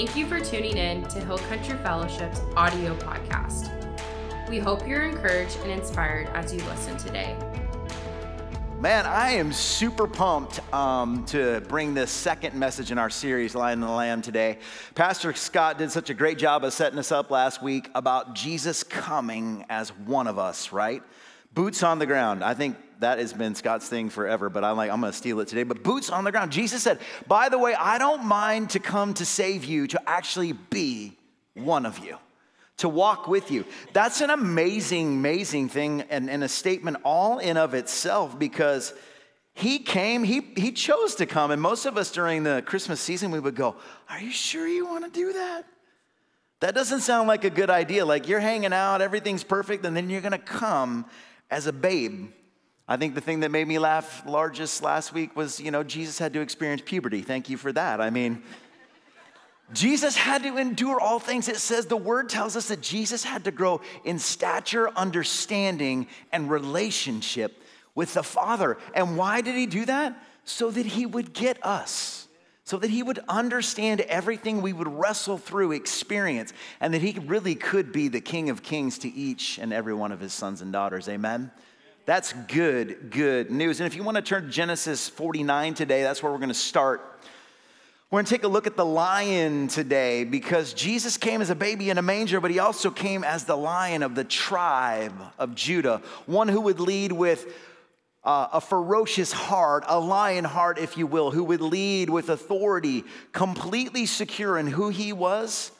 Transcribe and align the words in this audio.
Thank 0.00 0.16
you 0.16 0.26
for 0.26 0.40
tuning 0.40 0.78
in 0.78 1.02
to 1.08 1.20
Hill 1.20 1.36
Country 1.36 1.76
Fellowship's 1.82 2.40
audio 2.56 2.96
podcast. 3.00 3.68
We 4.48 4.58
hope 4.58 4.88
you're 4.88 5.02
encouraged 5.02 5.58
and 5.58 5.70
inspired 5.70 6.28
as 6.28 6.54
you 6.54 6.62
listen 6.62 6.96
today. 6.96 7.36
Man, 8.80 9.04
I 9.04 9.32
am 9.32 9.52
super 9.52 10.06
pumped 10.06 10.58
um, 10.72 11.26
to 11.26 11.60
bring 11.68 11.92
this 11.92 12.10
second 12.10 12.54
message 12.54 12.90
in 12.90 12.96
our 12.96 13.10
series, 13.10 13.54
Lion 13.54 13.82
and 13.82 13.90
the 13.90 13.94
Lamb, 13.94 14.22
today. 14.22 14.56
Pastor 14.94 15.34
Scott 15.34 15.76
did 15.76 15.90
such 15.90 16.08
a 16.08 16.14
great 16.14 16.38
job 16.38 16.64
of 16.64 16.72
setting 16.72 16.98
us 16.98 17.12
up 17.12 17.30
last 17.30 17.62
week 17.62 17.90
about 17.94 18.34
Jesus 18.34 18.82
coming 18.82 19.66
as 19.68 19.90
one 19.90 20.26
of 20.26 20.38
us, 20.38 20.72
right? 20.72 21.02
Boots 21.52 21.82
on 21.82 21.98
the 21.98 22.06
ground. 22.06 22.42
I 22.42 22.54
think 22.54 22.74
that 23.00 23.18
has 23.18 23.32
been 23.32 23.54
Scott's 23.54 23.88
thing 23.88 24.10
forever, 24.10 24.48
but 24.48 24.64
I'm 24.64 24.76
like, 24.76 24.90
I'm 24.90 25.00
gonna 25.00 25.12
steal 25.12 25.40
it 25.40 25.48
today. 25.48 25.62
But 25.64 25.82
boots 25.82 26.10
on 26.10 26.24
the 26.24 26.32
ground. 26.32 26.52
Jesus 26.52 26.82
said, 26.82 26.98
by 27.26 27.48
the 27.48 27.58
way, 27.58 27.74
I 27.74 27.98
don't 27.98 28.24
mind 28.24 28.70
to 28.70 28.78
come 28.78 29.14
to 29.14 29.26
save 29.26 29.64
you, 29.64 29.86
to 29.88 30.08
actually 30.08 30.52
be 30.52 31.16
one 31.54 31.86
of 31.86 31.98
you 31.98 32.16
to 32.80 32.88
walk 32.88 33.28
with 33.28 33.50
you. 33.50 33.64
That's 33.92 34.22
an 34.22 34.30
amazing, 34.30 35.08
amazing 35.08 35.68
thing 35.68 36.02
and, 36.08 36.30
and 36.30 36.42
a 36.42 36.48
statement 36.48 36.96
all 37.04 37.38
in 37.38 37.58
of 37.58 37.74
itself 37.74 38.38
because 38.38 38.94
he 39.52 39.78
came, 39.78 40.24
he, 40.24 40.40
he 40.56 40.72
chose 40.72 41.16
to 41.16 41.26
come. 41.26 41.50
And 41.50 41.60
most 41.60 41.84
of 41.84 41.98
us 41.98 42.10
during 42.10 42.42
the 42.42 42.62
Christmas 42.64 42.98
season, 43.00 43.30
we 43.30 43.40
would 43.40 43.54
go, 43.54 43.76
Are 44.08 44.18
you 44.18 44.30
sure 44.30 44.66
you 44.66 44.86
want 44.86 45.04
to 45.04 45.10
do 45.10 45.34
that? 45.34 45.66
That 46.60 46.74
doesn't 46.74 47.00
sound 47.00 47.28
like 47.28 47.44
a 47.44 47.50
good 47.50 47.70
idea. 47.70 48.04
Like 48.06 48.28
you're 48.28 48.40
hanging 48.40 48.72
out, 48.72 49.02
everything's 49.02 49.44
perfect, 49.44 49.84
and 49.84 49.94
then 49.94 50.08
you're 50.08 50.22
to 50.22 50.38
come 50.38 51.04
as 51.50 51.66
a 51.66 51.72
babe. 51.72 52.30
I 52.90 52.96
think 52.96 53.14
the 53.14 53.20
thing 53.20 53.40
that 53.40 53.52
made 53.52 53.68
me 53.68 53.78
laugh 53.78 54.26
largest 54.26 54.82
last 54.82 55.14
week 55.14 55.36
was, 55.36 55.60
you 55.60 55.70
know, 55.70 55.84
Jesus 55.84 56.18
had 56.18 56.32
to 56.32 56.40
experience 56.40 56.82
puberty. 56.84 57.22
Thank 57.22 57.48
you 57.48 57.56
for 57.56 57.72
that. 57.72 58.00
I 58.00 58.10
mean, 58.10 58.42
Jesus 59.72 60.16
had 60.16 60.42
to 60.42 60.56
endure 60.56 61.00
all 61.00 61.20
things. 61.20 61.48
It 61.48 61.58
says 61.58 61.86
the 61.86 61.96
word 61.96 62.28
tells 62.28 62.56
us 62.56 62.66
that 62.66 62.80
Jesus 62.80 63.22
had 63.22 63.44
to 63.44 63.52
grow 63.52 63.80
in 64.04 64.18
stature, 64.18 64.90
understanding, 64.96 66.08
and 66.32 66.50
relationship 66.50 67.62
with 67.94 68.14
the 68.14 68.24
Father. 68.24 68.76
And 68.92 69.16
why 69.16 69.40
did 69.40 69.54
he 69.54 69.66
do 69.66 69.84
that? 69.84 70.20
So 70.44 70.68
that 70.72 70.84
he 70.84 71.06
would 71.06 71.32
get 71.32 71.64
us, 71.64 72.26
so 72.64 72.76
that 72.76 72.90
he 72.90 73.04
would 73.04 73.20
understand 73.28 74.00
everything 74.00 74.62
we 74.62 74.72
would 74.72 74.88
wrestle 74.88 75.38
through, 75.38 75.70
experience, 75.70 76.52
and 76.80 76.92
that 76.92 77.02
he 77.02 77.20
really 77.20 77.54
could 77.54 77.92
be 77.92 78.08
the 78.08 78.20
King 78.20 78.50
of 78.50 78.64
Kings 78.64 78.98
to 78.98 79.08
each 79.08 79.58
and 79.58 79.72
every 79.72 79.94
one 79.94 80.10
of 80.10 80.18
his 80.18 80.32
sons 80.32 80.60
and 80.60 80.72
daughters. 80.72 81.08
Amen. 81.08 81.52
That's 82.10 82.32
good, 82.48 83.12
good 83.12 83.52
news. 83.52 83.78
And 83.78 83.86
if 83.86 83.94
you 83.94 84.02
want 84.02 84.16
to 84.16 84.22
turn 84.22 84.42
to 84.42 84.50
Genesis 84.50 85.08
49 85.08 85.74
today, 85.74 86.02
that's 86.02 86.20
where 86.20 86.32
we're 86.32 86.38
going 86.38 86.48
to 86.48 86.54
start. 86.54 87.00
We're 88.10 88.16
going 88.16 88.24
to 88.24 88.30
take 88.30 88.42
a 88.42 88.48
look 88.48 88.66
at 88.66 88.76
the 88.76 88.84
lion 88.84 89.68
today 89.68 90.24
because 90.24 90.74
Jesus 90.74 91.16
came 91.16 91.40
as 91.40 91.50
a 91.50 91.54
baby 91.54 91.88
in 91.88 91.98
a 91.98 92.02
manger, 92.02 92.40
but 92.40 92.50
he 92.50 92.58
also 92.58 92.90
came 92.90 93.22
as 93.22 93.44
the 93.44 93.56
lion 93.56 94.02
of 94.02 94.16
the 94.16 94.24
tribe 94.24 95.14
of 95.38 95.54
Judah, 95.54 96.02
one 96.26 96.48
who 96.48 96.62
would 96.62 96.80
lead 96.80 97.12
with 97.12 97.46
uh, 98.24 98.48
a 98.54 98.60
ferocious 98.60 99.30
heart, 99.30 99.84
a 99.86 100.00
lion 100.00 100.44
heart, 100.44 100.78
if 100.80 100.98
you 100.98 101.06
will, 101.06 101.30
who 101.30 101.44
would 101.44 101.60
lead 101.60 102.10
with 102.10 102.28
authority, 102.28 103.04
completely 103.30 104.04
secure 104.04 104.58
in 104.58 104.66
who 104.66 104.88
he 104.88 105.12
was 105.12 105.70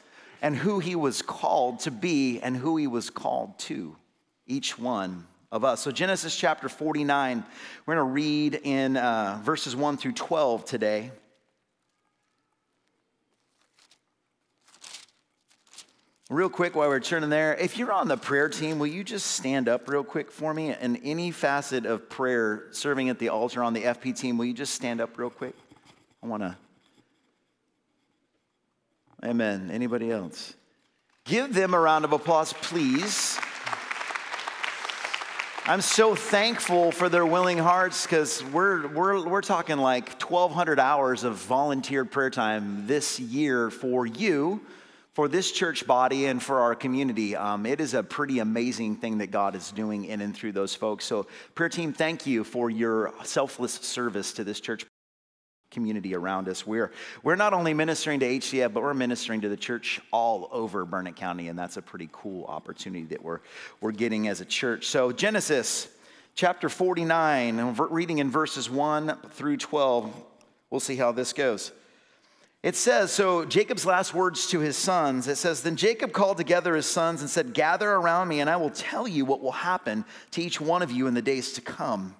and 0.40 0.54
who 0.54 0.78
he 0.78 0.94
was 0.94 1.22
called 1.22 1.80
to 1.80 1.90
be 1.90 2.38
and 2.40 2.56
who 2.56 2.76
he 2.76 2.86
was 2.86 3.10
called 3.10 3.58
to, 3.58 3.96
each 4.46 4.78
one 4.78 5.26
of 5.52 5.64
us. 5.64 5.80
So, 5.80 5.90
Genesis 5.90 6.36
chapter 6.36 6.68
49, 6.68 7.44
we're 7.86 7.94
going 7.94 8.06
to 8.06 8.12
read 8.12 8.60
in 8.62 8.96
uh, 8.96 9.40
verses 9.42 9.74
1 9.74 9.96
through 9.96 10.12
12 10.12 10.64
today. 10.64 11.10
Real 16.28 16.48
quick, 16.48 16.76
while 16.76 16.88
we're 16.88 17.00
turning 17.00 17.28
there, 17.28 17.56
if 17.56 17.76
you're 17.76 17.90
on 17.90 18.06
the 18.06 18.16
prayer 18.16 18.48
team, 18.48 18.78
will 18.78 18.86
you 18.86 19.02
just 19.02 19.32
stand 19.32 19.68
up 19.68 19.88
real 19.88 20.04
quick 20.04 20.30
for 20.30 20.54
me? 20.54 20.72
In 20.80 20.96
any 20.98 21.32
facet 21.32 21.86
of 21.86 22.08
prayer, 22.08 22.68
serving 22.70 23.08
at 23.08 23.18
the 23.18 23.30
altar 23.30 23.64
on 23.64 23.72
the 23.72 23.82
FP 23.82 24.16
team, 24.16 24.38
will 24.38 24.44
you 24.44 24.54
just 24.54 24.74
stand 24.74 25.00
up 25.00 25.18
real 25.18 25.30
quick? 25.30 25.56
I 26.22 26.28
want 26.28 26.44
to. 26.44 26.56
Amen. 29.24 29.70
Anybody 29.72 30.12
else? 30.12 30.54
Give 31.24 31.52
them 31.52 31.74
a 31.74 31.80
round 31.80 32.04
of 32.04 32.12
applause, 32.12 32.52
please. 32.52 33.36
I'm 35.70 35.82
so 35.82 36.16
thankful 36.16 36.90
for 36.90 37.08
their 37.08 37.24
willing 37.24 37.56
hearts 37.56 38.02
because 38.02 38.42
we're, 38.46 38.88
we're, 38.88 39.24
we're 39.24 39.40
talking 39.40 39.78
like 39.78 40.20
1,200 40.20 40.80
hours 40.80 41.22
of 41.22 41.36
volunteered 41.36 42.10
prayer 42.10 42.28
time 42.28 42.88
this 42.88 43.20
year 43.20 43.70
for 43.70 44.04
you 44.04 44.62
for 45.12 45.28
this 45.28 45.52
church 45.52 45.86
body 45.86 46.26
and 46.26 46.42
for 46.42 46.58
our 46.58 46.74
community. 46.74 47.36
Um, 47.36 47.66
it 47.66 47.80
is 47.80 47.94
a 47.94 48.02
pretty 48.02 48.40
amazing 48.40 48.96
thing 48.96 49.18
that 49.18 49.30
God 49.30 49.54
is 49.54 49.70
doing 49.70 50.06
in 50.06 50.20
and 50.22 50.34
through 50.34 50.50
those 50.50 50.74
folks. 50.74 51.04
So, 51.04 51.28
prayer 51.54 51.68
team, 51.68 51.92
thank 51.92 52.26
you 52.26 52.42
for 52.42 52.68
your 52.68 53.14
selfless 53.22 53.74
service 53.74 54.32
to 54.32 54.42
this 54.42 54.58
church 54.58 54.89
community 55.70 56.14
around 56.14 56.48
us. 56.48 56.66
We're, 56.66 56.90
we're 57.22 57.36
not 57.36 57.52
only 57.52 57.74
ministering 57.74 58.20
to 58.20 58.26
HCF, 58.26 58.72
but 58.72 58.82
we're 58.82 58.94
ministering 58.94 59.40
to 59.42 59.48
the 59.48 59.56
church 59.56 60.00
all 60.12 60.48
over 60.52 60.84
Burnet 60.84 61.16
County, 61.16 61.48
and 61.48 61.58
that's 61.58 61.76
a 61.76 61.82
pretty 61.82 62.08
cool 62.12 62.44
opportunity 62.44 63.04
that 63.06 63.22
we're, 63.22 63.40
we're 63.80 63.92
getting 63.92 64.28
as 64.28 64.40
a 64.40 64.44
church. 64.44 64.86
So, 64.86 65.12
Genesis 65.12 65.88
chapter 66.34 66.68
49, 66.68 67.76
reading 67.90 68.18
in 68.18 68.30
verses 68.30 68.68
1 68.68 69.16
through 69.30 69.56
12, 69.58 70.12
we'll 70.70 70.80
see 70.80 70.96
how 70.96 71.12
this 71.12 71.32
goes. 71.32 71.72
It 72.62 72.76
says, 72.76 73.10
so 73.10 73.46
Jacob's 73.46 73.86
last 73.86 74.12
words 74.12 74.46
to 74.48 74.60
his 74.60 74.76
sons, 74.76 75.28
it 75.28 75.36
says, 75.36 75.62
Then 75.62 75.76
Jacob 75.76 76.12
called 76.12 76.36
together 76.36 76.76
his 76.76 76.84
sons 76.84 77.22
and 77.22 77.30
said, 77.30 77.54
Gather 77.54 77.90
around 77.90 78.28
me, 78.28 78.40
and 78.40 78.50
I 78.50 78.56
will 78.56 78.70
tell 78.70 79.08
you 79.08 79.24
what 79.24 79.40
will 79.40 79.52
happen 79.52 80.04
to 80.32 80.42
each 80.42 80.60
one 80.60 80.82
of 80.82 80.90
you 80.90 81.06
in 81.06 81.14
the 81.14 81.22
days 81.22 81.52
to 81.54 81.62
come. 81.62 82.14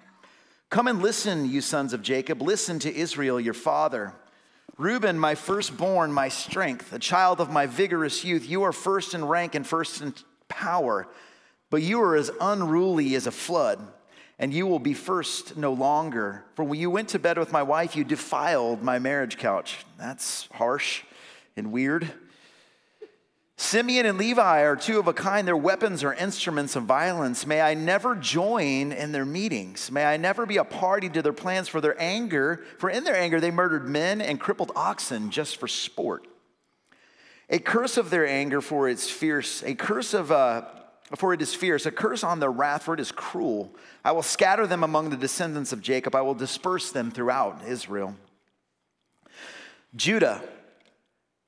Come 0.71 0.87
and 0.87 1.01
listen, 1.01 1.49
you 1.51 1.59
sons 1.59 1.91
of 1.91 2.01
Jacob. 2.01 2.41
Listen 2.41 2.79
to 2.79 2.95
Israel, 2.95 3.41
your 3.41 3.53
father. 3.53 4.13
Reuben, 4.77 5.19
my 5.19 5.35
firstborn, 5.35 6.13
my 6.13 6.29
strength, 6.29 6.93
a 6.93 6.97
child 6.97 7.41
of 7.41 7.51
my 7.51 7.65
vigorous 7.65 8.23
youth, 8.23 8.49
you 8.49 8.63
are 8.63 8.71
first 8.71 9.13
in 9.13 9.25
rank 9.25 9.53
and 9.53 9.67
first 9.67 10.01
in 10.01 10.13
power, 10.47 11.09
but 11.69 11.81
you 11.81 12.01
are 12.01 12.15
as 12.15 12.31
unruly 12.39 13.15
as 13.15 13.27
a 13.27 13.31
flood 13.31 13.85
and 14.39 14.53
you 14.53 14.65
will 14.65 14.79
be 14.79 14.93
first 14.93 15.57
no 15.57 15.73
longer. 15.73 16.45
For 16.55 16.63
when 16.63 16.79
you 16.79 16.89
went 16.89 17.09
to 17.09 17.19
bed 17.19 17.37
with 17.37 17.51
my 17.51 17.63
wife, 17.63 17.95
you 17.95 18.05
defiled 18.05 18.81
my 18.81 18.97
marriage 18.97 19.37
couch. 19.37 19.85
That's 19.99 20.47
harsh 20.53 21.03
and 21.57 21.73
weird. 21.73 22.09
Simeon 23.61 24.07
and 24.07 24.17
Levi 24.17 24.63
are 24.63 24.75
two 24.75 24.97
of 24.97 25.07
a 25.07 25.13
kind. 25.13 25.47
Their 25.47 25.55
weapons 25.55 26.03
are 26.03 26.15
instruments 26.15 26.75
of 26.75 26.83
violence. 26.85 27.45
May 27.45 27.61
I 27.61 27.75
never 27.75 28.15
join 28.15 28.91
in 28.91 29.11
their 29.11 29.23
meetings. 29.23 29.91
May 29.91 30.03
I 30.03 30.17
never 30.17 30.47
be 30.47 30.57
a 30.57 30.63
party 30.63 31.09
to 31.09 31.21
their 31.21 31.31
plans 31.31 31.67
for 31.67 31.79
their 31.79 31.95
anger, 32.01 32.63
for 32.79 32.89
in 32.89 33.03
their 33.03 33.15
anger 33.15 33.39
they 33.39 33.51
murdered 33.51 33.87
men 33.87 34.19
and 34.19 34.39
crippled 34.39 34.71
oxen 34.75 35.29
just 35.29 35.57
for 35.57 35.67
sport. 35.67 36.27
A 37.51 37.59
curse 37.59 37.97
of 37.97 38.09
their 38.09 38.27
anger 38.27 38.61
for 38.61 38.89
its 38.89 39.11
fierce, 39.11 39.61
a 39.61 39.75
curse 39.75 40.15
of 40.15 40.31
uh, 40.31 40.63
for 41.15 41.31
it 41.31 41.41
is 41.41 41.53
fierce, 41.53 41.85
a 41.85 41.91
curse 41.91 42.23
on 42.23 42.39
their 42.39 42.51
wrath, 42.51 42.83
for 42.83 42.95
it 42.95 42.99
is 42.99 43.11
cruel. 43.11 43.75
I 44.03 44.11
will 44.11 44.23
scatter 44.23 44.65
them 44.65 44.83
among 44.83 45.11
the 45.11 45.17
descendants 45.17 45.71
of 45.71 45.83
Jacob, 45.83 46.15
I 46.15 46.21
will 46.21 46.33
disperse 46.33 46.91
them 46.91 47.11
throughout 47.11 47.61
Israel. 47.67 48.15
Judah, 49.95 50.41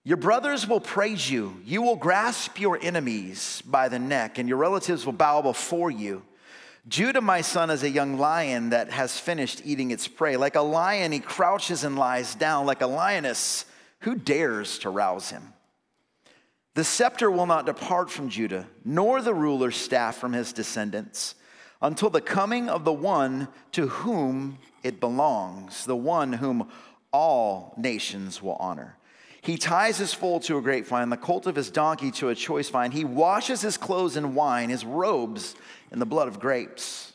your 0.05 0.17
brothers 0.17 0.67
will 0.67 0.81
praise 0.81 1.29
you. 1.29 1.61
You 1.63 1.81
will 1.81 1.95
grasp 1.95 2.59
your 2.59 2.77
enemies 2.81 3.63
by 3.65 3.87
the 3.87 3.99
neck, 3.99 4.37
and 4.37 4.49
your 4.49 4.57
relatives 4.57 5.05
will 5.05 5.13
bow 5.13 5.41
before 5.41 5.89
you. 5.91 6.23
Judah, 6.87 7.21
my 7.21 7.39
son, 7.39 7.69
is 7.69 7.83
a 7.83 7.89
young 7.89 8.17
lion 8.17 8.71
that 8.71 8.89
has 8.89 9.17
finished 9.17 9.61
eating 9.63 9.91
its 9.91 10.07
prey. 10.07 10.35
Like 10.35 10.55
a 10.55 10.61
lion, 10.61 11.13
he 11.13 11.19
crouches 11.19 11.85
and 11.85 11.97
lies 11.97 12.35
down. 12.35 12.65
Like 12.65 12.81
a 12.81 12.87
lioness, 12.87 13.65
who 13.99 14.15
dares 14.15 14.79
to 14.79 14.89
rouse 14.89 15.29
him? 15.29 15.53
The 16.75 16.83
scepter 16.83 17.31
will 17.31 17.45
not 17.45 17.65
depart 17.65 18.09
from 18.09 18.27
Judah, 18.27 18.67
nor 18.83 19.21
the 19.21 19.33
ruler's 19.33 19.77
staff 19.77 20.17
from 20.17 20.33
his 20.33 20.51
descendants, 20.51 21.35
until 21.81 22.09
the 22.09 22.19
coming 22.19 22.67
of 22.67 22.83
the 22.83 22.91
one 22.91 23.47
to 23.73 23.87
whom 23.87 24.57
it 24.81 24.99
belongs, 24.99 25.85
the 25.85 25.95
one 25.95 26.33
whom 26.33 26.69
all 27.13 27.73
nations 27.77 28.41
will 28.41 28.55
honor. 28.55 28.97
He 29.43 29.57
ties 29.57 29.97
his 29.97 30.13
foal 30.13 30.39
to 30.41 30.57
a 30.57 30.61
grapevine, 30.61 31.09
the 31.09 31.17
colt 31.17 31.47
of 31.47 31.55
his 31.57 31.69
donkey 31.69 32.11
to 32.11 32.29
a 32.29 32.35
choice 32.35 32.69
vine. 32.69 32.91
He 32.91 33.03
washes 33.03 33.61
his 33.61 33.77
clothes 33.77 34.15
in 34.15 34.35
wine, 34.35 34.69
his 34.69 34.85
robes 34.85 35.55
in 35.91 35.99
the 35.99 36.05
blood 36.05 36.29
of 36.29 36.39
grapes. 36.39 37.11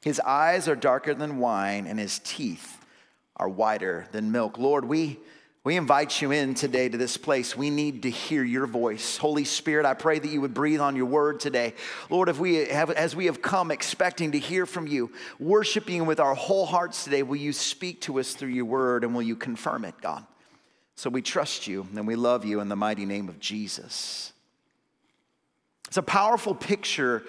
His 0.00 0.20
eyes 0.20 0.68
are 0.68 0.74
darker 0.74 1.12
than 1.12 1.38
wine, 1.38 1.86
and 1.86 1.98
his 1.98 2.18
teeth 2.18 2.78
are 3.36 3.48
whiter 3.48 4.06
than 4.10 4.32
milk. 4.32 4.56
Lord, 4.56 4.86
we 4.86 5.18
we 5.64 5.76
invite 5.76 6.20
you 6.20 6.30
in 6.30 6.54
today 6.54 6.90
to 6.90 6.98
this 6.98 7.16
place. 7.16 7.56
We 7.56 7.70
need 7.70 8.02
to 8.02 8.10
hear 8.10 8.44
your 8.44 8.66
voice. 8.66 9.16
Holy 9.16 9.44
Spirit, 9.44 9.86
I 9.86 9.94
pray 9.94 10.18
that 10.18 10.28
you 10.28 10.42
would 10.42 10.52
breathe 10.52 10.80
on 10.80 10.94
your 10.94 11.06
word 11.06 11.40
today. 11.40 11.72
Lord, 12.10 12.28
if 12.28 12.38
we 12.38 12.66
have, 12.66 12.90
as 12.90 13.16
we 13.16 13.26
have 13.26 13.40
come 13.40 13.70
expecting 13.70 14.32
to 14.32 14.38
hear 14.38 14.66
from 14.66 14.86
you, 14.86 15.10
worshiping 15.38 16.04
with 16.04 16.20
our 16.20 16.34
whole 16.34 16.66
hearts 16.66 17.04
today, 17.04 17.22
will 17.22 17.36
you 17.36 17.54
speak 17.54 18.02
to 18.02 18.20
us 18.20 18.34
through 18.34 18.50
your 18.50 18.66
word 18.66 19.04
and 19.04 19.14
will 19.14 19.22
you 19.22 19.36
confirm 19.36 19.86
it, 19.86 19.94
God? 20.02 20.26
So 20.96 21.10
we 21.10 21.22
trust 21.22 21.66
you 21.66 21.86
and 21.94 22.06
we 22.06 22.16
love 22.16 22.44
you 22.44 22.60
in 22.60 22.68
the 22.68 22.76
mighty 22.76 23.04
name 23.04 23.28
of 23.28 23.40
Jesus. 23.40 24.32
It's 25.88 25.96
a 25.96 26.02
powerful 26.02 26.54
picture 26.54 27.24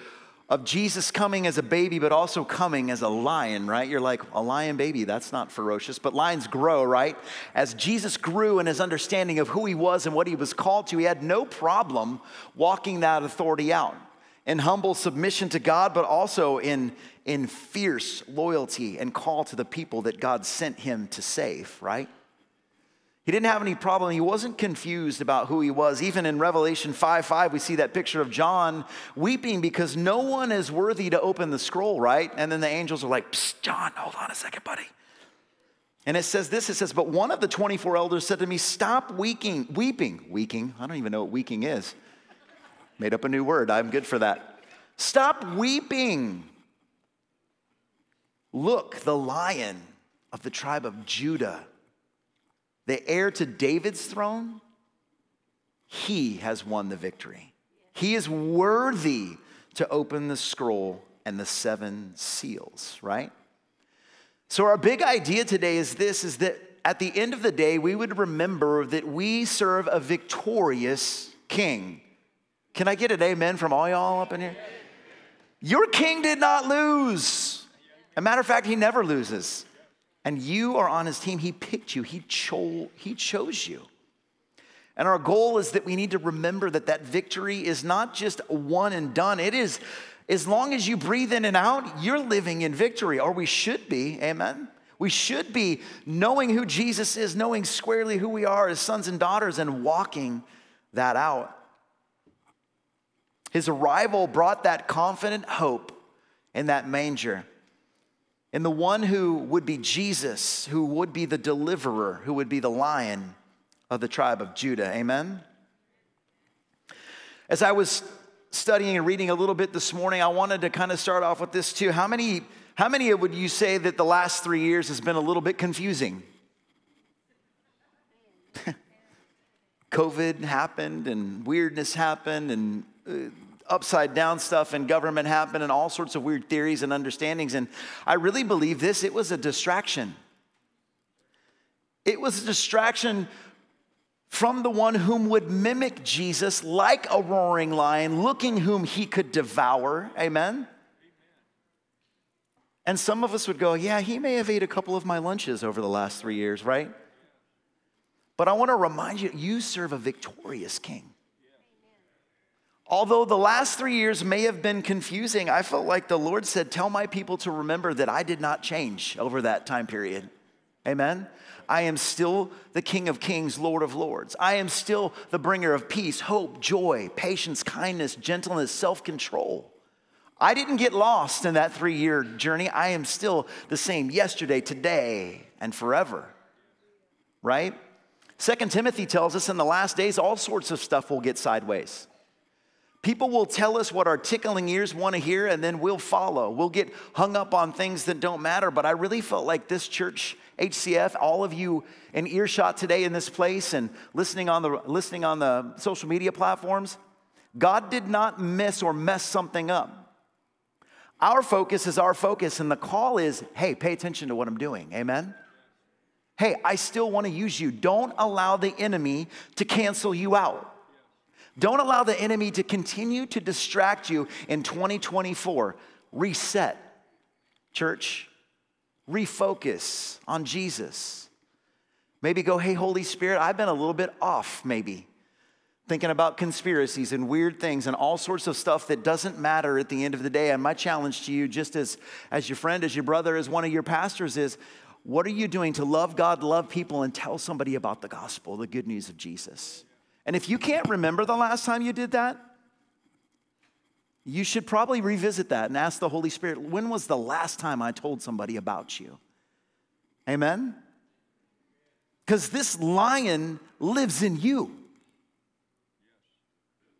of 0.48 0.64
Jesus 0.64 1.10
coming 1.10 1.46
as 1.48 1.58
a 1.58 1.62
baby, 1.62 1.98
but 1.98 2.12
also 2.12 2.44
coming 2.44 2.90
as 2.92 3.02
a 3.02 3.08
lion, 3.08 3.66
right? 3.66 3.88
You're 3.88 4.00
like, 4.00 4.22
a 4.32 4.40
lion 4.40 4.76
baby, 4.76 5.02
that's 5.02 5.32
not 5.32 5.50
ferocious, 5.50 5.98
but 5.98 6.14
lions 6.14 6.46
grow, 6.46 6.84
right? 6.84 7.16
As 7.54 7.74
Jesus 7.74 8.16
grew 8.16 8.60
in 8.60 8.66
his 8.66 8.80
understanding 8.80 9.40
of 9.40 9.48
who 9.48 9.66
he 9.66 9.74
was 9.74 10.06
and 10.06 10.14
what 10.14 10.28
he 10.28 10.36
was 10.36 10.52
called 10.52 10.86
to, 10.88 10.98
he 10.98 11.04
had 11.04 11.22
no 11.22 11.44
problem 11.44 12.20
walking 12.54 13.00
that 13.00 13.24
authority 13.24 13.72
out 13.72 13.96
in 14.46 14.60
humble 14.60 14.94
submission 14.94 15.48
to 15.48 15.58
God, 15.58 15.92
but 15.92 16.04
also 16.04 16.58
in, 16.58 16.92
in 17.24 17.48
fierce 17.48 18.22
loyalty 18.28 18.98
and 19.00 19.12
call 19.12 19.42
to 19.44 19.56
the 19.56 19.64
people 19.64 20.02
that 20.02 20.20
God 20.20 20.46
sent 20.46 20.78
him 20.78 21.08
to 21.08 21.22
save, 21.22 21.76
right? 21.80 22.08
He 23.26 23.32
didn't 23.32 23.46
have 23.46 23.60
any 23.60 23.74
problem. 23.74 24.12
He 24.12 24.20
wasn't 24.20 24.56
confused 24.56 25.20
about 25.20 25.48
who 25.48 25.60
he 25.60 25.72
was. 25.72 26.00
Even 26.00 26.26
in 26.26 26.38
Revelation 26.38 26.92
5 26.92 27.26
5, 27.26 27.52
we 27.52 27.58
see 27.58 27.74
that 27.76 27.92
picture 27.92 28.20
of 28.20 28.30
John 28.30 28.84
weeping 29.16 29.60
because 29.60 29.96
no 29.96 30.20
one 30.20 30.52
is 30.52 30.70
worthy 30.70 31.10
to 31.10 31.20
open 31.20 31.50
the 31.50 31.58
scroll, 31.58 32.00
right? 32.00 32.30
And 32.36 32.52
then 32.52 32.60
the 32.60 32.68
angels 32.68 33.02
are 33.02 33.08
like, 33.08 33.36
John, 33.62 33.90
hold 33.96 34.14
on 34.14 34.30
a 34.30 34.34
second, 34.34 34.62
buddy. 34.62 34.86
And 36.06 36.16
it 36.16 36.22
says 36.22 36.50
this 36.50 36.70
it 36.70 36.74
says, 36.74 36.92
But 36.92 37.08
one 37.08 37.32
of 37.32 37.40
the 37.40 37.48
24 37.48 37.96
elders 37.96 38.24
said 38.24 38.38
to 38.38 38.46
me, 38.46 38.58
Stop 38.58 39.10
weeping, 39.14 39.66
weeping, 39.74 40.26
weeping. 40.30 40.72
I 40.78 40.86
don't 40.86 40.96
even 40.96 41.10
know 41.10 41.24
what 41.24 41.32
weeping 41.32 41.64
is. 41.64 41.96
Made 43.00 43.12
up 43.12 43.24
a 43.24 43.28
new 43.28 43.42
word. 43.42 43.72
I'm 43.72 43.90
good 43.90 44.06
for 44.06 44.20
that. 44.20 44.60
Stop 44.98 45.44
weeping. 45.56 46.44
Look, 48.52 49.00
the 49.00 49.16
lion 49.16 49.82
of 50.32 50.42
the 50.42 50.50
tribe 50.50 50.86
of 50.86 51.04
Judah 51.06 51.64
the 52.86 53.06
heir 53.08 53.30
to 53.32 53.44
David's 53.44 54.06
throne, 54.06 54.60
he 55.86 56.38
has 56.38 56.64
won 56.64 56.88
the 56.88 56.96
victory. 56.96 57.52
He 57.92 58.14
is 58.14 58.28
worthy 58.28 59.36
to 59.74 59.88
open 59.88 60.28
the 60.28 60.36
scroll 60.36 61.02
and 61.24 61.38
the 61.38 61.46
seven 61.46 62.12
seals, 62.14 62.98
right? 63.02 63.32
So 64.48 64.64
our 64.66 64.76
big 64.76 65.02
idea 65.02 65.44
today 65.44 65.76
is 65.76 65.94
this 65.94 66.24
is 66.24 66.38
that 66.38 66.56
at 66.84 66.98
the 66.98 67.12
end 67.16 67.34
of 67.34 67.42
the 67.42 67.50
day 67.50 67.78
we 67.78 67.94
would 67.94 68.18
remember 68.18 68.86
that 68.86 69.06
we 69.06 69.44
serve 69.44 69.88
a 69.90 69.98
victorious 69.98 71.34
king. 71.48 72.00
Can 72.74 72.86
I 72.88 72.94
get 72.94 73.10
an 73.10 73.22
amen 73.22 73.56
from 73.56 73.72
all 73.72 73.88
y'all 73.88 74.20
up 74.20 74.32
in 74.32 74.40
here? 74.40 74.56
Your 75.60 75.86
king 75.86 76.22
did 76.22 76.38
not 76.38 76.66
lose. 76.66 77.66
a 78.16 78.20
matter 78.20 78.40
of 78.40 78.46
fact, 78.46 78.66
he 78.66 78.76
never 78.76 79.04
loses 79.04 79.64
and 80.26 80.42
you 80.42 80.76
are 80.76 80.88
on 80.88 81.06
his 81.06 81.20
team, 81.20 81.38
he 81.38 81.52
picked 81.52 81.94
you, 81.94 82.02
he, 82.02 82.20
cho- 82.26 82.90
he 82.96 83.14
chose 83.14 83.68
you. 83.68 83.80
And 84.96 85.06
our 85.06 85.20
goal 85.20 85.58
is 85.58 85.70
that 85.70 85.86
we 85.86 85.94
need 85.94 86.10
to 86.10 86.18
remember 86.18 86.68
that 86.68 86.86
that 86.86 87.02
victory 87.02 87.64
is 87.64 87.84
not 87.84 88.12
just 88.12 88.40
one 88.50 88.92
and 88.92 89.14
done. 89.14 89.38
It 89.38 89.54
is, 89.54 89.78
as 90.28 90.48
long 90.48 90.74
as 90.74 90.88
you 90.88 90.96
breathe 90.96 91.32
in 91.32 91.44
and 91.44 91.56
out, 91.56 92.02
you're 92.02 92.18
living 92.18 92.62
in 92.62 92.74
victory, 92.74 93.20
or 93.20 93.30
we 93.30 93.46
should 93.46 93.88
be. 93.88 94.18
Amen. 94.20 94.66
We 94.98 95.10
should 95.10 95.52
be 95.52 95.82
knowing 96.06 96.50
who 96.50 96.66
Jesus 96.66 97.16
is, 97.16 97.36
knowing 97.36 97.64
squarely 97.64 98.16
who 98.16 98.28
we 98.28 98.44
are 98.44 98.66
as 98.66 98.80
sons 98.80 99.06
and 99.06 99.20
daughters, 99.20 99.60
and 99.60 99.84
walking 99.84 100.42
that 100.92 101.14
out. 101.14 101.56
His 103.52 103.68
arrival 103.68 104.26
brought 104.26 104.64
that 104.64 104.88
confident 104.88 105.48
hope 105.48 105.92
in 106.52 106.66
that 106.66 106.88
manger 106.88 107.44
and 108.56 108.64
the 108.64 108.70
one 108.70 109.02
who 109.02 109.34
would 109.34 109.66
be 109.66 109.76
Jesus, 109.76 110.64
who 110.64 110.86
would 110.86 111.12
be 111.12 111.26
the 111.26 111.36
deliverer, 111.36 112.22
who 112.24 112.32
would 112.32 112.48
be 112.48 112.58
the 112.58 112.70
lion 112.70 113.34
of 113.90 114.00
the 114.00 114.08
tribe 114.08 114.40
of 114.40 114.54
Judah. 114.54 114.90
Amen? 114.94 115.42
As 117.50 117.60
I 117.60 117.72
was 117.72 118.02
studying 118.52 118.96
and 118.96 119.04
reading 119.04 119.28
a 119.28 119.34
little 119.34 119.54
bit 119.54 119.74
this 119.74 119.92
morning, 119.92 120.22
I 120.22 120.28
wanted 120.28 120.62
to 120.62 120.70
kind 120.70 120.90
of 120.90 120.98
start 120.98 121.22
off 121.22 121.38
with 121.38 121.52
this 121.52 121.74
too. 121.74 121.92
How 121.92 122.08
many, 122.08 122.40
how 122.76 122.88
many 122.88 123.12
would 123.12 123.34
you 123.34 123.48
say 123.50 123.76
that 123.76 123.98
the 123.98 124.06
last 124.06 124.42
three 124.42 124.62
years 124.62 124.88
has 124.88 125.02
been 125.02 125.16
a 125.16 125.20
little 125.20 125.42
bit 125.42 125.58
confusing? 125.58 126.22
COVID 129.90 130.40
happened 130.40 131.08
and 131.08 131.46
weirdness 131.46 131.92
happened 131.92 132.50
and 132.50 132.84
uh, 133.06 133.28
upside 133.68 134.14
down 134.14 134.38
stuff 134.38 134.72
and 134.72 134.88
government 134.88 135.28
happened 135.28 135.62
and 135.62 135.72
all 135.72 135.88
sorts 135.88 136.14
of 136.14 136.22
weird 136.22 136.48
theories 136.48 136.82
and 136.82 136.92
understandings. 136.92 137.54
And 137.54 137.68
I 138.06 138.14
really 138.14 138.42
believe 138.42 138.80
this 138.80 139.04
it 139.04 139.14
was 139.14 139.32
a 139.32 139.36
distraction. 139.36 140.14
It 142.04 142.20
was 142.20 142.42
a 142.42 142.46
distraction 142.46 143.28
from 144.28 144.62
the 144.62 144.70
one 144.70 144.94
whom 144.94 145.28
would 145.28 145.50
mimic 145.50 146.04
Jesus 146.04 146.62
like 146.62 147.06
a 147.10 147.20
roaring 147.20 147.72
lion, 147.72 148.22
looking 148.22 148.58
whom 148.58 148.84
he 148.84 149.06
could 149.06 149.32
devour. 149.32 150.10
Amen? 150.18 150.68
And 152.84 153.00
some 153.00 153.24
of 153.24 153.34
us 153.34 153.48
would 153.48 153.58
go, 153.58 153.74
Yeah, 153.74 154.00
he 154.00 154.18
may 154.18 154.34
have 154.34 154.48
ate 154.48 154.62
a 154.62 154.68
couple 154.68 154.94
of 154.94 155.04
my 155.04 155.18
lunches 155.18 155.64
over 155.64 155.80
the 155.80 155.88
last 155.88 156.20
three 156.20 156.36
years, 156.36 156.64
right? 156.64 156.90
But 158.36 158.48
I 158.48 158.52
want 158.52 158.68
to 158.68 158.76
remind 158.76 159.20
you, 159.20 159.30
you 159.34 159.60
serve 159.60 159.92
a 159.92 159.98
victorious 159.98 160.78
king. 160.78 161.10
Although 162.88 163.24
the 163.24 163.36
last 163.36 163.78
three 163.78 163.96
years 163.96 164.24
may 164.24 164.42
have 164.42 164.62
been 164.62 164.80
confusing, 164.80 165.50
I 165.50 165.62
felt 165.62 165.86
like 165.86 166.06
the 166.06 166.18
Lord 166.18 166.46
said, 166.46 166.70
Tell 166.70 166.88
my 166.88 167.06
people 167.06 167.36
to 167.38 167.50
remember 167.50 167.92
that 167.94 168.08
I 168.08 168.22
did 168.22 168.40
not 168.40 168.62
change 168.62 169.18
over 169.18 169.42
that 169.42 169.66
time 169.66 169.86
period. 169.86 170.28
Amen? 170.86 171.26
I 171.68 171.82
am 171.82 171.96
still 171.96 172.52
the 172.74 172.82
King 172.82 173.08
of 173.08 173.18
Kings, 173.18 173.58
Lord 173.58 173.82
of 173.82 173.96
Lords. 173.96 174.36
I 174.38 174.54
am 174.54 174.68
still 174.68 175.12
the 175.30 175.38
bringer 175.38 175.74
of 175.74 175.88
peace, 175.88 176.20
hope, 176.20 176.60
joy, 176.60 177.10
patience, 177.16 177.64
kindness, 177.64 178.14
gentleness, 178.14 178.70
self 178.70 179.02
control. 179.02 179.72
I 180.38 180.54
didn't 180.54 180.76
get 180.76 180.92
lost 180.92 181.44
in 181.44 181.54
that 181.54 181.72
three 181.72 181.96
year 181.96 182.22
journey. 182.22 182.68
I 182.68 182.88
am 182.88 183.04
still 183.04 183.48
the 183.68 183.76
same 183.76 184.12
yesterday, 184.12 184.60
today, 184.60 185.48
and 185.60 185.74
forever. 185.74 186.28
Right? 187.42 187.74
Second 188.38 188.70
Timothy 188.70 189.06
tells 189.06 189.34
us 189.34 189.48
in 189.48 189.56
the 189.56 189.64
last 189.64 189.96
days, 189.96 190.18
all 190.18 190.36
sorts 190.36 190.70
of 190.70 190.78
stuff 190.78 191.10
will 191.10 191.20
get 191.20 191.36
sideways. 191.36 192.06
People 193.06 193.30
will 193.30 193.46
tell 193.46 193.78
us 193.78 193.92
what 193.92 194.08
our 194.08 194.18
tickling 194.18 194.68
ears 194.68 194.92
want 194.92 195.14
to 195.14 195.20
hear, 195.20 195.46
and 195.46 195.62
then 195.62 195.78
we'll 195.78 195.96
follow. 195.96 196.50
We'll 196.50 196.70
get 196.70 196.92
hung 197.12 197.36
up 197.36 197.54
on 197.54 197.72
things 197.72 198.06
that 198.06 198.18
don't 198.18 198.42
matter. 198.42 198.72
But 198.72 198.84
I 198.84 198.90
really 198.90 199.20
felt 199.20 199.46
like 199.46 199.68
this 199.68 199.86
church, 199.86 200.36
HCF, 200.58 201.14
all 201.20 201.44
of 201.44 201.54
you 201.54 201.84
in 202.12 202.26
earshot 202.26 202.76
today 202.76 203.04
in 203.04 203.12
this 203.12 203.30
place 203.30 203.74
and 203.74 203.90
listening 204.12 204.48
on 204.48 204.62
the, 204.62 204.82
listening 204.86 205.24
on 205.24 205.38
the 205.38 205.76
social 205.76 206.08
media 206.08 206.32
platforms, 206.32 206.98
God 207.56 207.92
did 207.92 208.08
not 208.08 208.42
miss 208.42 208.82
or 208.82 208.92
mess 208.92 209.22
something 209.22 209.70
up. 209.70 210.16
Our 211.20 211.44
focus 211.44 211.86
is 211.86 211.98
our 211.98 212.12
focus, 212.12 212.58
and 212.58 212.68
the 212.72 212.76
call 212.76 213.18
is 213.18 213.44
hey, 213.54 213.76
pay 213.76 213.92
attention 213.92 214.30
to 214.30 214.34
what 214.34 214.48
I'm 214.48 214.58
doing. 214.58 214.92
Amen? 214.92 215.32
Hey, 216.40 216.56
I 216.64 216.74
still 216.74 217.12
want 217.12 217.28
to 217.28 217.32
use 217.32 217.60
you. 217.60 217.70
Don't 217.70 218.14
allow 218.18 218.56
the 218.56 218.74
enemy 218.76 219.28
to 219.54 219.64
cancel 219.64 220.12
you 220.12 220.34
out. 220.34 220.72
Don't 221.58 221.80
allow 221.80 222.04
the 222.04 222.18
enemy 222.20 222.50
to 222.52 222.62
continue 222.62 223.26
to 223.26 223.40
distract 223.40 224.10
you 224.10 224.28
in 224.48 224.62
2024. 224.62 225.76
Reset, 226.12 226.76
church. 227.72 228.28
Refocus 229.08 230.18
on 230.26 230.44
Jesus. 230.44 231.28
Maybe 232.20 232.42
go, 232.42 232.58
hey, 232.58 232.74
Holy 232.74 233.04
Spirit, 233.04 233.40
I've 233.40 233.56
been 233.56 233.68
a 233.68 233.74
little 233.74 233.94
bit 233.94 234.12
off, 234.20 234.64
maybe. 234.64 235.06
Thinking 235.88 236.10
about 236.10 236.36
conspiracies 236.36 237.12
and 237.12 237.28
weird 237.28 237.60
things 237.60 237.86
and 237.86 237.94
all 237.94 238.18
sorts 238.18 238.48
of 238.48 238.56
stuff 238.56 238.88
that 238.88 239.04
doesn't 239.04 239.38
matter 239.38 239.78
at 239.78 239.88
the 239.88 240.04
end 240.04 240.14
of 240.14 240.24
the 240.24 240.30
day. 240.30 240.50
And 240.50 240.60
my 240.60 240.74
challenge 240.74 241.26
to 241.26 241.32
you, 241.32 241.46
just 241.46 241.76
as, 241.76 241.96
as 242.32 242.48
your 242.48 242.56
friend, 242.56 242.82
as 242.82 242.96
your 242.96 243.04
brother, 243.04 243.36
as 243.36 243.48
one 243.48 243.64
of 243.64 243.72
your 243.72 243.84
pastors, 243.84 244.36
is 244.36 244.58
what 245.04 245.24
are 245.24 245.30
you 245.30 245.46
doing 245.46 245.72
to 245.74 245.84
love 245.84 246.16
God, 246.16 246.42
love 246.42 246.68
people, 246.68 247.04
and 247.04 247.14
tell 247.14 247.38
somebody 247.38 247.76
about 247.76 248.02
the 248.02 248.08
gospel, 248.08 248.56
the 248.56 248.66
good 248.66 248.88
news 248.88 249.08
of 249.08 249.16
Jesus? 249.16 249.84
And 250.26 250.36
if 250.36 250.48
you 250.48 250.58
can't 250.58 250.88
remember 250.88 251.24
the 251.24 251.36
last 251.36 251.64
time 251.64 251.80
you 251.82 251.92
did 251.92 252.10
that, 252.10 252.36
you 254.24 254.42
should 254.42 254.66
probably 254.66 255.00
revisit 255.00 255.50
that 255.50 255.70
and 255.70 255.78
ask 255.78 256.00
the 256.00 256.08
Holy 256.08 256.30
Spirit, 256.30 256.60
when 256.60 256.88
was 256.88 257.06
the 257.06 257.16
last 257.16 257.60
time 257.60 257.80
I 257.80 257.92
told 257.92 258.20
somebody 258.20 258.56
about 258.56 258.98
you? 258.98 259.18
Amen? 260.28 260.74
Because 262.24 262.48
this 262.48 262.80
lion 262.80 263.60
lives 263.78 264.24
in 264.24 264.40
you. 264.40 264.72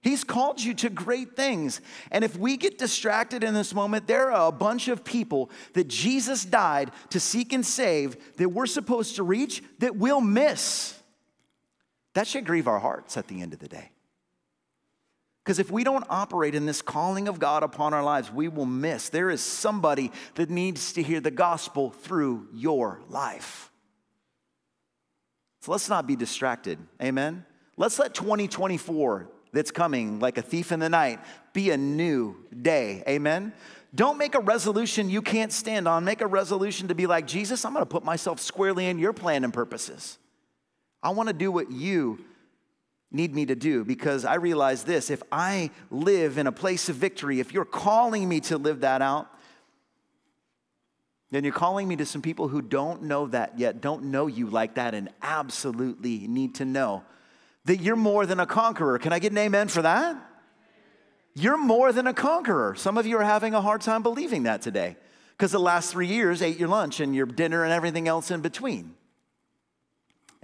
He's 0.02 0.22
called 0.22 0.62
you 0.62 0.72
to 0.74 0.88
great 0.88 1.34
things. 1.34 1.80
And 2.12 2.22
if 2.22 2.38
we 2.38 2.56
get 2.56 2.78
distracted 2.78 3.42
in 3.42 3.54
this 3.54 3.74
moment, 3.74 4.06
there 4.06 4.30
are 4.30 4.46
a 4.46 4.52
bunch 4.52 4.86
of 4.86 5.02
people 5.02 5.50
that 5.72 5.88
Jesus 5.88 6.44
died 6.44 6.92
to 7.10 7.18
seek 7.18 7.52
and 7.52 7.66
save 7.66 8.36
that 8.36 8.50
we're 8.50 8.66
supposed 8.66 9.16
to 9.16 9.24
reach 9.24 9.64
that 9.80 9.96
we'll 9.96 10.20
miss. 10.20 10.96
That 12.16 12.26
should 12.26 12.46
grieve 12.46 12.66
our 12.66 12.78
hearts 12.78 13.18
at 13.18 13.28
the 13.28 13.42
end 13.42 13.52
of 13.52 13.58
the 13.58 13.68
day. 13.68 13.90
Because 15.44 15.58
if 15.58 15.70
we 15.70 15.84
don't 15.84 16.04
operate 16.08 16.54
in 16.54 16.64
this 16.64 16.80
calling 16.80 17.28
of 17.28 17.38
God 17.38 17.62
upon 17.62 17.92
our 17.92 18.02
lives, 18.02 18.32
we 18.32 18.48
will 18.48 18.64
miss. 18.64 19.10
There 19.10 19.28
is 19.28 19.42
somebody 19.42 20.10
that 20.36 20.48
needs 20.48 20.94
to 20.94 21.02
hear 21.02 21.20
the 21.20 21.30
gospel 21.30 21.90
through 21.90 22.48
your 22.54 23.02
life. 23.10 23.70
So 25.60 25.72
let's 25.72 25.90
not 25.90 26.06
be 26.06 26.16
distracted. 26.16 26.78
Amen. 27.02 27.44
Let's 27.76 27.98
let 27.98 28.14
2024 28.14 29.28
that's 29.52 29.70
coming 29.70 30.18
like 30.18 30.38
a 30.38 30.42
thief 30.42 30.72
in 30.72 30.80
the 30.80 30.88
night 30.88 31.20
be 31.52 31.70
a 31.70 31.76
new 31.76 32.34
day. 32.62 33.04
Amen. 33.06 33.52
Don't 33.94 34.16
make 34.16 34.34
a 34.34 34.40
resolution 34.40 35.10
you 35.10 35.20
can't 35.20 35.52
stand 35.52 35.86
on. 35.86 36.02
Make 36.06 36.22
a 36.22 36.26
resolution 36.26 36.88
to 36.88 36.94
be 36.94 37.06
like, 37.06 37.26
Jesus, 37.26 37.62
I'm 37.66 37.74
going 37.74 37.82
to 37.82 37.86
put 37.86 38.04
myself 38.04 38.40
squarely 38.40 38.86
in 38.86 38.98
your 38.98 39.12
plan 39.12 39.44
and 39.44 39.52
purposes. 39.52 40.16
I 41.02 41.10
want 41.10 41.28
to 41.28 41.32
do 41.32 41.50
what 41.52 41.70
you 41.70 42.24
need 43.10 43.34
me 43.34 43.46
to 43.46 43.54
do 43.54 43.84
because 43.84 44.24
I 44.24 44.34
realize 44.34 44.84
this 44.84 45.10
if 45.10 45.22
I 45.30 45.70
live 45.90 46.38
in 46.38 46.46
a 46.46 46.52
place 46.52 46.88
of 46.88 46.96
victory, 46.96 47.40
if 47.40 47.52
you're 47.52 47.64
calling 47.64 48.28
me 48.28 48.40
to 48.40 48.58
live 48.58 48.80
that 48.80 49.02
out, 49.02 49.30
then 51.30 51.44
you're 51.44 51.52
calling 51.52 51.88
me 51.88 51.96
to 51.96 52.06
some 52.06 52.22
people 52.22 52.48
who 52.48 52.62
don't 52.62 53.02
know 53.02 53.26
that 53.28 53.58
yet, 53.58 53.80
don't 53.80 54.04
know 54.04 54.26
you 54.26 54.46
like 54.46 54.74
that, 54.76 54.94
and 54.94 55.08
absolutely 55.22 56.26
need 56.28 56.54
to 56.56 56.64
know 56.64 57.02
that 57.64 57.78
you're 57.78 57.96
more 57.96 58.26
than 58.26 58.38
a 58.38 58.46
conqueror. 58.46 58.98
Can 58.98 59.12
I 59.12 59.18
get 59.18 59.32
an 59.32 59.38
amen 59.38 59.68
for 59.68 59.82
that? 59.82 60.16
You're 61.34 61.58
more 61.58 61.92
than 61.92 62.06
a 62.06 62.14
conqueror. 62.14 62.74
Some 62.76 62.96
of 62.96 63.06
you 63.06 63.18
are 63.18 63.24
having 63.24 63.54
a 63.54 63.60
hard 63.60 63.80
time 63.82 64.02
believing 64.02 64.44
that 64.44 64.62
today 64.62 64.96
because 65.36 65.52
the 65.52 65.58
last 65.58 65.90
three 65.90 66.06
years 66.06 66.40
ate 66.40 66.58
your 66.58 66.68
lunch 66.68 67.00
and 67.00 67.14
your 67.14 67.26
dinner 67.26 67.62
and 67.62 67.72
everything 67.72 68.08
else 68.08 68.30
in 68.30 68.40
between. 68.40 68.94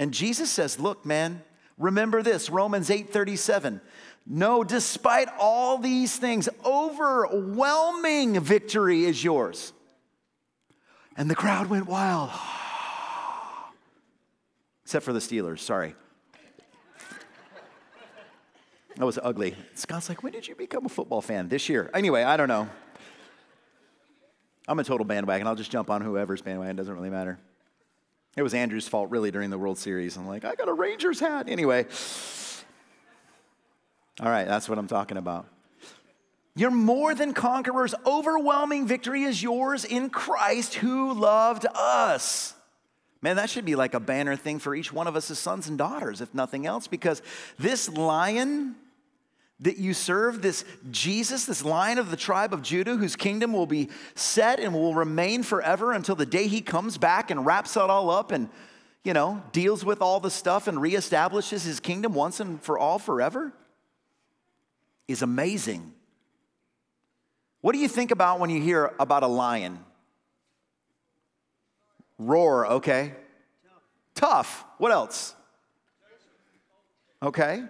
And 0.02 0.12
Jesus 0.12 0.50
says, 0.50 0.80
Look, 0.80 1.06
man, 1.06 1.44
remember 1.78 2.24
this 2.24 2.50
Romans 2.50 2.90
8 2.90 3.12
37. 3.12 3.80
No, 4.26 4.64
despite 4.64 5.28
all 5.38 5.78
these 5.78 6.16
things, 6.16 6.48
overwhelming 6.64 8.40
victory 8.40 9.04
is 9.04 9.22
yours. 9.22 9.72
And 11.16 11.30
the 11.30 11.36
crowd 11.36 11.68
went 11.68 11.86
wild. 11.86 12.30
Except 14.82 15.04
for 15.04 15.12
the 15.12 15.20
Steelers, 15.20 15.60
sorry. 15.60 15.94
That 18.96 19.06
was 19.06 19.20
ugly. 19.22 19.54
Scott's 19.74 20.08
like, 20.08 20.24
when 20.24 20.32
did 20.32 20.48
you 20.48 20.56
become 20.56 20.84
a 20.84 20.88
football 20.88 21.20
fan? 21.20 21.48
This 21.48 21.68
year. 21.68 21.88
Anyway, 21.94 22.24
I 22.24 22.36
don't 22.36 22.48
know. 22.48 22.68
I'm 24.66 24.80
a 24.80 24.84
total 24.84 25.06
bandwagon. 25.06 25.46
I'll 25.46 25.54
just 25.54 25.70
jump 25.70 25.90
on 25.90 26.02
whoever's 26.02 26.42
bandwagon. 26.42 26.74
It 26.74 26.78
doesn't 26.78 26.94
really 26.94 27.08
matter. 27.08 27.38
It 28.36 28.42
was 28.42 28.54
Andrew's 28.54 28.88
fault, 28.88 29.10
really, 29.10 29.30
during 29.30 29.50
the 29.50 29.58
World 29.58 29.78
Series. 29.78 30.16
I'm 30.16 30.26
like, 30.26 30.44
I 30.44 30.54
got 30.54 30.68
a 30.68 30.72
Rangers 30.72 31.20
hat. 31.20 31.48
Anyway. 31.48 31.86
All 34.20 34.28
right, 34.30 34.46
that's 34.46 34.68
what 34.68 34.78
I'm 34.78 34.86
talking 34.86 35.16
about. 35.16 35.46
You're 36.54 36.70
more 36.70 37.14
than 37.14 37.32
conquerors. 37.32 37.94
Overwhelming 38.04 38.86
victory 38.86 39.22
is 39.22 39.42
yours 39.42 39.84
in 39.84 40.10
Christ 40.10 40.74
who 40.74 41.14
loved 41.14 41.66
us. 41.74 42.54
Man, 43.22 43.36
that 43.36 43.48
should 43.48 43.64
be 43.64 43.76
like 43.76 43.94
a 43.94 44.00
banner 44.00 44.36
thing 44.36 44.58
for 44.58 44.74
each 44.74 44.92
one 44.92 45.06
of 45.06 45.16
us 45.16 45.30
as 45.30 45.38
sons 45.38 45.68
and 45.68 45.78
daughters, 45.78 46.20
if 46.20 46.34
nothing 46.34 46.66
else, 46.66 46.88
because 46.88 47.22
this 47.58 47.88
lion 47.88 48.74
that 49.62 49.78
you 49.78 49.94
serve, 49.94 50.42
this 50.42 50.64
Jesus, 50.90 51.46
this 51.46 51.64
lion 51.64 51.98
of 51.98 52.10
the 52.10 52.16
tribe 52.16 52.52
of 52.52 52.62
Judah, 52.62 52.96
whose 52.96 53.16
kingdom 53.16 53.52
will 53.52 53.66
be 53.66 53.88
set 54.14 54.60
and 54.60 54.74
will 54.74 54.94
remain 54.94 55.42
forever 55.42 55.92
until 55.92 56.16
the 56.16 56.26
day 56.26 56.48
he 56.48 56.60
comes 56.60 56.98
back 56.98 57.30
and 57.30 57.46
wraps 57.46 57.76
it 57.76 57.82
all 57.82 58.10
up 58.10 58.32
and, 58.32 58.48
you 59.04 59.12
know, 59.12 59.42
deals 59.52 59.84
with 59.84 60.02
all 60.02 60.20
the 60.20 60.30
stuff 60.30 60.66
and 60.66 60.78
reestablishes 60.78 61.64
his 61.64 61.80
kingdom 61.80 62.12
once 62.12 62.40
and 62.40 62.60
for 62.60 62.76
all 62.78 62.98
forever, 62.98 63.52
is 65.06 65.22
amazing. 65.22 65.92
What 67.60 67.72
do 67.72 67.78
you 67.78 67.88
think 67.88 68.10
about 68.10 68.40
when 68.40 68.50
you 68.50 68.60
hear 68.60 68.92
about 68.98 69.22
a 69.22 69.28
lion? 69.28 69.78
Roar, 72.18 72.66
okay. 72.66 73.14
Tough. 74.16 74.64
What 74.78 74.90
else? 74.90 75.36
Okay. 77.22 77.62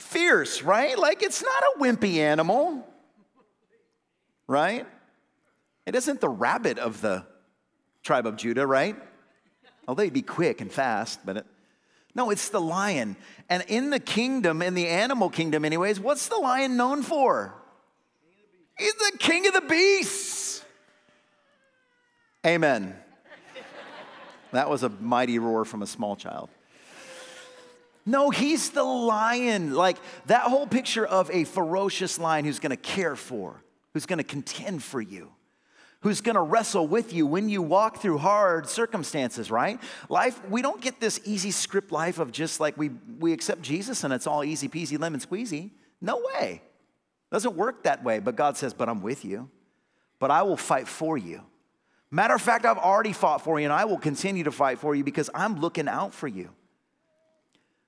Fierce, 0.00 0.62
right? 0.62 0.98
Like 0.98 1.22
it's 1.22 1.42
not 1.42 1.62
a 1.62 1.80
wimpy 1.80 2.16
animal, 2.16 2.86
right? 4.46 4.86
It 5.86 5.94
isn't 5.94 6.20
the 6.20 6.28
rabbit 6.28 6.78
of 6.78 7.00
the 7.00 7.24
tribe 8.02 8.26
of 8.26 8.36
Judah, 8.36 8.66
right? 8.66 8.96
Although 9.86 10.04
he'd 10.04 10.12
be 10.12 10.22
quick 10.22 10.60
and 10.60 10.72
fast, 10.72 11.20
but 11.24 11.38
it, 11.38 11.46
no, 12.14 12.30
it's 12.30 12.48
the 12.48 12.60
lion. 12.60 13.16
And 13.48 13.62
in 13.68 13.90
the 13.90 14.00
kingdom, 14.00 14.62
in 14.62 14.74
the 14.74 14.88
animal 14.88 15.30
kingdom, 15.30 15.64
anyways, 15.64 16.00
what's 16.00 16.28
the 16.28 16.36
lion 16.36 16.76
known 16.76 17.02
for? 17.02 17.54
He's 18.78 18.94
the 18.94 19.18
king 19.18 19.46
of 19.46 19.52
the 19.52 19.60
beasts. 19.60 20.64
Amen. 22.46 22.96
That 24.52 24.70
was 24.70 24.82
a 24.82 24.88
mighty 24.88 25.38
roar 25.38 25.64
from 25.64 25.82
a 25.82 25.86
small 25.86 26.16
child. 26.16 26.48
No, 28.06 28.30
he's 28.30 28.70
the 28.70 28.82
lion. 28.82 29.74
Like 29.74 29.98
that 30.26 30.42
whole 30.42 30.66
picture 30.66 31.06
of 31.06 31.30
a 31.30 31.44
ferocious 31.44 32.18
lion 32.18 32.44
who's 32.44 32.58
gonna 32.58 32.76
care 32.76 33.16
for, 33.16 33.62
who's 33.92 34.06
gonna 34.06 34.24
contend 34.24 34.82
for 34.82 35.00
you, 35.00 35.30
who's 36.00 36.20
gonna 36.20 36.42
wrestle 36.42 36.86
with 36.86 37.12
you 37.12 37.26
when 37.26 37.48
you 37.48 37.62
walk 37.62 37.98
through 37.98 38.18
hard 38.18 38.68
circumstances, 38.68 39.50
right? 39.50 39.78
Life, 40.08 40.40
we 40.48 40.62
don't 40.62 40.80
get 40.80 41.00
this 41.00 41.20
easy 41.24 41.50
script 41.50 41.92
life 41.92 42.18
of 42.18 42.32
just 42.32 42.58
like 42.58 42.76
we, 42.76 42.90
we 43.18 43.32
accept 43.32 43.62
Jesus 43.62 44.02
and 44.04 44.12
it's 44.12 44.26
all 44.26 44.42
easy 44.44 44.68
peasy 44.68 44.98
lemon 44.98 45.20
squeezy. 45.20 45.70
No 46.00 46.22
way. 46.34 46.62
Doesn't 47.30 47.54
work 47.54 47.84
that 47.84 48.02
way, 48.02 48.18
but 48.18 48.34
God 48.34 48.56
says, 48.56 48.74
But 48.74 48.88
I'm 48.88 49.02
with 49.02 49.24
you, 49.24 49.48
but 50.18 50.30
I 50.30 50.42
will 50.42 50.56
fight 50.56 50.88
for 50.88 51.16
you. 51.16 51.42
Matter 52.10 52.34
of 52.34 52.42
fact, 52.42 52.64
I've 52.64 52.78
already 52.78 53.12
fought 53.12 53.44
for 53.44 53.60
you 53.60 53.64
and 53.66 53.72
I 53.72 53.84
will 53.84 53.98
continue 53.98 54.42
to 54.44 54.50
fight 54.50 54.80
for 54.80 54.94
you 54.96 55.04
because 55.04 55.30
I'm 55.32 55.60
looking 55.60 55.86
out 55.86 56.12
for 56.12 56.26
you. 56.26 56.50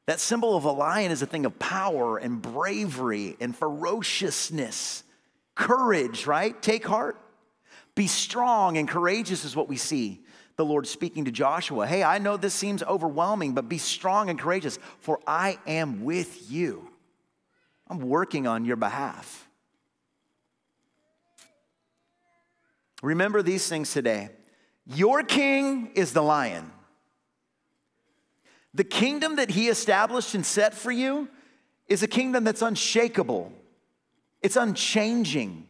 That 0.06 0.20
symbol 0.20 0.56
of 0.56 0.64
a 0.64 0.72
lion 0.72 1.12
is 1.12 1.22
a 1.22 1.26
thing 1.26 1.46
of 1.46 1.58
power 1.58 2.18
and 2.18 2.42
bravery 2.42 3.36
and 3.40 3.56
ferociousness, 3.56 5.04
courage, 5.54 6.26
right? 6.26 6.60
Take 6.60 6.86
heart. 6.86 7.18
Be 7.94 8.06
strong 8.06 8.78
and 8.78 8.88
courageous 8.88 9.44
is 9.44 9.54
what 9.54 9.68
we 9.68 9.76
see 9.76 10.22
the 10.56 10.64
Lord 10.64 10.86
speaking 10.86 11.24
to 11.24 11.30
Joshua. 11.30 11.86
Hey, 11.86 12.02
I 12.02 12.18
know 12.18 12.36
this 12.36 12.54
seems 12.54 12.82
overwhelming, 12.82 13.54
but 13.54 13.68
be 13.68 13.78
strong 13.78 14.30
and 14.30 14.38
courageous, 14.38 14.78
for 15.00 15.18
I 15.26 15.58
am 15.66 16.04
with 16.04 16.50
you. 16.50 16.88
I'm 17.88 18.00
working 18.00 18.46
on 18.46 18.64
your 18.64 18.76
behalf. 18.76 19.48
Remember 23.02 23.42
these 23.42 23.68
things 23.68 23.92
today. 23.92 24.30
Your 24.86 25.22
king 25.22 25.90
is 25.94 26.12
the 26.12 26.22
lion. 26.22 26.70
The 28.74 28.84
kingdom 28.84 29.36
that 29.36 29.50
he 29.50 29.68
established 29.68 30.34
and 30.34 30.44
set 30.44 30.74
for 30.74 30.90
you 30.90 31.28
is 31.88 32.02
a 32.02 32.08
kingdom 32.08 32.44
that's 32.44 32.62
unshakable, 32.62 33.52
it's 34.40 34.56
unchanging. 34.56 35.68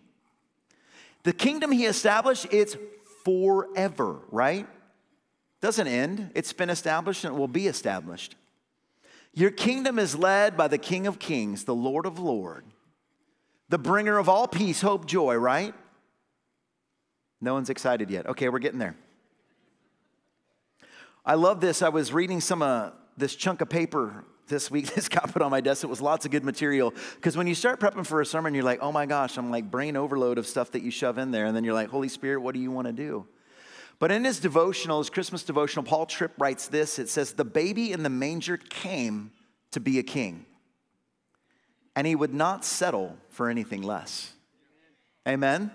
The 1.25 1.33
kingdom 1.33 1.71
he 1.71 1.85
established, 1.87 2.47
it's 2.51 2.77
forever, 3.25 4.19
right? 4.31 4.67
Doesn't 5.61 5.87
end. 5.87 6.33
It's 6.35 6.53
been 6.53 6.71
established 6.71 7.25
and 7.25 7.35
it 7.35 7.39
will 7.39 7.47
be 7.47 7.69
established. 7.69 8.35
Your 9.33 9.53
kingdom 9.53 9.99
is 9.99 10.17
led 10.17 10.57
by 10.57 10.67
the 10.69 10.79
King 10.79 11.07
of 11.07 11.19
Kings, 11.19 11.65
the 11.65 11.75
Lord 11.75 12.07
of 12.07 12.19
Lords, 12.19 12.67
the 13.69 13.79
bringer 13.79 14.19
of 14.19 14.29
all 14.29 14.49
peace, 14.49 14.81
hope, 14.83 15.07
joy, 15.07 15.37
right? 15.37 15.75
No 17.41 17.55
one's 17.55 17.71
excited 17.71 18.11
yet. 18.11 18.27
Okay, 18.27 18.49
we're 18.49 18.59
getting 18.59 18.79
there. 18.79 18.97
I 21.25 21.35
love 21.35 21.61
this. 21.61 21.83
I 21.83 21.89
was 21.89 22.13
reading 22.13 22.41
some 22.41 22.63
uh, 22.63 22.91
this 23.17 23.37
chunk 23.37 23.61
of 23.61 23.69
paper 23.69 24.25
this 24.49 24.71
week 24.71 24.87
this 24.95 25.09
got 25.09 25.33
put 25.33 25.43
on 25.43 25.51
my 25.51 25.61
desk. 25.61 25.85
It 25.85 25.89
was 25.89 26.01
lots 26.01 26.25
of 26.25 26.31
good 26.31 26.45
material. 26.45 26.93
Because 27.15 27.37
when 27.37 27.47
you 27.47 27.55
start 27.55 27.81
prepping 27.81 28.07
for 28.07 28.21
a 28.21 28.27
sermon, 28.27 28.55
you're 28.55 28.65
like, 28.65 28.81
oh 28.83 28.93
my 28.93 29.07
gosh, 29.07 29.37
I'm 29.37 29.51
like 29.51 29.71
brain 29.71 29.97
overload 29.97 30.39
of 30.39 30.47
stuff 30.47 30.73
that 30.73 30.83
you 30.83 30.91
shove 30.91 31.19
in 31.19 31.31
there. 31.31 31.47
And 31.47 31.57
then 31.57 31.65
you're 31.65 31.75
like, 31.75 31.89
Holy 31.89 32.09
Spirit, 32.09 32.41
what 32.41 32.55
do 32.55 32.61
you 32.61 32.71
want 32.71 32.87
to 32.89 32.93
do? 32.93 33.27
But 33.99 34.11
in 34.11 34.25
his 34.25 34.41
devotional, 34.41 34.99
his 34.99 35.11
Christmas 35.11 35.45
devotional, 35.45 35.85
Paul 35.85 36.07
Tripp 36.07 36.33
writes 36.39 36.67
this 36.67 36.99
it 36.99 37.09
says, 37.09 37.35
The 37.35 37.45
baby 37.45 37.93
in 37.93 38.03
the 38.03 38.11
manger 38.11 38.57
came 38.57 39.31
to 39.71 39.81
be 39.81 40.01
a 40.01 40.03
king, 40.03 40.45
and 41.95 42.07
he 42.07 42.17
would 42.17 42.35
not 42.35 42.65
settle 42.65 43.17
for 43.29 43.49
anything 43.49 43.81
less. 43.83 44.33
Amen? 45.27 45.71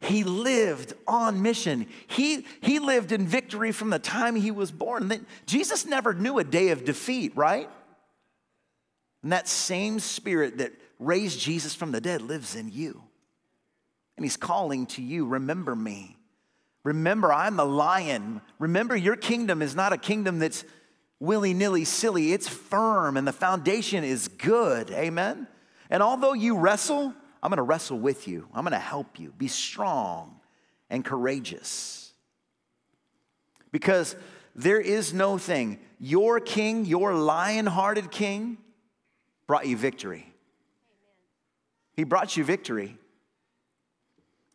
He 0.00 0.24
lived 0.24 0.92
on 1.06 1.42
mission. 1.42 1.86
He, 2.06 2.46
he 2.60 2.78
lived 2.78 3.12
in 3.12 3.26
victory 3.26 3.72
from 3.72 3.90
the 3.90 3.98
time 3.98 4.36
he 4.36 4.50
was 4.50 4.70
born. 4.70 5.26
Jesus 5.46 5.86
never 5.86 6.12
knew 6.12 6.38
a 6.38 6.44
day 6.44 6.68
of 6.68 6.84
defeat, 6.84 7.32
right? 7.34 7.68
And 9.22 9.32
that 9.32 9.48
same 9.48 9.98
spirit 9.98 10.58
that 10.58 10.72
raised 10.98 11.40
Jesus 11.40 11.74
from 11.74 11.92
the 11.92 12.00
dead 12.00 12.22
lives 12.22 12.54
in 12.54 12.70
you. 12.70 13.02
And 14.16 14.24
he's 14.24 14.36
calling 14.36 14.86
to 14.86 15.02
you, 15.02 15.26
remember 15.26 15.74
me. 15.74 16.16
Remember, 16.84 17.32
I'm 17.32 17.56
the 17.56 17.66
lion. 17.66 18.40
Remember, 18.58 18.94
your 18.94 19.16
kingdom 19.16 19.60
is 19.60 19.74
not 19.74 19.92
a 19.92 19.98
kingdom 19.98 20.38
that's 20.38 20.64
willy 21.18 21.54
nilly 21.54 21.84
silly, 21.84 22.32
it's 22.32 22.46
firm 22.46 23.16
and 23.16 23.26
the 23.26 23.32
foundation 23.32 24.04
is 24.04 24.28
good. 24.28 24.90
Amen? 24.90 25.46
And 25.88 26.02
although 26.02 26.34
you 26.34 26.56
wrestle, 26.58 27.14
I'm 27.46 27.50
gonna 27.50 27.62
wrestle 27.62 28.00
with 28.00 28.26
you, 28.26 28.48
I'm 28.52 28.64
gonna 28.64 28.76
help 28.80 29.20
you. 29.20 29.32
Be 29.38 29.46
strong 29.46 30.40
and 30.90 31.04
courageous. 31.04 32.12
Because 33.70 34.16
there 34.56 34.80
is 34.80 35.14
no 35.14 35.38
thing. 35.38 35.78
Your 36.00 36.40
king, 36.40 36.86
your 36.86 37.14
lion 37.14 37.66
hearted 37.66 38.10
king, 38.10 38.58
brought 39.46 39.68
you 39.68 39.76
victory. 39.76 40.34
He 41.92 42.02
brought 42.02 42.36
you 42.36 42.42
victory. 42.42 42.98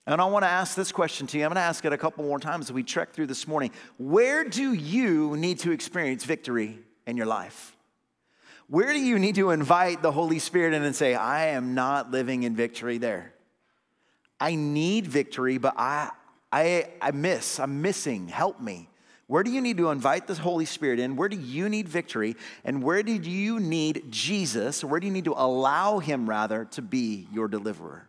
And 0.06 0.20
I 0.20 0.26
want 0.26 0.44
to 0.44 0.50
ask 0.50 0.76
this 0.76 0.92
question 0.92 1.28
to 1.28 1.38
you. 1.38 1.46
I'm 1.46 1.52
going 1.52 1.56
to 1.56 1.62
ask 1.62 1.86
it 1.86 1.94
a 1.94 1.98
couple 1.98 2.26
more 2.26 2.40
times 2.40 2.66
as 2.66 2.74
we 2.74 2.84
trek 2.84 3.14
through 3.14 3.28
this 3.28 3.48
morning. 3.48 3.72
Where 3.98 4.44
do 4.44 4.74
you 4.74 5.38
need 5.38 5.60
to 5.60 5.72
experience 5.72 6.26
victory 6.26 6.80
in 7.08 7.16
your 7.16 7.28
life? 7.28 7.78
Where 8.72 8.94
do 8.94 9.00
you 9.00 9.20
need 9.20 9.36
to 9.36 9.52
invite 9.52 10.02
the 10.02 10.14
Holy 10.14 10.40
Spirit 10.40 10.74
in 10.74 10.84
and 10.84 10.96
say, 10.96 11.14
I 11.14 11.48
am 11.48 11.76
not 11.76 12.10
living 12.10 12.44
in 12.44 12.56
victory 12.56 12.98
there? 12.98 13.34
I 14.40 14.56
need 14.56 15.08
victory, 15.08 15.58
but 15.58 15.74
I, 15.78 16.12
I, 16.54 16.88
I 17.02 17.12
miss, 17.12 17.60
I'm 17.60 17.82
missing. 17.82 18.30
Help 18.30 18.62
me. 18.62 18.88
Where 19.28 19.44
do 19.44 19.52
you 19.52 19.60
need 19.60 19.76
to 19.76 19.90
invite 19.90 20.26
the 20.28 20.36
Holy 20.36 20.64
Spirit 20.64 21.00
in? 21.00 21.18
Where 21.18 21.28
do 21.28 21.36
you 21.36 21.68
need 21.68 21.90
victory? 21.90 22.38
And 22.64 22.82
where 22.82 23.04
do 23.04 23.12
you 23.12 23.60
need 23.60 24.06
Jesus? 24.10 24.86
Where 24.86 25.02
do 25.02 25.06
you 25.06 25.12
need 25.12 25.26
to 25.26 25.34
allow 25.36 26.00
Him, 26.00 26.30
rather, 26.30 26.64
to 26.72 26.82
be 26.82 27.28
your 27.34 27.50
deliverer? 27.50 28.08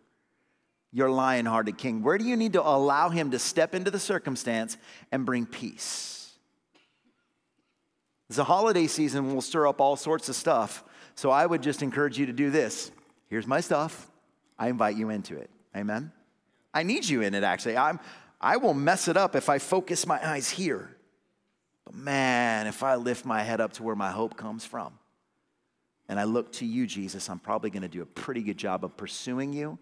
your 0.93 1.11
lion 1.11 1.47
hearted 1.47 1.79
king? 1.79 2.03
Where 2.03 2.19
do 2.19 2.25
you 2.25 2.37
need 2.37 2.53
to 2.53 2.63
allow 2.63 3.09
him 3.09 3.31
to 3.31 3.39
step 3.39 3.75
into 3.75 3.91
the 3.91 3.99
circumstance 3.99 4.77
and 5.11 5.25
bring 5.25 5.47
peace? 5.47 6.22
It's 8.33 8.39
a 8.39 8.45
holiday 8.45 8.87
season, 8.87 9.31
we'll 9.31 9.43
stir 9.43 9.67
up 9.67 9.79
all 9.79 9.95
sorts 9.95 10.31
of 10.31 10.35
stuff. 10.35 10.85
So 11.17 11.31
I 11.31 11.45
would 11.45 11.63
just 11.63 11.83
encourage 11.83 12.19
you 12.19 12.25
to 12.25 12.33
do 12.33 12.49
this. 12.49 12.91
Here's 13.29 13.47
my 13.47 13.61
stuff. 13.61 14.11
I 14.59 14.71
invite 14.71 14.97
you 14.97 15.11
into 15.11 15.37
it. 15.37 15.51
Amen. 15.77 16.11
I 16.73 16.83
need 16.83 17.07
you 17.07 17.21
in 17.21 17.35
it, 17.35 17.45
actually. 17.45 17.77
I'm, 17.77 18.01
I 18.41 18.57
will 18.57 18.73
mess 18.73 19.07
it 19.07 19.19
up 19.19 19.37
if 19.37 19.51
I 19.51 19.59
focus 19.59 20.07
my 20.07 20.19
eyes 20.27 20.49
here. 20.49 20.97
But 21.85 21.95
man, 21.95 22.67
if 22.67 22.83
I 22.83 22.95
lift 22.95 23.27
my 23.27 23.43
head 23.43 23.61
up 23.61 23.75
to 23.75 23.83
where 23.83 23.97
my 23.97 24.11
hope 24.11 24.35
comes 24.35 24.65
from 24.65 24.95
and 26.09 26.19
I 26.19 26.25
look 26.25 26.53
to 26.53 26.65
you, 26.65 26.87
Jesus, 26.87 27.29
I'm 27.29 27.39
probably 27.39 27.69
going 27.69 27.83
to 27.83 27.89
do 27.89 28.01
a 28.01 28.07
pretty 28.07 28.43
good 28.43 28.57
job 28.57 28.83
of 28.83 28.97
pursuing 28.97 29.53
you 29.53 29.79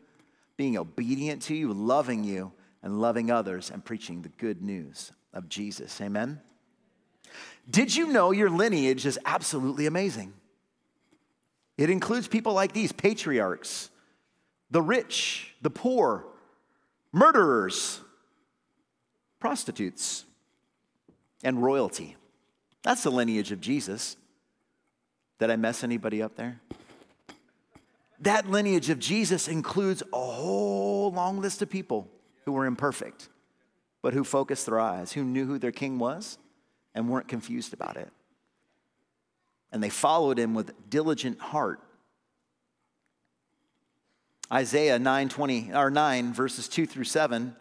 being 0.56 0.76
obedient 0.76 1.42
to 1.42 1.54
you, 1.54 1.72
loving 1.72 2.24
you, 2.24 2.50
and 2.82 3.00
loving 3.00 3.30
others, 3.30 3.70
and 3.70 3.84
preaching 3.84 4.22
the 4.22 4.28
good 4.28 4.60
news 4.60 5.12
of 5.32 5.48
Jesus. 5.48 6.00
Amen? 6.00 6.40
Did 7.68 7.94
you 7.94 8.08
know 8.08 8.30
your 8.30 8.50
lineage 8.50 9.06
is 9.06 9.18
absolutely 9.24 9.86
amazing? 9.86 10.32
It 11.76 11.90
includes 11.90 12.28
people 12.28 12.52
like 12.52 12.72
these 12.72 12.92
patriarchs, 12.92 13.90
the 14.70 14.82
rich, 14.82 15.54
the 15.62 15.70
poor, 15.70 16.26
murderers, 17.12 18.00
prostitutes, 19.38 20.24
and 21.42 21.62
royalty. 21.62 22.16
That's 22.82 23.02
the 23.02 23.10
lineage 23.10 23.52
of 23.52 23.60
Jesus. 23.60 24.16
Did 25.38 25.50
I 25.50 25.56
mess 25.56 25.82
anybody 25.82 26.22
up 26.22 26.36
there? 26.36 26.60
that 28.20 28.48
lineage 28.48 28.90
of 28.90 28.98
Jesus 28.98 29.48
includes 29.48 30.02
a 30.12 30.18
whole 30.18 31.10
long 31.12 31.40
list 31.40 31.62
of 31.62 31.70
people 31.70 32.08
who 32.44 32.52
were 32.52 32.66
imperfect, 32.66 33.28
but 34.02 34.12
who 34.12 34.24
focused 34.24 34.66
their 34.66 34.78
eyes, 34.78 35.12
who 35.12 35.24
knew 35.24 35.46
who 35.46 35.58
their 35.58 35.72
king 35.72 35.98
was 35.98 36.38
and 36.94 37.08
weren't 37.08 37.28
confused 37.28 37.72
about 37.72 37.96
it. 37.96 38.10
And 39.72 39.82
they 39.82 39.90
followed 39.90 40.38
him 40.38 40.54
with 40.54 40.90
diligent 40.90 41.38
heart. 41.38 41.80
Isaiah 44.52 44.98
9, 44.98 45.28
20, 45.28 45.72
or 45.74 45.90
9 45.90 46.32
verses 46.32 46.68
2 46.68 46.86
through 46.86 47.04
7 47.04 47.54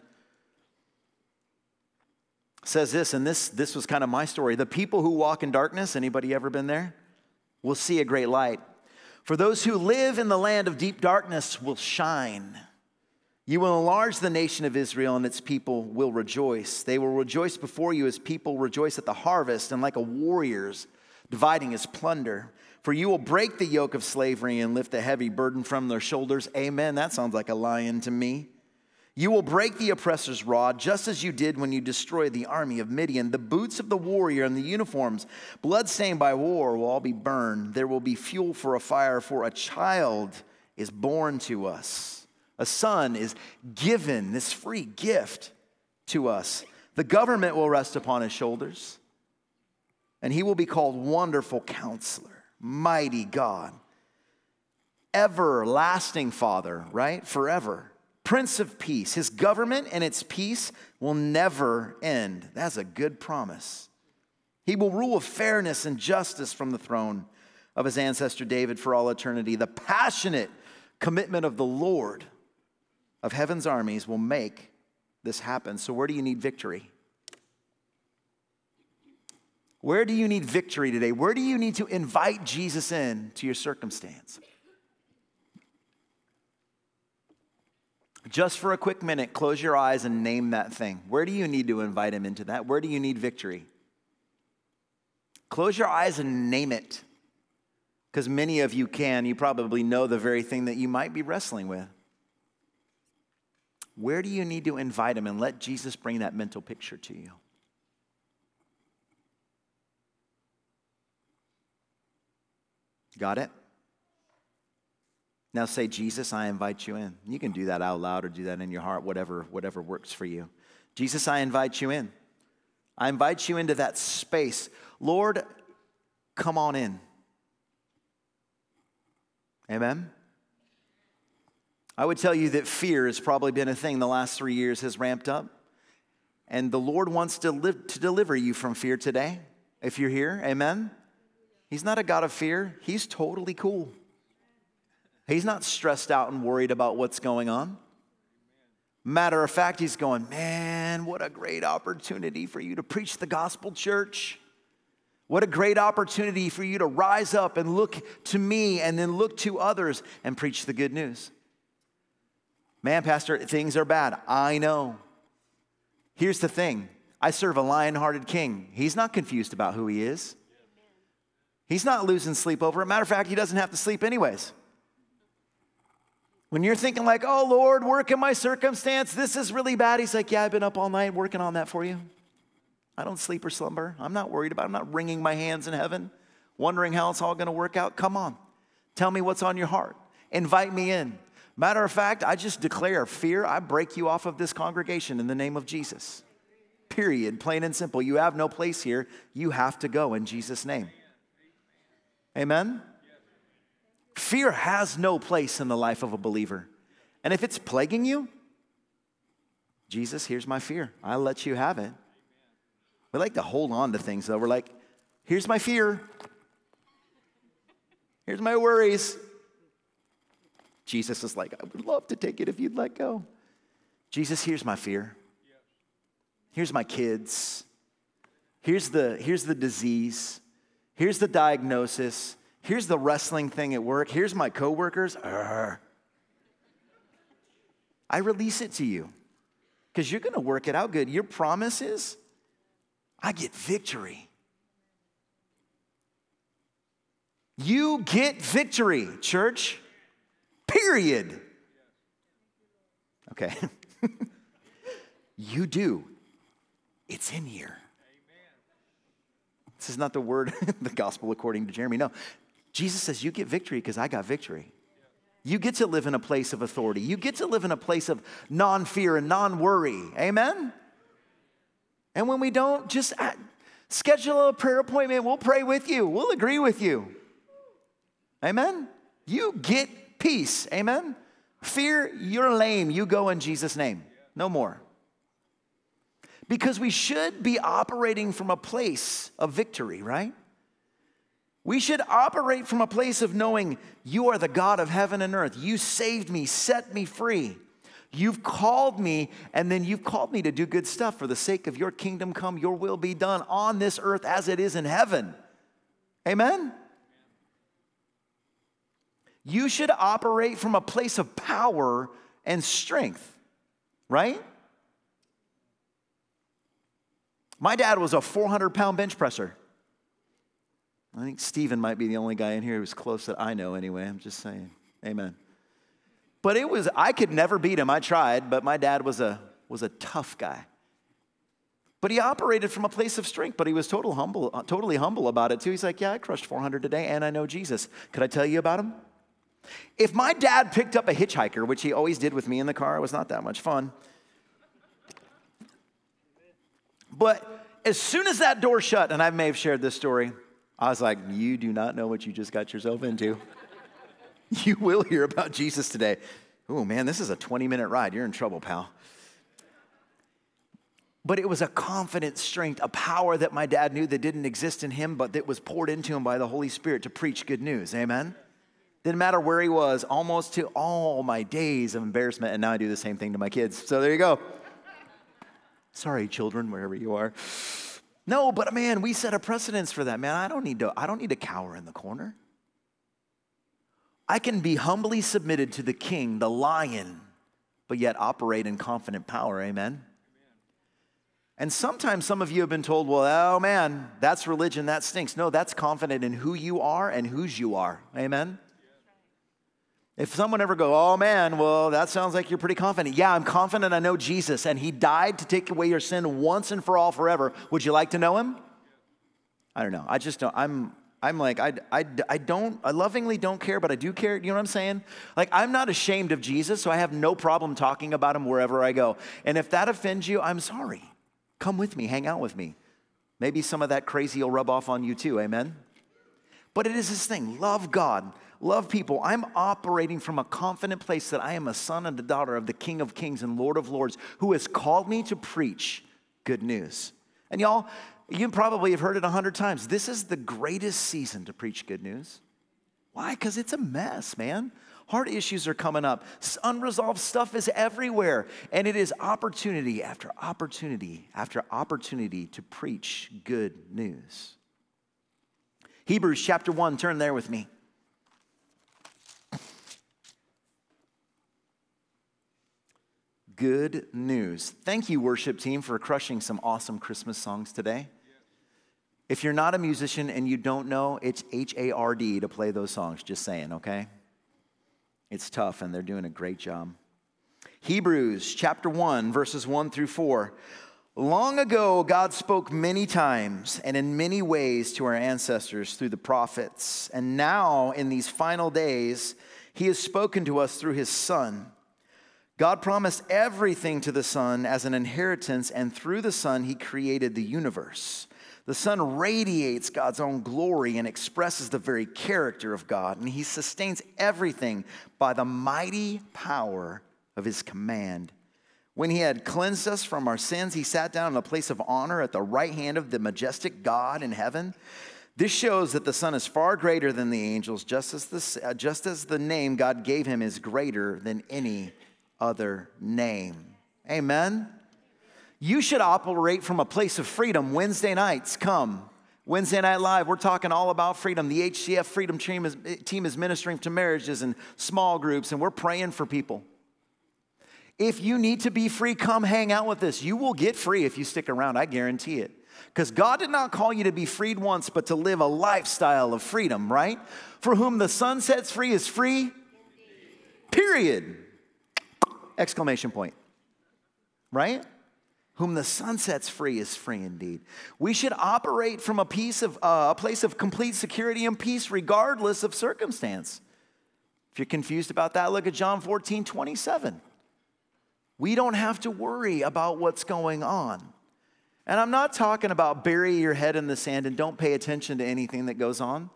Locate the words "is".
40.76-40.92, 43.16-43.34, 170.02-170.36, 179.36-179.52, 221.22-221.36, 241.82-242.16, 259.90-259.98, 304.58-304.74, 357.20-357.30, 426.94-427.08, 440.08-440.24, 447.56-447.68, 448.94-449.12, 516.34-516.46, 520.42-520.58, 532.64-532.76, 533.26-533.36, 548.92-549.08, 556.78-556.94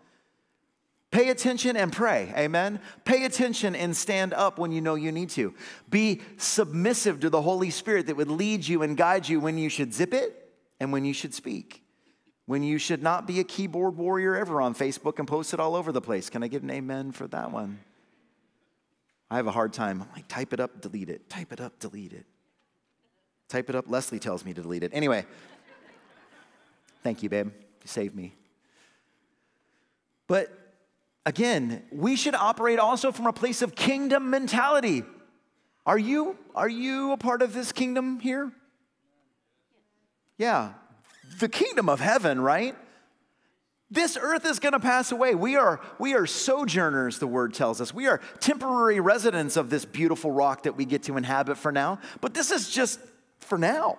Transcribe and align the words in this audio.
Pay 1.15 1.29
attention 1.29 1.77
and 1.77 1.93
pray. 1.93 2.35
Amen. 2.37 2.81
Pay 3.05 3.25
attention 3.25 3.77
and 3.77 3.97
stand 3.97 4.35
up 4.35 4.59
when 4.59 4.73
you 4.73 4.81
know 4.81 4.97
you 4.97 5.13
need 5.13 5.31
to. 5.31 5.55
Be 5.89 6.21
submissive 6.39 7.21
to 7.21 7.31
the 7.31 7.41
Holy 7.41 7.71
Spirit 7.71 8.09
that 8.09 8.17
would 8.17 8.29
lead 8.29 8.67
you 8.67 8.83
and 8.83 8.97
guide 8.97 9.29
you 9.29 9.39
when 9.39 9.57
you 9.57 9.69
should 9.69 9.95
zip 9.95 10.13
it 10.13 10.53
and 10.81 10.93
when 10.93 11.05
you 11.05 11.13
should 11.13 11.33
speak. 11.33 11.85
When 12.47 12.65
you 12.65 12.79
should 12.79 13.01
not 13.01 13.29
be 13.29 13.39
a 13.39 13.45
keyboard 13.45 13.97
warrior 13.97 14.35
ever 14.35 14.61
on 14.61 14.75
Facebook 14.75 15.21
and 15.21 15.29
post 15.29 15.55
it 15.55 15.61
all 15.61 15.77
over 15.77 15.93
the 15.93 16.01
place. 16.01 16.29
Can 16.29 16.43
I 16.43 16.49
get 16.49 16.65
an 16.65 16.71
amen 16.73 17.13
for 17.13 17.29
that 17.29 17.53
one? 17.53 17.79
I 19.31 19.37
have 19.37 19.47
a 19.47 19.53
hard 19.53 19.73
time. 19.73 20.03
I'm 20.03 20.09
like, 20.17 20.27
type 20.27 20.53
it 20.53 20.59
up, 20.59 20.81
delete 20.81 21.11
it. 21.11 21.31
Type 21.31 21.53
it 21.53 21.61
up, 21.61 21.79
delete 21.79 22.13
it. 22.13 22.27
Type 23.49 23.71
it 23.71 23.77
up. 23.77 23.85
Leslie 23.87 24.19
tells 24.19 24.45
me 24.45 24.53
to 24.53 24.63
delete 24.63 24.83
it. 24.83 24.91
Anyway, 24.93 25.25
thank 27.05 27.23
you, 27.23 27.29
babe. 27.29 27.53
You 27.55 27.87
saved 27.87 28.17
me. 28.17 28.35
But 30.27 30.64
again, 31.27 31.83
we 31.91 32.17
should 32.17 32.35
operate 32.35 32.79
also 32.79 33.13
from 33.13 33.27
a 33.27 33.33
place 33.33 33.63
of 33.63 33.75
kingdom 33.75 34.31
mentality. 34.31 35.03
Are 35.87 35.99
you, 35.99 36.39
are 36.55 36.69
you 36.69 37.13
a 37.13 37.17
part 37.17 37.43
of 37.43 37.53
this 37.53 37.73
kingdom 37.73 38.21
here? 38.21 38.53
Yeah. 40.39 40.73
The 41.39 41.49
kingdom 41.49 41.89
of 41.89 42.01
heaven, 42.01 42.41
right? 42.41 42.75
This 43.91 44.19
earth 44.21 44.45
is 44.47 44.59
going 44.59 44.73
to 44.73 44.81
pass 44.81 45.13
away. 45.13 45.35
We 45.35 45.57
are, 45.57 45.81
we 45.99 46.15
are 46.15 46.27
sojourners, 46.27 47.19
the 47.19 47.27
word 47.27 47.55
tells 47.55 47.81
us. 47.81 47.95
We 47.95 48.09
are 48.09 48.21
temporary 48.41 48.99
residents 48.99 49.57
of 49.57 49.71
this 49.71 49.85
beautiful 49.85 50.33
rock 50.33 50.65
that 50.65 50.77
we 50.77 50.85
get 50.85 51.05
to 51.05 51.17
inhabit 51.17 51.59
for 51.59 51.71
now. 51.71 52.01
But 52.21 52.35
this 52.35 52.51
is 52.51 52.71
just 52.71 52.99
for 53.41 53.59
now. 53.59 53.99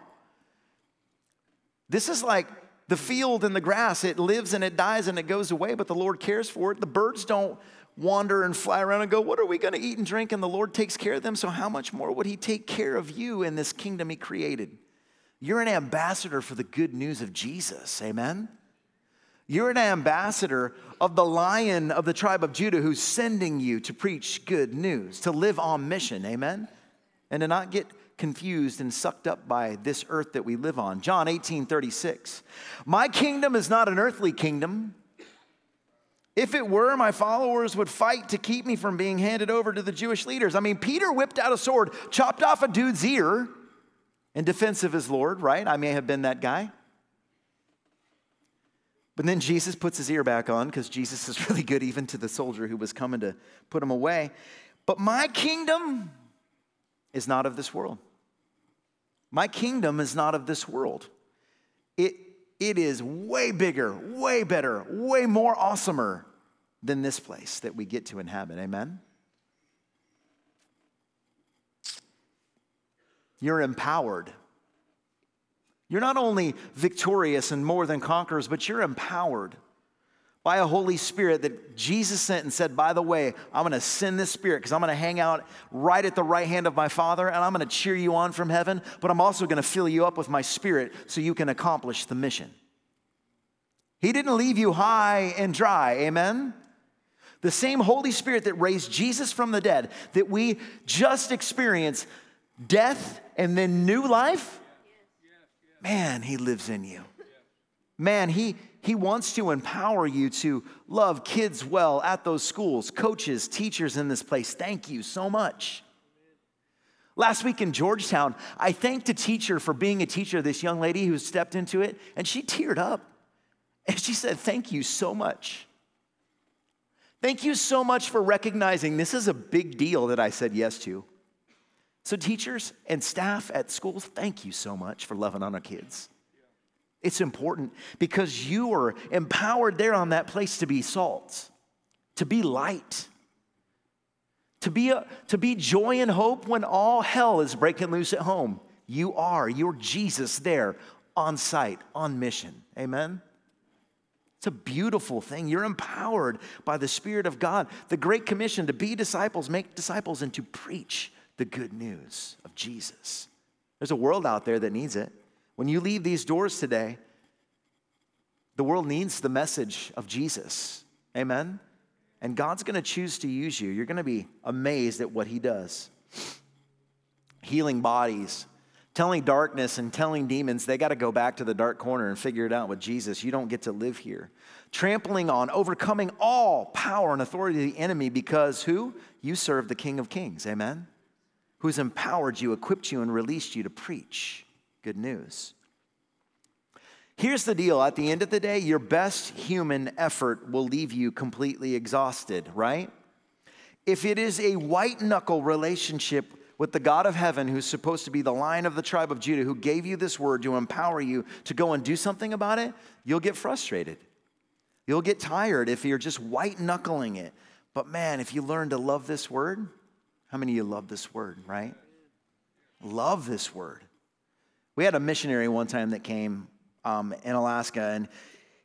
This 1.87 2.09
is 2.09 2.23
like 2.23 2.47
the 2.87 2.97
field 2.97 3.43
and 3.43 3.55
the 3.55 3.61
grass. 3.61 4.03
It 4.03 4.19
lives 4.19 4.53
and 4.53 4.63
it 4.63 4.77
dies 4.77 5.07
and 5.07 5.17
it 5.17 5.27
goes 5.27 5.51
away, 5.51 5.73
but 5.73 5.87
the 5.87 5.95
Lord 5.95 6.19
cares 6.19 6.49
for 6.49 6.71
it. 6.71 6.79
The 6.79 6.85
birds 6.85 7.25
don't 7.25 7.57
wander 7.97 8.43
and 8.43 8.55
fly 8.55 8.81
around 8.81 9.01
and 9.01 9.11
go, 9.11 9.21
What 9.21 9.39
are 9.39 9.45
we 9.45 9.57
going 9.57 9.73
to 9.73 9.79
eat 9.79 9.97
and 9.97 10.05
drink? 10.05 10.31
And 10.31 10.43
the 10.43 10.47
Lord 10.47 10.73
takes 10.73 10.97
care 10.97 11.13
of 11.13 11.23
them. 11.23 11.35
So, 11.35 11.49
how 11.49 11.69
much 11.69 11.93
more 11.93 12.11
would 12.11 12.25
He 12.25 12.37
take 12.37 12.67
care 12.67 12.95
of 12.95 13.11
you 13.11 13.43
in 13.43 13.55
this 13.55 13.73
kingdom 13.73 14.09
He 14.09 14.15
created? 14.15 14.77
You're 15.39 15.61
an 15.61 15.67
ambassador 15.67 16.41
for 16.41 16.55
the 16.55 16.63
good 16.63 16.93
news 16.93 17.21
of 17.21 17.33
Jesus. 17.33 18.01
Amen? 18.01 18.49
You're 19.47 19.69
an 19.69 19.77
ambassador 19.77 20.75
of 20.99 21.15
the 21.15 21.25
lion 21.25 21.91
of 21.91 22.05
the 22.05 22.13
tribe 22.13 22.43
of 22.43 22.51
Judah 22.51 22.81
who's 22.81 23.01
sending 23.01 23.59
you 23.59 23.79
to 23.81 23.93
preach 23.93 24.45
good 24.45 24.73
news, 24.73 25.21
to 25.21 25.31
live 25.31 25.59
on 25.59 25.87
mission, 25.87 26.25
amen? 26.25 26.67
And 27.29 27.41
to 27.41 27.47
not 27.47 27.69
get 27.69 27.85
confused 28.17 28.81
and 28.81 28.93
sucked 28.93 29.27
up 29.27 29.47
by 29.47 29.77
this 29.83 30.05
earth 30.09 30.33
that 30.33 30.45
we 30.45 30.55
live 30.55 30.79
on. 30.79 31.01
John 31.01 31.27
18 31.27 31.65
36. 31.65 32.43
My 32.85 33.07
kingdom 33.07 33.55
is 33.55 33.69
not 33.69 33.87
an 33.89 33.99
earthly 33.99 34.31
kingdom. 34.31 34.95
If 36.35 36.53
it 36.53 36.67
were, 36.67 36.97
my 36.97 37.11
followers 37.11 37.77
would 37.77 37.89
fight 37.89 38.29
to 38.29 38.37
keep 38.37 38.65
me 38.65 38.75
from 38.75 38.97
being 38.97 39.17
handed 39.17 39.49
over 39.49 39.71
to 39.71 39.81
the 39.81 39.91
Jewish 39.91 40.25
leaders. 40.25 40.53
I 40.53 40.59
mean, 40.59 40.77
Peter 40.77 41.11
whipped 41.11 41.39
out 41.39 41.53
a 41.53 41.57
sword, 41.57 41.91
chopped 42.11 42.43
off 42.43 42.61
a 42.61 42.67
dude's 42.67 43.05
ear 43.05 43.47
in 44.33 44.43
defense 44.43 44.83
of 44.83 44.91
his 44.91 45.09
Lord, 45.09 45.41
right? 45.41 45.65
I 45.65 45.77
may 45.77 45.89
have 45.89 46.05
been 46.05 46.23
that 46.23 46.41
guy. 46.41 46.71
But 49.15 49.25
then 49.25 49.39
Jesus 49.39 49.75
puts 49.75 49.97
his 49.97 50.11
ear 50.11 50.25
back 50.25 50.49
on 50.49 50.67
because 50.67 50.89
Jesus 50.89 51.29
is 51.29 51.49
really 51.49 51.63
good 51.63 51.83
even 51.83 52.05
to 52.07 52.17
the 52.17 52.27
soldier 52.27 52.67
who 52.67 52.75
was 52.75 52.91
coming 52.91 53.21
to 53.21 53.35
put 53.69 53.81
him 53.81 53.91
away. 53.91 54.31
But 54.85 54.99
my 54.99 55.27
kingdom 55.27 56.11
is 57.15 57.27
not 57.27 57.45
of 57.45 57.55
this 57.55 57.73
world. 57.73 57.97
My 59.31 59.47
kingdom 59.47 59.99
is 59.99 60.15
not 60.15 60.35
of 60.35 60.45
this 60.45 60.67
world. 60.67 61.09
It, 61.97 62.15
it 62.59 62.77
is 62.77 63.01
way 63.01 63.51
bigger, 63.51 63.93
way 63.93 64.43
better, 64.43 64.85
way 64.89 65.25
more 65.25 65.55
awesomer 65.55 66.25
than 66.83 67.01
this 67.01 67.19
place 67.19 67.61
that 67.61 67.75
we 67.75 67.85
get 67.85 68.05
to 68.07 68.19
inhabit. 68.19 68.59
Amen? 68.59 68.99
You're 73.39 73.61
empowered 73.61 74.31
you're 75.87 76.01
not 76.01 76.17
only 76.17 76.55
victorious 76.73 77.51
and 77.51 77.65
more 77.65 77.85
than 77.85 77.99
conquerors, 77.99 78.47
but 78.47 78.67
you're 78.67 78.81
empowered 78.81 79.55
by 80.45 80.57
a 80.57 80.67
Holy 80.67 80.95
Spirit 80.95 81.41
that 81.41 81.75
Jesus 81.75 82.21
sent 82.21 82.43
and 82.43 82.53
said, 82.53 82.77
By 82.77 82.93
the 82.93 83.01
way, 83.01 83.33
I'm 83.51 83.63
gonna 83.63 83.81
send 83.81 84.17
this 84.19 84.29
Spirit 84.29 84.59
because 84.59 84.71
I'm 84.71 84.79
gonna 84.79 84.95
hang 84.95 85.19
out 85.19 85.45
right 85.71 86.05
at 86.05 86.15
the 86.15 86.23
right 86.23 86.47
hand 86.47 86.67
of 86.67 86.75
my 86.75 86.87
Father 86.87 87.27
and 87.27 87.37
I'm 87.37 87.51
gonna 87.51 87.65
cheer 87.65 87.95
you 87.95 88.15
on 88.15 88.31
from 88.31 88.49
heaven, 88.49 88.81
but 89.01 89.09
I'm 89.11 89.19
also 89.19 89.47
gonna 89.47 89.63
fill 89.63 89.89
you 89.89 90.05
up 90.05 90.17
with 90.17 90.29
my 90.29 90.41
Spirit 90.41 90.93
so 91.07 91.19
you 91.19 91.33
can 91.33 91.49
accomplish 91.49 92.05
the 92.05 92.15
mission. 92.15 92.53
He 93.99 94.13
didn't 94.13 94.37
leave 94.37 94.57
you 94.57 94.71
high 94.71 95.33
and 95.35 95.51
dry, 95.51 95.95
amen? 96.01 96.53
The 97.41 97.51
same 97.51 97.79
Holy 97.79 98.11
Spirit 98.11 98.43
that 98.43 98.53
raised 98.53 98.91
Jesus 98.91 99.33
from 99.33 99.49
the 99.49 99.61
dead, 99.61 99.89
that 100.13 100.29
we 100.29 100.59
just 100.85 101.31
experienced 101.31 102.05
death 102.65 103.19
and 103.35 103.57
then 103.57 103.85
new 103.85 104.07
life 104.07 104.61
man, 105.85 106.23
he 106.23 106.37
lives 106.37 106.67
in 106.67 106.83
you. 106.83 107.01
Man, 107.97 108.27
he, 108.27 108.55
he 108.85 108.93
wants 108.93 109.33
to 109.33 109.49
empower 109.49 110.05
you 110.05 110.29
to 110.29 110.63
love 110.87 111.23
kids 111.23 111.65
well 111.65 112.03
at 112.03 112.23
those 112.23 112.43
schools, 112.43 112.91
coaches, 112.91 113.47
teachers 113.47 113.97
in 113.97 114.09
this 114.09 114.21
place. 114.21 114.53
Thank 114.53 114.91
you 114.91 115.01
so 115.01 115.27
much. 115.27 115.83
Last 117.15 117.43
week 117.43 117.61
in 117.61 117.73
Georgetown, 117.73 118.35
I 118.59 118.73
thanked 118.73 119.09
a 119.09 119.15
teacher 119.15 119.59
for 119.59 119.73
being 119.73 120.03
a 120.03 120.05
teacher, 120.05 120.39
this 120.39 120.61
young 120.61 120.79
lady 120.79 121.07
who 121.07 121.17
stepped 121.17 121.55
into 121.55 121.81
it, 121.81 121.99
and 122.15 122.27
she 122.27 122.43
teared 122.43 122.77
up. 122.77 123.01
And 123.87 123.99
she 123.99 124.13
said, 124.13 124.37
Thank 124.37 124.71
you 124.71 124.83
so 124.83 125.15
much. 125.15 125.67
Thank 127.23 127.43
you 127.43 127.55
so 127.55 127.83
much 127.83 128.11
for 128.11 128.21
recognizing 128.21 128.97
this 128.97 129.15
is 129.15 129.27
a 129.27 129.33
big 129.33 129.79
deal 129.79 130.07
that 130.07 130.19
I 130.19 130.29
said 130.29 130.53
yes 130.53 130.77
to. 130.79 131.03
So, 132.03 132.17
teachers 132.17 132.71
and 132.85 133.03
staff 133.03 133.49
at 133.51 133.71
schools, 133.71 134.05
thank 134.05 134.45
you 134.45 134.51
so 134.51 134.77
much 134.77 135.07
for 135.07 135.15
loving 135.15 135.41
on 135.41 135.55
our 135.55 135.61
kids. 135.61 136.09
It's 137.05 137.21
important 137.21 137.71
because 137.99 138.49
you 138.49 138.73
are 138.73 138.95
empowered 139.11 139.77
there 139.77 139.93
on 139.93 140.09
that 140.09 140.25
place 140.25 140.57
to 140.57 140.65
be 140.65 140.81
salt, 140.81 141.51
to 142.15 142.25
be 142.25 142.41
light, 142.41 143.07
to 144.61 144.71
be, 144.71 144.89
a, 144.89 145.05
to 145.27 145.37
be 145.37 145.53
joy 145.53 146.01
and 146.01 146.09
hope 146.09 146.47
when 146.47 146.63
all 146.63 147.03
hell 147.03 147.41
is 147.41 147.53
breaking 147.53 147.91
loose 147.91 148.11
at 148.11 148.21
home. 148.21 148.59
You 148.87 149.13
are. 149.13 149.47
You're 149.47 149.73
Jesus 149.73 150.39
there 150.39 150.77
on 151.15 151.37
site, 151.37 151.79
on 151.93 152.19
mission. 152.19 152.63
Amen? 152.75 153.21
It's 154.39 154.47
a 154.47 154.51
beautiful 154.51 155.21
thing. 155.21 155.47
You're 155.47 155.63
empowered 155.63 156.39
by 156.65 156.77
the 156.77 156.87
Spirit 156.87 157.27
of 157.27 157.37
God. 157.37 157.67
The 157.89 157.97
Great 157.97 158.25
Commission 158.25 158.65
to 158.65 158.73
be 158.73 158.95
disciples, 158.95 159.47
make 159.47 159.75
disciples, 159.75 160.23
and 160.23 160.33
to 160.33 160.41
preach 160.41 161.13
the 161.37 161.45
good 161.45 161.71
news 161.71 162.35
of 162.43 162.55
Jesus. 162.55 163.27
There's 163.79 163.91
a 163.91 163.95
world 163.95 164.25
out 164.25 164.43
there 164.43 164.57
that 164.57 164.73
needs 164.73 164.95
it. 164.95 165.11
When 165.55 165.67
you 165.67 165.79
leave 165.79 166.03
these 166.03 166.25
doors 166.25 166.59
today, 166.59 166.97
the 168.55 168.63
world 168.63 168.87
needs 168.87 169.19
the 169.19 169.29
message 169.29 169.91
of 169.97 170.07
Jesus. 170.07 170.83
Amen? 171.15 171.59
And 172.21 172.35
God's 172.35 172.63
going 172.63 172.75
to 172.75 172.81
choose 172.81 173.19
to 173.19 173.27
use 173.27 173.59
you. 173.59 173.69
You're 173.69 173.85
going 173.85 173.97
to 173.97 174.03
be 174.03 174.27
amazed 174.43 175.01
at 175.01 175.11
what 175.11 175.27
He 175.27 175.39
does. 175.39 175.89
Healing 177.41 177.81
bodies, 177.81 178.47
telling 178.93 179.23
darkness 179.23 179.77
and 179.77 179.93
telling 179.93 180.27
demons 180.27 180.65
they 180.65 180.77
got 180.77 180.87
to 180.87 180.95
go 180.95 181.11
back 181.11 181.37
to 181.37 181.43
the 181.43 181.53
dark 181.53 181.77
corner 181.77 182.09
and 182.09 182.17
figure 182.17 182.45
it 182.45 182.53
out 182.53 182.69
with 182.69 182.79
Jesus. 182.79 183.23
You 183.23 183.31
don't 183.31 183.49
get 183.49 183.63
to 183.63 183.71
live 183.71 183.97
here. 183.97 184.31
Trampling 184.71 185.29
on, 185.29 185.49
overcoming 185.51 186.11
all 186.19 186.65
power 186.67 187.13
and 187.13 187.21
authority 187.21 187.63
of 187.65 187.73
the 187.73 187.79
enemy 187.79 188.09
because 188.09 188.63
who? 188.63 188.95
You 189.21 189.35
serve 189.35 189.67
the 189.67 189.75
King 189.75 189.99
of 189.99 190.09
Kings. 190.09 190.47
Amen? 190.47 190.87
Who's 191.59 191.77
empowered 191.77 192.41
you, 192.41 192.53
equipped 192.53 192.91
you, 192.91 193.01
and 193.01 193.13
released 193.13 193.55
you 193.55 193.63
to 193.63 193.69
preach 193.69 194.44
good 194.85 194.95
news. 194.95 195.55
Here's 197.17 197.43
the 197.43 197.55
deal 197.55 197.81
at 197.81 197.95
the 197.95 198.11
end 198.11 198.21
of 198.21 198.29
the 198.29 198.39
day, 198.39 198.59
your 198.59 198.77
best 198.77 199.31
human 199.31 199.91
effort 199.97 200.51
will 200.51 200.65
leave 200.65 200.93
you 200.93 201.11
completely 201.11 201.73
exhausted, 201.73 202.47
right? 202.53 202.91
If 203.87 204.05
it 204.05 204.19
is 204.19 204.39
a 204.39 204.57
white 204.57 205.01
knuckle 205.01 205.41
relationship 205.41 206.25
with 206.59 206.71
the 206.71 206.79
God 206.79 207.07
of 207.07 207.15
heaven, 207.15 207.47
who's 207.47 207.65
supposed 207.65 208.05
to 208.05 208.11
be 208.11 208.21
the 208.21 208.31
lion 208.31 208.67
of 208.67 208.75
the 208.75 208.83
tribe 208.83 209.11
of 209.11 209.19
Judah, 209.19 209.43
who 209.43 209.55
gave 209.55 209.87
you 209.87 209.97
this 209.97 210.19
word 210.19 210.43
to 210.43 210.55
empower 210.55 211.01
you 211.01 211.25
to 211.45 211.55
go 211.55 211.73
and 211.73 211.83
do 211.83 211.95
something 211.95 212.31
about 212.31 212.59
it, 212.59 212.71
you'll 213.05 213.19
get 213.19 213.35
frustrated. 213.35 213.97
You'll 214.85 215.01
get 215.01 215.19
tired 215.19 215.67
if 215.67 215.83
you're 215.83 215.97
just 215.97 216.19
white 216.19 216.59
knuckling 216.59 217.15
it. 217.15 217.33
But 217.73 217.87
man, 217.87 218.19
if 218.19 218.35
you 218.35 218.43
learn 218.43 218.69
to 218.69 218.77
love 218.77 219.07
this 219.07 219.31
word, 219.31 219.67
how 220.27 220.37
many 220.37 220.51
of 220.51 220.55
you 220.57 220.63
love 220.63 220.89
this 220.89 221.11
word, 221.11 221.39
right? 221.47 221.73
Love 222.83 223.27
this 223.27 223.55
word. 223.55 223.84
We 224.75 224.83
had 224.83 224.95
a 224.95 224.99
missionary 224.99 225.47
one 225.47 225.67
time 225.67 225.91
that 225.91 226.03
came 226.03 226.47
um, 226.83 227.13
in 227.23 227.35
Alaska, 227.35 227.81
and 227.81 228.07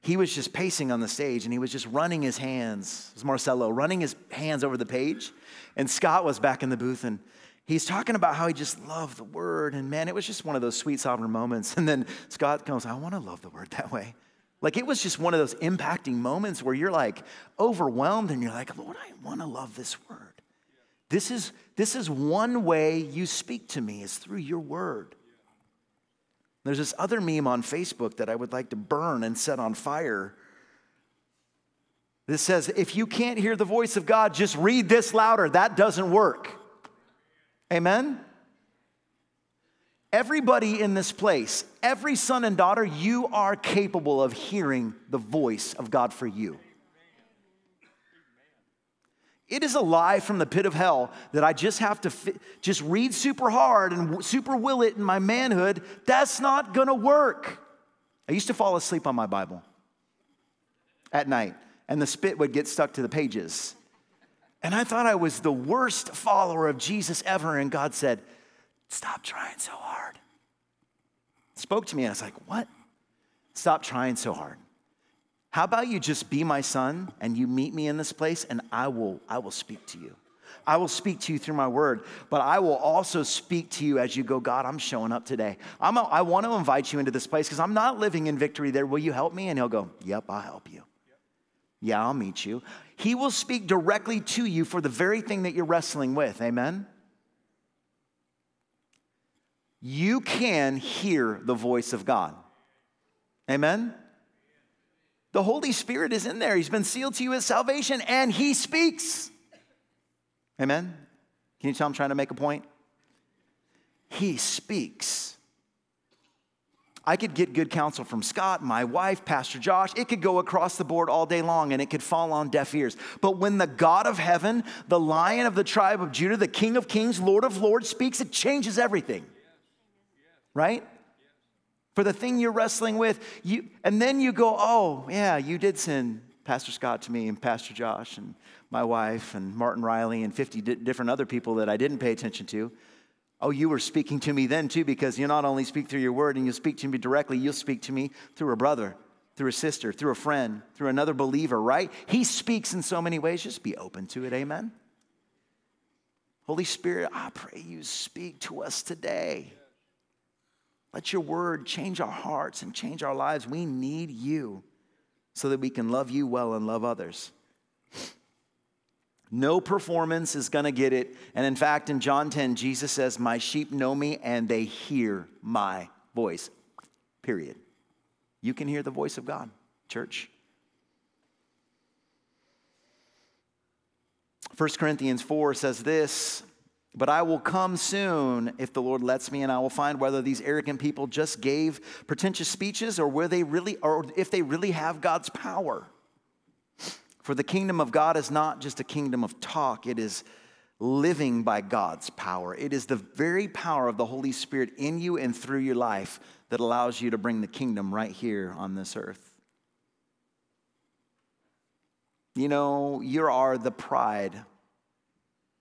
he 0.02 0.16
was 0.16 0.34
just 0.34 0.52
pacing 0.52 0.90
on 0.90 1.00
the 1.00 1.08
stage 1.08 1.44
and 1.44 1.52
he 1.52 1.58
was 1.58 1.70
just 1.70 1.86
running 1.86 2.22
his 2.22 2.38
hands. 2.38 3.08
It 3.10 3.16
was 3.16 3.24
Marcelo, 3.24 3.68
running 3.68 4.00
his 4.00 4.16
hands 4.30 4.64
over 4.64 4.76
the 4.76 4.86
page. 4.86 5.30
And 5.76 5.90
Scott 5.90 6.24
was 6.24 6.38
back 6.38 6.62
in 6.62 6.70
the 6.70 6.76
booth 6.76 7.04
and 7.04 7.18
he's 7.66 7.84
talking 7.84 8.14
about 8.14 8.34
how 8.34 8.46
he 8.46 8.54
just 8.54 8.82
loved 8.86 9.18
the 9.18 9.24
word. 9.24 9.74
And 9.74 9.90
man, 9.90 10.08
it 10.08 10.14
was 10.14 10.26
just 10.26 10.44
one 10.44 10.56
of 10.56 10.62
those 10.62 10.76
sweet, 10.76 11.00
sovereign 11.00 11.30
moments. 11.30 11.74
And 11.80 11.86
then 11.88 12.06
Scott 12.28 12.64
goes, 12.64 12.86
I 12.86 12.94
want 12.94 13.14
to 13.14 13.20
love 13.20 13.42
the 13.42 13.50
word 13.50 13.70
that 13.72 13.92
way. 13.92 14.14
Like 14.62 14.76
it 14.76 14.86
was 14.86 15.02
just 15.02 15.18
one 15.18 15.34
of 15.34 15.40
those 15.40 15.54
impacting 15.56 16.14
moments 16.14 16.62
where 16.62 16.74
you're 16.74 16.90
like 16.90 17.22
overwhelmed 17.58 18.30
and 18.30 18.42
you're 18.42 18.52
like, 18.52 18.76
Lord, 18.76 18.96
I 18.96 19.12
want 19.26 19.40
to 19.40 19.46
love 19.46 19.76
this 19.76 19.96
word. 20.08 20.18
This 21.10 21.30
is, 21.30 21.52
this 21.76 21.94
is 21.94 22.08
one 22.08 22.64
way 22.64 22.98
you 22.98 23.26
speak 23.26 23.68
to 23.68 23.80
me 23.80 24.02
is 24.02 24.16
through 24.16 24.38
your 24.38 24.60
word. 24.60 25.14
There's 26.64 26.78
this 26.78 26.94
other 26.98 27.20
meme 27.20 27.46
on 27.46 27.62
Facebook 27.62 28.16
that 28.18 28.28
I 28.28 28.34
would 28.34 28.52
like 28.52 28.70
to 28.70 28.76
burn 28.76 29.24
and 29.24 29.36
set 29.36 29.58
on 29.58 29.74
fire. 29.74 30.34
This 32.26 32.42
says, 32.42 32.68
if 32.68 32.94
you 32.94 33.06
can't 33.06 33.38
hear 33.38 33.56
the 33.56 33.64
voice 33.64 33.96
of 33.96 34.06
God, 34.06 34.34
just 34.34 34.56
read 34.56 34.88
this 34.88 35.14
louder. 35.14 35.48
That 35.48 35.76
doesn't 35.76 36.10
work. 36.10 36.50
Amen? 37.72 38.20
Everybody 40.12 40.80
in 40.80 40.94
this 40.94 41.12
place, 41.12 41.64
every 41.82 42.16
son 42.16 42.44
and 42.44 42.56
daughter, 42.56 42.84
you 42.84 43.28
are 43.28 43.56
capable 43.56 44.22
of 44.22 44.32
hearing 44.32 44.94
the 45.08 45.18
voice 45.18 45.72
of 45.74 45.90
God 45.90 46.12
for 46.12 46.26
you. 46.26 46.58
It 49.50 49.64
is 49.64 49.74
a 49.74 49.80
lie 49.80 50.20
from 50.20 50.38
the 50.38 50.46
pit 50.46 50.64
of 50.64 50.74
hell 50.74 51.10
that 51.32 51.42
I 51.42 51.52
just 51.52 51.80
have 51.80 52.00
to 52.02 52.10
fi- 52.10 52.34
just 52.60 52.80
read 52.82 53.12
super 53.12 53.50
hard 53.50 53.92
and 53.92 54.24
super 54.24 54.56
will 54.56 54.80
it 54.82 54.96
in 54.96 55.02
my 55.02 55.18
manhood. 55.18 55.82
That's 56.06 56.40
not 56.40 56.72
gonna 56.72 56.94
work. 56.94 57.58
I 58.28 58.32
used 58.32 58.46
to 58.46 58.54
fall 58.54 58.76
asleep 58.76 59.08
on 59.08 59.16
my 59.16 59.26
Bible 59.26 59.60
at 61.12 61.28
night, 61.28 61.56
and 61.88 62.00
the 62.00 62.06
spit 62.06 62.38
would 62.38 62.52
get 62.52 62.68
stuck 62.68 62.92
to 62.92 63.02
the 63.02 63.08
pages. 63.08 63.74
And 64.62 64.72
I 64.72 64.84
thought 64.84 65.06
I 65.06 65.16
was 65.16 65.40
the 65.40 65.52
worst 65.52 66.10
follower 66.10 66.68
of 66.68 66.78
Jesus 66.78 67.22
ever, 67.26 67.58
and 67.58 67.70
God 67.70 67.92
said, 67.92 68.20
Stop 68.88 69.22
trying 69.24 69.58
so 69.58 69.72
hard. 69.72 70.18
Spoke 71.56 71.86
to 71.86 71.96
me, 71.96 72.04
and 72.04 72.10
I 72.10 72.12
was 72.12 72.22
like, 72.22 72.34
What? 72.46 72.68
Stop 73.54 73.82
trying 73.82 74.14
so 74.14 74.32
hard. 74.32 74.58
How 75.50 75.64
about 75.64 75.88
you 75.88 75.98
just 75.98 76.30
be 76.30 76.44
my 76.44 76.60
son 76.60 77.12
and 77.20 77.36
you 77.36 77.46
meet 77.46 77.74
me 77.74 77.88
in 77.88 77.96
this 77.96 78.12
place 78.12 78.44
and 78.44 78.60
I 78.70 78.88
will, 78.88 79.20
I 79.28 79.38
will 79.38 79.50
speak 79.50 79.84
to 79.88 79.98
you. 79.98 80.14
I 80.66 80.76
will 80.76 80.88
speak 80.88 81.20
to 81.20 81.32
you 81.32 81.38
through 81.38 81.54
my 81.54 81.66
word, 81.66 82.02
but 82.28 82.40
I 82.40 82.60
will 82.60 82.76
also 82.76 83.22
speak 83.22 83.70
to 83.70 83.84
you 83.84 83.98
as 83.98 84.16
you 84.16 84.22
go, 84.22 84.38
God, 84.38 84.66
I'm 84.66 84.78
showing 84.78 85.10
up 85.10 85.24
today. 85.24 85.58
I'm 85.80 85.96
a, 85.96 86.02
I 86.02 86.22
want 86.22 86.46
to 86.46 86.52
invite 86.52 86.92
you 86.92 86.98
into 86.98 87.10
this 87.10 87.26
place 87.26 87.48
because 87.48 87.58
I'm 87.58 87.74
not 87.74 87.98
living 87.98 88.26
in 88.28 88.38
victory 88.38 88.70
there. 88.70 88.86
Will 88.86 88.98
you 88.98 89.12
help 89.12 89.34
me? 89.34 89.48
And 89.48 89.58
he'll 89.58 89.68
go, 89.68 89.90
Yep, 90.04 90.24
I'll 90.28 90.40
help 90.40 90.70
you. 90.70 90.82
Yeah, 91.80 92.04
I'll 92.04 92.14
meet 92.14 92.44
you. 92.44 92.62
He 92.96 93.14
will 93.14 93.30
speak 93.30 93.66
directly 93.66 94.20
to 94.20 94.44
you 94.44 94.64
for 94.64 94.80
the 94.80 94.88
very 94.88 95.22
thing 95.22 95.44
that 95.44 95.54
you're 95.54 95.64
wrestling 95.64 96.14
with. 96.14 96.42
Amen? 96.42 96.86
You 99.80 100.20
can 100.20 100.76
hear 100.76 101.40
the 101.42 101.54
voice 101.54 101.94
of 101.94 102.04
God. 102.04 102.34
Amen? 103.50 103.94
The 105.32 105.42
Holy 105.42 105.72
Spirit 105.72 106.12
is 106.12 106.26
in 106.26 106.38
there. 106.38 106.56
He's 106.56 106.68
been 106.68 106.84
sealed 106.84 107.14
to 107.14 107.24
you 107.24 107.34
as 107.34 107.44
salvation 107.44 108.00
and 108.02 108.32
He 108.32 108.54
speaks. 108.54 109.30
Amen? 110.60 110.96
Can 111.60 111.68
you 111.68 111.74
tell 111.74 111.86
I'm 111.86 111.92
trying 111.92 112.08
to 112.08 112.14
make 112.14 112.30
a 112.30 112.34
point? 112.34 112.64
He 114.08 114.36
speaks. 114.36 115.36
I 117.04 117.16
could 117.16 117.34
get 117.34 117.54
good 117.54 117.70
counsel 117.70 118.04
from 118.04 118.22
Scott, 118.22 118.62
my 118.62 118.84
wife, 118.84 119.24
Pastor 119.24 119.58
Josh. 119.58 119.90
It 119.96 120.08
could 120.08 120.20
go 120.20 120.38
across 120.38 120.76
the 120.76 120.84
board 120.84 121.08
all 121.08 121.26
day 121.26 121.42
long 121.42 121.72
and 121.72 121.80
it 121.80 121.88
could 121.88 122.02
fall 122.02 122.32
on 122.32 122.50
deaf 122.50 122.74
ears. 122.74 122.96
But 123.20 123.38
when 123.38 123.56
the 123.56 123.66
God 123.66 124.06
of 124.06 124.18
heaven, 124.18 124.64
the 124.88 125.00
lion 125.00 125.46
of 125.46 125.54
the 125.54 125.64
tribe 125.64 126.02
of 126.02 126.12
Judah, 126.12 126.36
the 126.36 126.48
King 126.48 126.76
of 126.76 126.88
kings, 126.88 127.18
Lord 127.18 127.44
of 127.44 127.56
lords 127.56 127.88
speaks, 127.88 128.20
it 128.20 128.30
changes 128.30 128.78
everything. 128.78 129.24
Right? 130.52 130.84
For 132.00 132.04
the 132.04 132.12
thing 132.14 132.38
you're 132.38 132.50
wrestling 132.50 132.96
with. 132.96 133.20
You, 133.42 133.66
and 133.84 134.00
then 134.00 134.22
you 134.22 134.32
go, 134.32 134.56
oh, 134.58 135.06
yeah, 135.10 135.36
you 135.36 135.58
did 135.58 135.78
send 135.78 136.22
Pastor 136.44 136.72
Scott 136.72 137.02
to 137.02 137.12
me, 137.12 137.28
and 137.28 137.38
Pastor 137.38 137.74
Josh, 137.74 138.16
and 138.16 138.34
my 138.70 138.82
wife, 138.82 139.34
and 139.34 139.54
Martin 139.54 139.84
Riley, 139.84 140.22
and 140.22 140.34
50 140.34 140.62
di- 140.62 140.74
different 140.76 141.10
other 141.10 141.26
people 141.26 141.56
that 141.56 141.68
I 141.68 141.76
didn't 141.76 141.98
pay 141.98 142.10
attention 142.10 142.46
to. 142.46 142.72
Oh, 143.38 143.50
you 143.50 143.68
were 143.68 143.78
speaking 143.78 144.18
to 144.20 144.32
me 144.32 144.46
then 144.46 144.68
too, 144.68 144.82
because 144.82 145.18
you 145.18 145.26
not 145.26 145.44
only 145.44 145.62
speak 145.62 145.90
through 145.90 146.00
your 146.00 146.14
word 146.14 146.38
and 146.38 146.46
you 146.46 146.52
speak 146.52 146.78
to 146.78 146.88
me 146.88 146.96
directly, 146.96 147.36
you'll 147.36 147.52
speak 147.52 147.82
to 147.82 147.92
me 147.92 148.12
through 148.34 148.54
a 148.54 148.56
brother, 148.56 148.96
through 149.36 149.50
a 149.50 149.52
sister, 149.52 149.92
through 149.92 150.12
a 150.12 150.14
friend, 150.14 150.62
through 150.76 150.88
another 150.88 151.12
believer, 151.12 151.60
right? 151.60 151.92
He 152.06 152.24
speaks 152.24 152.72
in 152.72 152.82
so 152.82 153.02
many 153.02 153.18
ways. 153.18 153.42
Just 153.42 153.62
be 153.62 153.76
open 153.76 154.06
to 154.06 154.24
it. 154.24 154.32
Amen. 154.32 154.72
Holy 156.46 156.64
Spirit, 156.64 157.10
I 157.12 157.28
pray 157.34 157.60
you 157.60 157.82
speak 157.82 158.40
to 158.40 158.62
us 158.62 158.82
today. 158.82 159.52
Let 160.92 161.12
your 161.12 161.22
word 161.22 161.66
change 161.66 162.00
our 162.00 162.10
hearts 162.10 162.62
and 162.62 162.74
change 162.74 163.02
our 163.02 163.14
lives. 163.14 163.46
We 163.46 163.64
need 163.64 164.10
you 164.10 164.62
so 165.34 165.50
that 165.50 165.60
we 165.60 165.70
can 165.70 165.90
love 165.90 166.10
you 166.10 166.26
well 166.26 166.54
and 166.54 166.66
love 166.66 166.84
others. 166.84 167.30
No 169.30 169.60
performance 169.60 170.34
is 170.34 170.48
going 170.48 170.64
to 170.64 170.72
get 170.72 170.92
it. 170.92 171.14
And 171.36 171.46
in 171.46 171.54
fact, 171.54 171.88
in 171.88 172.00
John 172.00 172.30
10, 172.30 172.56
Jesus 172.56 172.90
says, 172.90 173.18
My 173.18 173.38
sheep 173.38 173.70
know 173.70 173.94
me 173.94 174.18
and 174.22 174.48
they 174.48 174.64
hear 174.64 175.28
my 175.40 175.88
voice. 176.14 176.50
Period. 177.22 177.56
You 178.40 178.54
can 178.54 178.66
hear 178.66 178.82
the 178.82 178.90
voice 178.90 179.18
of 179.18 179.24
God, 179.24 179.50
church. 179.88 180.28
1 184.56 184.68
Corinthians 184.78 185.22
4 185.22 185.54
says 185.54 185.82
this 185.82 186.42
but 186.94 187.08
I 187.08 187.22
will 187.22 187.38
come 187.38 187.76
soon 187.76 188.52
if 188.58 188.72
the 188.72 188.82
Lord 188.82 189.02
lets 189.02 189.30
me, 189.30 189.42
and 189.42 189.52
I 189.52 189.58
will 189.58 189.70
find 189.70 190.00
whether 190.00 190.20
these 190.22 190.40
arrogant 190.40 190.80
people 190.80 191.06
just 191.06 191.40
gave 191.40 191.80
pretentious 192.06 192.48
speeches 192.48 192.98
or 192.98 193.08
where 193.08 193.28
they 193.28 193.42
really 193.42 193.76
or 193.76 194.06
if 194.16 194.30
they 194.30 194.42
really 194.42 194.72
have 194.72 195.00
God's 195.00 195.30
power. 195.30 195.86
For 197.22 197.34
the 197.34 197.44
kingdom 197.44 197.80
of 197.80 197.92
God 197.92 198.16
is 198.16 198.30
not 198.30 198.60
just 198.60 198.80
a 198.80 198.84
kingdom 198.84 199.22
of 199.22 199.38
talk, 199.40 199.86
it 199.86 199.98
is 199.98 200.24
living 200.80 201.42
by 201.42 201.60
God's 201.60 202.10
power. 202.10 202.54
It 202.54 202.72
is 202.72 202.86
the 202.86 202.96
very 202.96 203.46
power 203.46 203.86
of 203.86 203.96
the 203.96 204.06
Holy 204.06 204.32
Spirit 204.32 204.70
in 204.78 204.98
you 204.98 205.18
and 205.18 205.36
through 205.36 205.58
your 205.58 205.74
life 205.74 206.18
that 206.48 206.58
allows 206.58 207.00
you 207.00 207.10
to 207.10 207.18
bring 207.18 207.40
the 207.40 207.46
kingdom 207.46 207.94
right 207.94 208.10
here 208.10 208.54
on 208.56 208.74
this 208.74 208.96
earth. 208.96 209.30
You 212.34 212.48
know, 212.48 213.00
you 213.00 213.26
are 213.26 213.58
the 213.58 213.70
pride 213.70 214.42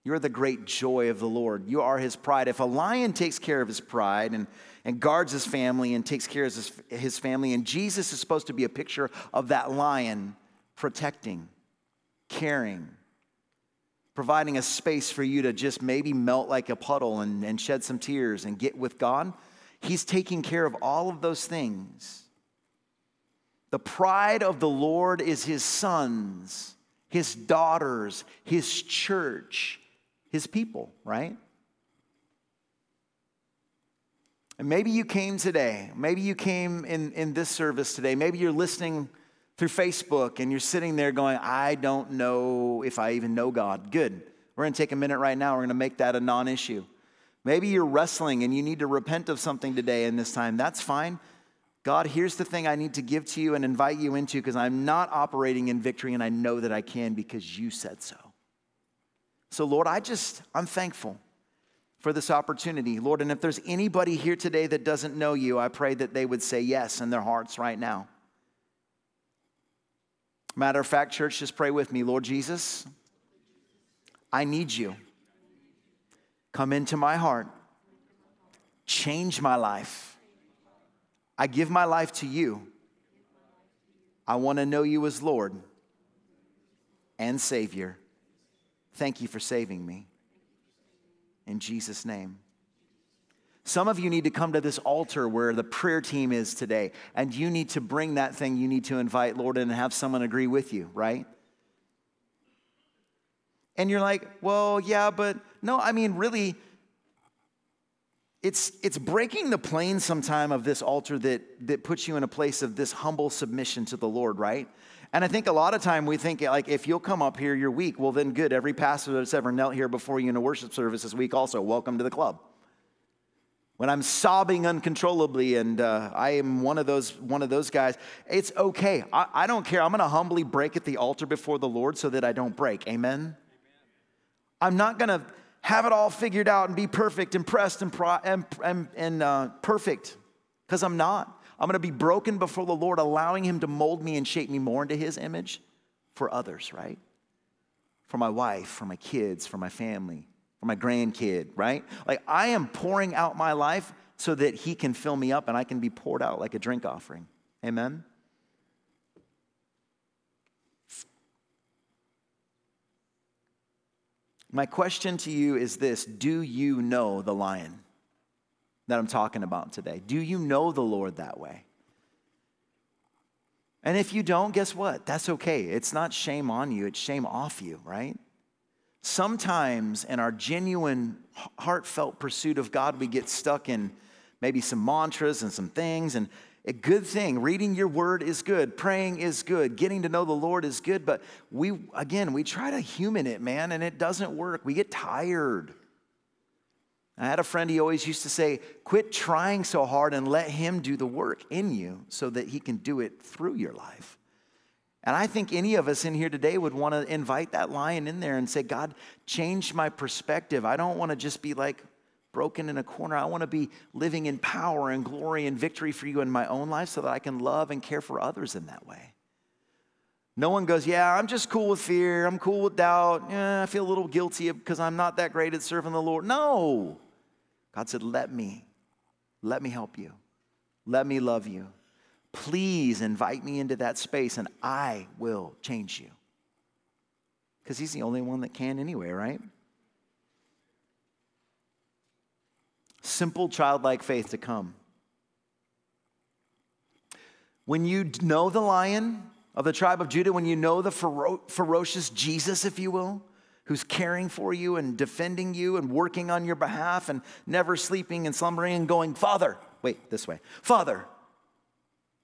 You're 0.03 0.19
the 0.19 0.29
great 0.29 0.65
joy 0.65 1.09
of 1.09 1.19
the 1.19 1.27
Lord. 1.27 1.67
You 1.67 1.81
are 1.81 1.97
his 1.97 2.15
pride. 2.15 2.47
If 2.47 2.59
a 2.59 2.65
lion 2.65 3.13
takes 3.13 3.37
care 3.37 3.61
of 3.61 3.67
his 3.67 3.81
pride 3.81 4.31
and, 4.33 4.47
and 4.85 4.99
guards 4.99 5.31
his 5.31 5.45
family 5.45 5.93
and 5.93 6.05
takes 6.05 6.25
care 6.25 6.45
of 6.45 6.55
his, 6.55 6.71
his 6.87 7.19
family, 7.19 7.53
and 7.53 7.65
Jesus 7.65 8.13
is 8.13 8.19
supposed 8.19 8.47
to 8.47 8.53
be 8.53 8.63
a 8.63 8.69
picture 8.69 9.09
of 9.33 9.49
that 9.49 9.71
lion 9.71 10.35
protecting, 10.75 11.49
caring, 12.29 12.87
providing 14.15 14.57
a 14.57 14.61
space 14.61 15.11
for 15.11 15.23
you 15.23 15.41
to 15.41 15.53
just 15.53 15.81
maybe 15.81 16.13
melt 16.13 16.47
like 16.47 16.69
a 16.69 16.75
puddle 16.75 17.19
and, 17.19 17.43
and 17.43 17.59
shed 17.59 17.83
some 17.83 17.99
tears 17.99 18.45
and 18.45 18.57
get 18.57 18.77
with 18.77 18.97
God, 18.97 19.33
he's 19.81 20.05
taking 20.05 20.41
care 20.41 20.65
of 20.65 20.75
all 20.81 21.09
of 21.09 21.19
those 21.19 21.45
things. 21.45 22.23
The 23.71 23.79
pride 23.79 24.43
of 24.43 24.59
the 24.59 24.69
Lord 24.69 25.21
is 25.21 25.43
his 25.43 25.63
sons, 25.63 26.75
his 27.09 27.35
daughters, 27.35 28.23
his 28.43 28.81
church, 28.81 29.79
his 30.29 30.47
people, 30.47 30.93
right? 31.03 31.35
And 34.57 34.67
maybe 34.67 34.91
you 34.91 35.05
came 35.05 35.37
today, 35.37 35.91
maybe 35.95 36.21
you 36.21 36.35
came 36.35 36.83
in, 36.83 37.13
in 37.13 37.33
this 37.33 37.49
service 37.49 37.93
today, 37.93 38.15
maybe 38.15 38.37
you're 38.37 38.51
listening 38.51 39.09
through 39.57 39.69
Facebook 39.69 40.39
and 40.39 40.51
you're 40.51 40.59
sitting 40.59 40.95
there 40.95 41.11
going, 41.11 41.37
I 41.41 41.75
don't 41.75 42.11
know 42.11 42.83
if 42.83 42.99
I 42.99 43.11
even 43.11 43.35
know 43.35 43.51
God. 43.51 43.91
Good. 43.91 44.21
We're 44.55 44.65
going 44.65 44.73
to 44.73 44.77
take 44.77 44.91
a 44.91 44.97
minute 44.97 45.17
right 45.17 45.37
now. 45.37 45.53
We're 45.53 45.61
going 45.61 45.69
to 45.69 45.75
make 45.75 45.97
that 45.97 46.15
a 46.15 46.19
non 46.19 46.47
issue. 46.47 46.85
Maybe 47.45 47.69
you're 47.69 47.85
wrestling 47.85 48.43
and 48.43 48.53
you 48.53 48.61
need 48.61 48.79
to 48.79 48.87
repent 48.87 49.29
of 49.29 49.39
something 49.39 49.75
today 49.75 50.05
in 50.05 50.17
this 50.17 50.33
time. 50.33 50.57
That's 50.57 50.81
fine. 50.81 51.19
God, 51.83 52.07
here's 52.07 52.35
the 52.35 52.43
thing 52.45 52.67
I 52.67 52.75
need 52.75 52.95
to 52.95 53.01
give 53.01 53.25
to 53.25 53.41
you 53.41 53.55
and 53.55 53.63
invite 53.63 53.97
you 53.97 54.15
into 54.15 54.37
because 54.37 54.57
I'm 54.57 54.83
not 54.83 55.09
operating 55.11 55.69
in 55.69 55.81
victory 55.81 56.13
and 56.13 56.21
I 56.21 56.29
know 56.29 56.59
that 56.59 56.73
I 56.73 56.81
can 56.81 57.13
because 57.13 57.57
you 57.57 57.69
said 57.69 58.01
so. 58.01 58.17
So, 59.51 59.65
Lord, 59.65 59.87
I 59.87 59.99
just, 59.99 60.41
I'm 60.53 60.65
thankful 60.65 61.17
for 61.99 62.13
this 62.13 62.31
opportunity. 62.31 62.99
Lord, 62.99 63.21
and 63.21 63.31
if 63.31 63.41
there's 63.41 63.59
anybody 63.65 64.15
here 64.15 64.35
today 64.35 64.67
that 64.67 64.83
doesn't 64.83 65.15
know 65.15 65.33
you, 65.33 65.59
I 65.59 65.67
pray 65.67 65.95
that 65.95 66.13
they 66.13 66.25
would 66.25 66.41
say 66.41 66.61
yes 66.61 67.01
in 67.01 67.09
their 67.09 67.21
hearts 67.21 67.57
right 67.57 67.77
now. 67.77 68.07
Matter 70.55 70.79
of 70.79 70.87
fact, 70.87 71.11
church, 71.11 71.39
just 71.39 71.55
pray 71.55 71.71
with 71.71 71.91
me. 71.91 72.03
Lord 72.03 72.23
Jesus, 72.23 72.85
I 74.31 74.43
need 74.45 74.71
you. 74.71 74.95
Come 76.51 76.73
into 76.73 76.97
my 76.97 77.15
heart, 77.15 77.47
change 78.85 79.41
my 79.41 79.55
life. 79.55 80.17
I 81.37 81.47
give 81.47 81.69
my 81.69 81.85
life 81.85 82.11
to 82.13 82.27
you. 82.27 82.67
I 84.27 84.35
want 84.35 84.59
to 84.59 84.65
know 84.65 84.83
you 84.83 85.05
as 85.05 85.23
Lord 85.23 85.53
and 87.17 87.39
Savior. 87.39 87.97
Thank 88.99 89.21
you 89.21 89.29
for 89.29 89.39
saving 89.39 89.85
me. 89.85 90.09
In 91.47 91.61
Jesus' 91.61 92.03
name. 92.03 92.39
Some 93.63 93.87
of 93.87 93.97
you 93.97 94.09
need 94.09 94.25
to 94.25 94.29
come 94.29 94.51
to 94.53 94.61
this 94.61 94.77
altar 94.79 95.29
where 95.29 95.53
the 95.53 95.63
prayer 95.63 96.01
team 96.01 96.33
is 96.33 96.53
today, 96.53 96.91
and 97.15 97.33
you 97.33 97.49
need 97.49 97.69
to 97.69 97.81
bring 97.81 98.15
that 98.15 98.35
thing 98.35 98.57
you 98.57 98.67
need 98.67 98.83
to 98.85 98.97
invite 98.99 99.37
Lord 99.37 99.57
and 99.57 99.71
have 99.71 99.93
someone 99.93 100.21
agree 100.21 100.47
with 100.47 100.73
you, 100.73 100.89
right? 100.93 101.25
And 103.77 103.89
you're 103.89 104.01
like, 104.01 104.27
well, 104.41 104.81
yeah, 104.81 105.11
but 105.11 105.37
no, 105.61 105.79
I 105.79 105.93
mean, 105.93 106.15
really, 106.15 106.55
it's, 108.43 108.73
it's 108.83 108.97
breaking 108.97 109.49
the 109.49 109.57
plane 109.57 110.01
sometime 110.01 110.51
of 110.51 110.65
this 110.65 110.81
altar 110.81 111.17
that, 111.19 111.67
that 111.67 111.85
puts 111.85 112.05
you 112.05 112.17
in 112.17 112.23
a 112.23 112.27
place 112.27 112.61
of 112.61 112.75
this 112.75 112.91
humble 112.91 113.29
submission 113.29 113.85
to 113.85 113.97
the 113.97 114.09
Lord, 114.09 114.39
right? 114.39 114.67
And 115.11 115.25
I 115.25 115.27
think 115.27 115.47
a 115.47 115.51
lot 115.51 115.73
of 115.73 115.81
time 115.81 116.05
we 116.05 116.17
think 116.17 116.41
like 116.41 116.67
if 116.67 116.87
you'll 116.87 116.99
come 116.99 117.21
up 117.21 117.37
here, 117.37 117.55
you're 117.55 117.71
weak. 117.71 117.99
Well, 117.99 118.11
then 118.11 118.31
good. 118.33 118.53
Every 118.53 118.73
pastor 118.73 119.13
that's 119.13 119.33
ever 119.33 119.51
knelt 119.51 119.73
here 119.73 119.87
before 119.87 120.19
you 120.19 120.29
in 120.29 120.35
a 120.35 120.41
worship 120.41 120.73
service 120.73 121.01
this 121.01 121.13
week 121.13 121.33
also, 121.33 121.61
welcome 121.61 121.97
to 121.97 122.03
the 122.03 122.11
club. 122.11 122.39
When 123.77 123.89
I'm 123.89 124.01
sobbing 124.01 124.67
uncontrollably 124.67 125.55
and 125.55 125.79
uh, 125.79 126.11
I 126.13 126.31
am 126.31 126.61
one 126.61 126.77
of 126.77 126.85
those 126.85 127.17
one 127.17 127.41
of 127.41 127.49
those 127.49 127.69
guys, 127.69 127.97
it's 128.29 128.51
okay. 128.55 129.03
I, 129.11 129.25
I 129.33 129.47
don't 129.47 129.65
care. 129.65 129.81
I'm 129.81 129.91
going 129.91 129.99
to 129.99 130.07
humbly 130.07 130.43
break 130.43 130.75
at 130.75 130.85
the 130.85 130.97
altar 130.97 131.25
before 131.25 131.57
the 131.57 131.67
Lord 131.67 131.97
so 131.97 132.09
that 132.09 132.23
I 132.23 132.33
don't 132.33 132.55
break. 132.55 132.87
Amen. 132.87 133.19
Amen. 133.19 133.37
I'm 134.61 134.77
not 134.77 134.99
going 134.99 135.09
to 135.09 135.21
have 135.61 135.85
it 135.85 135.91
all 135.91 136.09
figured 136.09 136.47
out 136.47 136.67
and 136.67 136.75
be 136.75 136.87
perfect 136.87 137.35
and 137.35 137.47
pressed 137.47 137.81
and, 137.81 137.91
pro- 137.91 138.19
and, 138.23 138.45
and, 138.63 138.87
and 138.95 139.23
uh, 139.23 139.47
perfect 139.61 140.17
because 140.67 140.83
I'm 140.83 140.97
not. 140.97 141.38
I'm 141.59 141.67
going 141.67 141.73
to 141.73 141.79
be 141.79 141.91
broken 141.91 142.37
before 142.37 142.65
the 142.65 142.75
Lord, 142.75 142.99
allowing 142.99 143.43
Him 143.43 143.59
to 143.59 143.67
mold 143.67 144.03
me 144.03 144.15
and 144.15 144.27
shape 144.27 144.49
me 144.49 144.59
more 144.59 144.81
into 144.81 144.95
His 144.95 145.17
image 145.17 145.61
for 146.15 146.33
others, 146.33 146.71
right? 146.73 146.97
For 148.07 148.17
my 148.17 148.29
wife, 148.29 148.67
for 148.67 148.85
my 148.85 148.95
kids, 148.95 149.45
for 149.45 149.57
my 149.57 149.69
family, 149.69 150.27
for 150.59 150.65
my 150.65 150.75
grandkid, 150.75 151.49
right? 151.55 151.83
Like 152.07 152.21
I 152.27 152.47
am 152.47 152.67
pouring 152.67 153.13
out 153.13 153.37
my 153.37 153.51
life 153.51 153.93
so 154.17 154.35
that 154.35 154.55
He 154.55 154.73
can 154.73 154.93
fill 154.93 155.15
me 155.15 155.31
up 155.31 155.47
and 155.49 155.57
I 155.57 155.65
can 155.65 155.79
be 155.79 155.89
poured 155.89 156.21
out 156.21 156.39
like 156.39 156.53
a 156.53 156.59
drink 156.59 156.85
offering. 156.85 157.27
Amen? 157.63 158.05
My 164.51 164.65
question 164.65 165.17
to 165.17 165.31
you 165.31 165.57
is 165.57 165.77
this 165.77 166.05
Do 166.05 166.41
you 166.41 166.81
know 166.81 167.21
the 167.21 167.33
lion? 167.33 167.81
That 168.89 168.99
I'm 168.99 169.07
talking 169.07 169.43
about 169.43 169.71
today? 169.71 170.01
Do 170.05 170.19
you 170.19 170.39
know 170.39 170.71
the 170.71 170.81
Lord 170.81 171.17
that 171.17 171.39
way? 171.39 171.63
And 173.83 173.97
if 173.97 174.13
you 174.13 174.23
don't, 174.23 174.53
guess 174.53 174.75
what? 174.75 175.05
That's 175.05 175.29
okay. 175.29 175.63
It's 175.63 175.93
not 175.93 176.11
shame 176.11 176.51
on 176.51 176.71
you, 176.71 176.87
it's 176.87 176.99
shame 176.99 177.25
off 177.25 177.61
you, 177.61 177.79
right? 177.85 178.17
Sometimes 179.01 180.03
in 180.03 180.19
our 180.19 180.31
genuine, 180.31 181.17
heartfelt 181.57 182.19
pursuit 182.19 182.57
of 182.57 182.71
God, 182.71 182.99
we 182.99 183.07
get 183.07 183.29
stuck 183.29 183.69
in 183.69 183.91
maybe 184.41 184.59
some 184.59 184.83
mantras 184.83 185.43
and 185.43 185.51
some 185.53 185.69
things. 185.69 186.15
And 186.15 186.27
a 186.65 186.73
good 186.73 187.05
thing, 187.05 187.41
reading 187.41 187.75
your 187.75 187.87
word 187.87 188.21
is 188.21 188.41
good, 188.41 188.75
praying 188.75 189.19
is 189.19 189.43
good, 189.43 189.77
getting 189.77 190.01
to 190.01 190.09
know 190.09 190.25
the 190.25 190.33
Lord 190.33 190.65
is 190.65 190.81
good. 190.81 191.05
But 191.05 191.21
we, 191.51 191.79
again, 191.93 192.33
we 192.33 192.43
try 192.43 192.71
to 192.71 192.79
human 192.79 193.27
it, 193.27 193.39
man, 193.39 193.71
and 193.71 193.83
it 193.83 193.97
doesn't 193.97 194.35
work. 194.35 194.61
We 194.65 194.73
get 194.73 194.91
tired. 194.91 195.73
I 197.19 197.27
had 197.27 197.39
a 197.39 197.43
friend, 197.43 197.69
he 197.69 197.81
always 197.81 198.07
used 198.07 198.23
to 198.23 198.29
say, 198.29 198.61
quit 198.85 199.11
trying 199.11 199.65
so 199.65 199.85
hard 199.85 200.13
and 200.13 200.25
let 200.25 200.49
him 200.49 200.79
do 200.79 200.95
the 200.95 201.05
work 201.05 201.43
in 201.49 201.75
you 201.75 202.05
so 202.07 202.29
that 202.29 202.47
he 202.47 202.61
can 202.61 202.77
do 202.77 203.01
it 203.01 203.21
through 203.21 203.55
your 203.55 203.73
life. 203.73 204.17
And 205.03 205.15
I 205.15 205.27
think 205.27 205.51
any 205.51 205.75
of 205.75 205.87
us 205.89 206.05
in 206.05 206.13
here 206.13 206.29
today 206.29 206.57
would 206.57 206.73
want 206.73 206.93
to 206.93 207.13
invite 207.13 207.51
that 207.51 207.69
lion 207.69 208.07
in 208.07 208.21
there 208.21 208.37
and 208.37 208.49
say, 208.49 208.63
God, 208.63 208.95
change 209.25 209.73
my 209.73 209.89
perspective. 209.89 210.63
I 210.63 210.77
don't 210.77 210.97
want 210.97 211.09
to 211.09 211.15
just 211.17 211.41
be 211.41 211.53
like 211.53 211.83
broken 212.31 212.69
in 212.69 212.77
a 212.77 212.83
corner. 212.83 213.17
I 213.17 213.25
want 213.25 213.41
to 213.41 213.47
be 213.47 213.69
living 213.93 214.25
in 214.25 214.37
power 214.37 214.89
and 214.89 215.03
glory 215.03 215.45
and 215.45 215.57
victory 215.57 215.91
for 215.91 216.07
you 216.07 216.21
in 216.21 216.29
my 216.29 216.47
own 216.47 216.69
life 216.69 216.89
so 216.89 217.01
that 217.01 217.09
I 217.09 217.19
can 217.19 217.39
love 217.39 217.69
and 217.69 217.83
care 217.83 218.01
for 218.01 218.21
others 218.21 218.55
in 218.55 218.67
that 218.67 218.87
way. 218.87 219.13
No 220.37 220.49
one 220.49 220.65
goes, 220.65 220.87
Yeah, 220.87 221.13
I'm 221.13 221.27
just 221.27 221.49
cool 221.49 221.69
with 221.69 221.81
fear. 221.81 222.25
I'm 222.25 222.39
cool 222.39 222.61
with 222.61 222.77
doubt. 222.77 223.25
Yeah, 223.29 223.63
I 223.63 223.65
feel 223.65 223.85
a 223.85 223.89
little 223.89 224.07
guilty 224.07 224.49
because 224.51 224.79
I'm 224.79 224.95
not 224.95 225.17
that 225.17 225.33
great 225.33 225.53
at 225.53 225.61
serving 225.61 225.91
the 225.91 226.01
Lord. 226.01 226.25
No. 226.25 226.97
God 227.73 227.89
said, 227.89 228.03
Let 228.03 228.31
me, 228.31 228.65
let 229.41 229.61
me 229.61 229.69
help 229.69 229.97
you. 229.97 230.13
Let 230.85 231.05
me 231.05 231.19
love 231.19 231.47
you. 231.47 231.67
Please 232.31 233.01
invite 233.01 233.43
me 233.43 233.59
into 233.59 233.75
that 233.77 233.97
space 233.97 234.37
and 234.37 234.47
I 234.61 235.07
will 235.17 235.55
change 235.61 235.99
you. 235.99 236.09
Because 237.63 237.77
He's 237.77 237.91
the 237.91 238.01
only 238.01 238.21
one 238.21 238.41
that 238.41 238.53
can 238.53 238.79
anyway, 238.79 239.09
right? 239.09 239.41
Simple 243.01 243.49
childlike 243.49 244.03
faith 244.03 244.29
to 244.29 244.37
come. 244.37 244.75
When 247.65 247.85
you 247.85 248.11
know 248.21 248.49
the 248.49 248.61
lion 248.61 249.23
of 249.55 249.63
the 249.63 249.73
tribe 249.73 250.01
of 250.01 250.09
Judah, 250.09 250.33
when 250.33 250.45
you 250.45 250.55
know 250.55 250.81
the 250.81 250.91
fero- 250.91 251.41
ferocious 251.47 252.09
Jesus, 252.09 252.65
if 252.65 252.79
you 252.79 252.91
will, 252.91 253.21
who's 253.69 253.83
caring 253.83 254.29
for 254.29 254.51
you 254.51 254.77
and 254.77 254.97
defending 254.97 255.53
you 255.53 255.77
and 255.77 255.91
working 255.91 256.31
on 256.31 256.43
your 256.43 256.55
behalf 256.55 257.07
and 257.07 257.21
never 257.45 257.77
sleeping 257.77 258.25
and 258.25 258.35
slumbering 258.35 258.73
and 258.73 258.87
going, 258.87 259.13
Father, 259.13 259.59
wait, 259.83 260.09
this 260.09 260.27
way, 260.27 260.39
Father, 260.63 261.05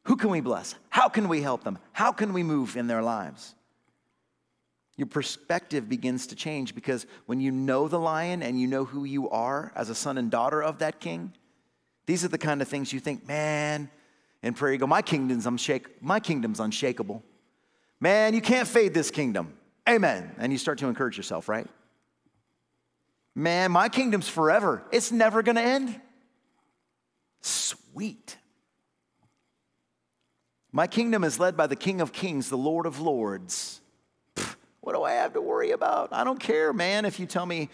who 0.05 0.15
can 0.15 0.31
we 0.31 0.41
bless? 0.41 0.73
How 0.89 1.07
can 1.07 1.27
we 1.27 1.43
help 1.43 1.63
them? 1.63 1.77
How 1.91 2.11
can 2.11 2.33
we 2.33 2.41
move 2.41 2.75
in 2.75 2.87
their 2.87 3.03
lives? 3.03 3.53
Your 4.97 5.05
perspective 5.05 5.87
begins 5.87 6.25
to 6.27 6.35
change 6.35 6.73
because 6.73 7.05
when 7.27 7.39
you 7.39 7.51
know 7.51 7.87
the 7.87 7.99
lion 7.99 8.41
and 8.41 8.59
you 8.59 8.65
know 8.65 8.83
who 8.83 9.03
you 9.03 9.29
are 9.29 9.71
as 9.75 9.91
a 9.91 9.95
son 9.95 10.17
and 10.17 10.31
daughter 10.31 10.63
of 10.63 10.79
that 10.79 10.99
king, 10.99 11.31
these 12.07 12.25
are 12.25 12.29
the 12.29 12.39
kind 12.39 12.59
of 12.63 12.67
things 12.67 12.91
you 12.91 12.99
think, 12.99 13.27
man, 13.27 13.91
in 14.41 14.55
prayer 14.55 14.73
you 14.73 14.79
go, 14.79 14.87
my 14.87 15.03
kingdom's, 15.03 15.45
unshake- 15.45 16.01
my 16.01 16.19
kingdom's 16.19 16.59
unshakable. 16.59 17.21
Man, 17.99 18.33
you 18.33 18.41
can't 18.41 18.67
fade 18.67 18.95
this 18.95 19.11
kingdom. 19.11 19.53
Amen. 19.87 20.35
And 20.37 20.51
you 20.51 20.57
start 20.57 20.79
to 20.79 20.87
encourage 20.87 21.17
yourself, 21.17 21.47
right? 21.47 21.67
Man, 23.35 23.71
my 23.71 23.89
kingdom's 23.89 24.29
forever. 24.29 24.83
It's 24.91 25.11
never 25.11 25.43
going 25.43 25.57
to 25.57 25.61
end. 25.61 25.99
Sweet. 27.41 28.37
My 30.71 30.87
kingdom 30.87 31.23
is 31.23 31.39
led 31.39 31.55
by 31.55 31.67
the 31.67 31.75
King 31.75 32.01
of 32.01 32.11
Kings, 32.11 32.49
the 32.49 32.57
Lord 32.57 32.85
of 32.85 32.99
Lords. 32.99 33.81
What 34.81 34.93
do 34.93 35.03
I 35.03 35.13
have 35.13 35.33
to 35.33 35.41
worry 35.41 35.71
about? 35.71 36.09
I 36.11 36.23
don't 36.23 36.39
care, 36.39 36.71
man, 36.71 37.05
if 37.05 37.19
you 37.19 37.25
tell 37.25 37.45
me 37.45 37.69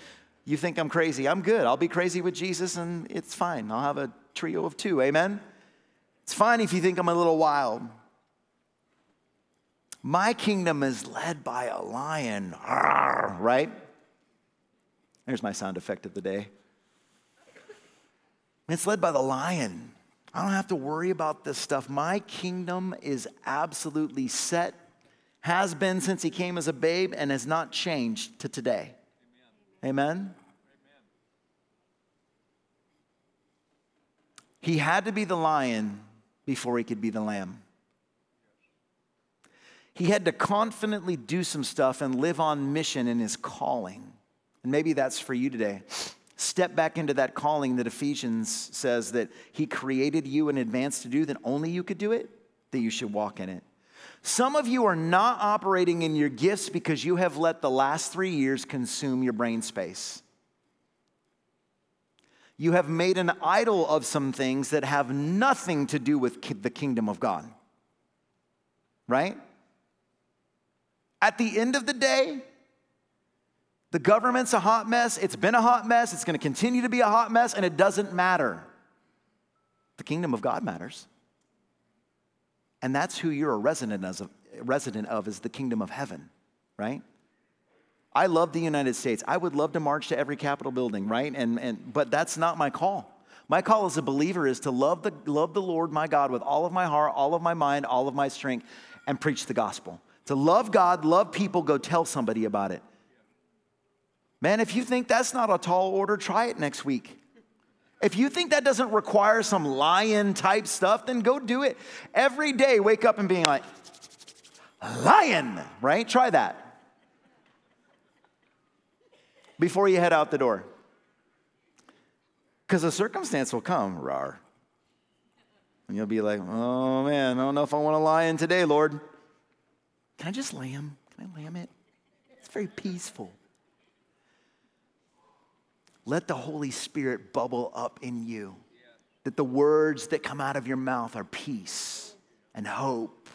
you 0.46 0.58
think 0.58 0.80
I'm 0.80 0.90
crazy. 0.90 1.28
I'm 1.28 1.42
good. 1.42 1.66
I'll 1.66 1.78
be 1.78 1.88
crazy 1.88 2.22
with 2.22 2.34
Jesus 2.34 2.78
and 2.78 3.08
it's 3.10 3.36
fine. 3.36 3.72
I'll 3.72 3.82
have 3.82 3.98
a 3.98 4.12
trio 4.34 4.66
of 4.66 4.76
two. 4.76 5.02
Amen? 5.02 5.40
It's 6.24 6.34
fine 6.34 6.62
if 6.62 6.74
you 6.74 6.82
think 6.82 6.98
I'm 6.98 7.10
a 7.10 7.14
little 7.14 7.38
wild. 7.38 7.82
My 10.04 10.34
kingdom 10.34 10.82
is 10.82 11.06
led 11.06 11.44
by 11.44 11.66
a 11.66 11.82
lion, 11.82 12.56
right? 13.40 13.70
There's 15.26 15.44
my 15.44 15.52
sound 15.52 15.78
effect 15.78 16.06
of 16.06 16.14
the 16.14 16.22
day. 16.22 16.48
It's 18.68 18.88
led 18.88 19.00
by 19.00 19.12
the 19.12 19.22
lion. 19.22 19.92
I 20.34 20.42
don't 20.42 20.52
have 20.52 20.68
to 20.68 20.76
worry 20.76 21.10
about 21.10 21.44
this 21.44 21.58
stuff. 21.58 21.90
My 21.90 22.20
kingdom 22.20 22.96
is 23.02 23.28
absolutely 23.46 24.28
set, 24.28 24.74
has 25.42 25.76
been 25.76 26.02
since 26.02 26.22
he 26.24 26.30
came 26.30 26.58
as 26.58 26.68
a 26.68 26.74
babe, 26.74 27.14
and 27.16 27.32
has 27.32 27.46
not 27.46 27.72
changed 27.72 28.40
to 28.40 28.50
today. 28.50 28.96
Amen? 29.84 30.10
Amen? 30.10 30.36
He 34.62 34.78
had 34.78 35.06
to 35.06 35.12
be 35.12 35.26
the 35.26 35.36
lion 35.36 36.00
before 36.46 36.78
he 36.78 36.84
could 36.84 37.02
be 37.02 37.10
the 37.10 37.22
lamb. 37.22 37.62
He 39.94 40.06
had 40.06 40.26
to 40.26 40.32
confidently 40.32 41.18
do 41.18 41.44
some 41.44 41.64
stuff 41.64 42.02
and 42.02 42.16
live 42.16 42.40
on 42.40 42.74
mission 42.74 43.08
in 43.08 43.20
his 43.20 43.36
calling. 43.36 44.14
And 44.64 44.72
maybe 44.72 44.94
that's 44.94 45.20
for 45.20 45.34
you 45.34 45.50
today. 45.50 45.84
Step 46.38 46.76
back 46.76 46.98
into 46.98 47.14
that 47.16 47.36
calling 47.36 47.76
that 47.76 47.88
Ephesians 47.88 48.70
says 48.72 49.12
that 49.12 49.30
he 49.52 49.68
created 49.68 50.26
you 50.28 50.50
in 50.50 50.58
advance 50.58 51.02
to 51.04 51.08
do, 51.08 51.26
that 51.26 51.38
only 51.44 51.70
you 51.70 51.84
could 51.84 51.98
do 51.98 52.12
it, 52.12 52.30
that 52.72 52.80
you 52.80 52.90
should 52.90 53.14
walk 53.14 53.40
in 53.40 53.50
it. 53.50 53.64
Some 54.24 54.56
of 54.56 54.68
you 54.68 54.86
are 54.86 54.96
not 54.96 55.40
operating 55.42 56.04
in 56.04 56.16
your 56.16 56.30
gifts 56.30 56.70
because 56.70 57.04
you 57.04 57.16
have 57.16 57.38
let 57.38 57.62
the 57.62 57.70
last 57.70 58.12
three 58.12 58.32
years 58.32 58.66
consume 58.66 59.24
your 59.24 59.34
brain 59.34 59.62
space. 59.62 60.22
You 62.58 62.74
have 62.74 62.88
made 62.88 63.18
an 63.18 63.32
idol 63.42 63.88
of 63.88 64.06
some 64.06 64.32
things 64.32 64.70
that 64.70 64.84
have 64.84 65.12
nothing 65.12 65.88
to 65.88 66.00
do 66.00 66.20
with 66.20 66.42
the 66.62 66.70
kingdom 66.70 67.10
of 67.10 67.20
God. 67.20 67.50
Right? 69.08 69.38
At 71.22 71.38
the 71.38 71.60
end 71.60 71.76
of 71.76 71.86
the 71.86 71.94
day, 71.94 72.42
the 73.92 74.00
government's 74.00 74.54
a 74.54 74.60
hot 74.60 74.90
mess. 74.90 75.18
It's 75.18 75.36
been 75.36 75.56
a 75.56 75.62
hot 75.62 75.88
mess. 75.88 76.14
It's 76.14 76.24
going 76.24 76.38
to 76.38 76.42
continue 76.42 76.82
to 76.82 76.90
be 76.90 77.02
a 77.02 77.08
hot 77.08 77.32
mess, 77.32 77.54
and 77.54 77.66
it 77.66 77.78
doesn't 77.78 78.14
matter. 78.14 78.64
The 79.98 80.04
kingdom 80.04 80.34
of 80.34 80.42
God 80.42 80.64
matters. 80.64 81.08
And 82.82 82.96
that's 82.96 83.18
who 83.18 83.30
you're 83.30 83.54
a 83.54 83.58
resident 83.58 84.04
of, 84.04 84.30
resident 84.60 85.08
of 85.10 85.28
is 85.28 85.40
the 85.40 85.50
kingdom 85.50 85.82
of 85.82 85.90
heaven, 85.90 86.30
right? 86.78 87.02
I 88.14 88.26
love 88.26 88.54
the 88.54 88.60
United 88.60 88.96
States. 88.96 89.24
I 89.28 89.38
would 89.38 89.56
love 89.56 89.74
to 89.74 89.80
march 89.80 90.08
to 90.08 90.18
every 90.18 90.36
Capitol 90.36 90.72
building, 90.72 91.08
right? 91.08 91.32
And, 91.36 91.60
and, 91.60 91.94
but 91.94 92.10
that's 92.10 92.38
not 92.38 92.58
my 92.58 92.70
call. 92.70 93.10
My 93.48 93.62
call 93.62 93.86
as 93.86 93.98
a 93.98 94.02
believer 94.02 94.48
is 94.48 94.62
to 94.62 94.72
love 94.72 95.04
the, 95.04 95.14
love 95.26 95.54
the 95.54 95.62
Lord 95.62 95.92
my 95.92 96.08
God 96.08 96.32
with 96.32 96.42
all 96.42 96.66
of 96.66 96.72
my 96.72 96.86
heart, 96.86 97.14
all 97.16 97.36
of 97.36 97.42
my 97.42 97.54
mind, 97.54 97.86
all 97.86 98.08
of 98.08 98.16
my 98.16 98.30
strength, 98.30 98.66
and 99.08 99.20
preach 99.20 99.46
the 99.46 99.54
gospel. 99.54 100.02
To 100.32 100.36
love 100.36 100.72
God, 100.72 101.04
love 101.04 101.34
people, 101.34 101.62
go 101.62 101.78
tell 101.78 102.06
somebody 102.06 102.46
about 102.46 102.72
it. 102.72 102.82
Man, 104.40 104.62
if 104.62 104.78
you 104.78 104.86
think 104.86 105.10
that's 105.10 105.34
not 105.34 105.54
a 105.54 105.58
tall 105.58 105.92
order, 105.92 106.16
try 106.16 106.46
it 106.46 106.58
next 106.58 106.86
week. 106.86 107.20
If 108.02 108.16
you 108.16 108.30
think 108.30 108.52
that 108.52 108.64
doesn't 108.64 108.92
require 108.94 109.44
some 109.44 109.66
lion 109.66 110.34
type 110.34 110.68
stuff, 110.68 111.06
then 111.06 111.20
go 111.20 111.38
do 111.38 111.64
it. 111.64 111.78
Every 112.14 112.54
day, 112.54 112.80
wake 112.80 113.04
up 113.04 113.20
and 113.20 113.28
being 113.28 113.44
like, 113.44 113.64
lion, 115.04 115.60
right? 115.82 116.08
Try 116.08 116.30
that. 116.30 116.80
Before 119.60 119.90
you 119.90 119.98
head 119.98 120.14
out 120.14 120.32
the 120.32 120.38
door. 120.38 120.64
Because 122.66 122.86
a 122.86 122.92
circumstance 122.94 123.52
will 123.52 123.60
come, 123.60 124.00
rar. 124.00 124.40
And 125.90 125.98
you'll 125.98 126.06
be 126.06 126.22
like, 126.22 126.40
oh 126.40 127.04
man, 127.04 127.38
I 127.38 127.42
don't 127.42 127.54
know 127.54 127.64
if 127.64 127.74
I 127.74 127.80
want 127.80 127.98
a 127.98 128.00
lion 128.00 128.38
today, 128.38 128.64
Lord. 128.64 129.02
Can 130.18 130.28
I 130.28 130.32
just 130.32 130.54
lamb? 130.54 130.98
Can 131.16 131.30
I 131.36 131.42
lamb 131.42 131.56
it? 131.56 131.70
It's 132.38 132.50
very 132.50 132.68
peaceful. 132.68 133.32
Let 136.06 136.28
the 136.28 136.36
Holy 136.36 136.72
Spirit 136.72 137.34
bubble 137.34 137.72
up 137.76 138.00
in 138.02 138.26
you. 138.26 138.56
That 139.24 139.38
the 139.38 139.44
words 139.44 140.08
that 140.08 140.24
come 140.24 140.42
out 140.42 140.56
of 140.56 140.68
your 140.68 140.78
mouth 140.78 141.16
are 141.16 141.24
peace 141.24 142.16
and 142.56 142.66
hope 142.66 143.30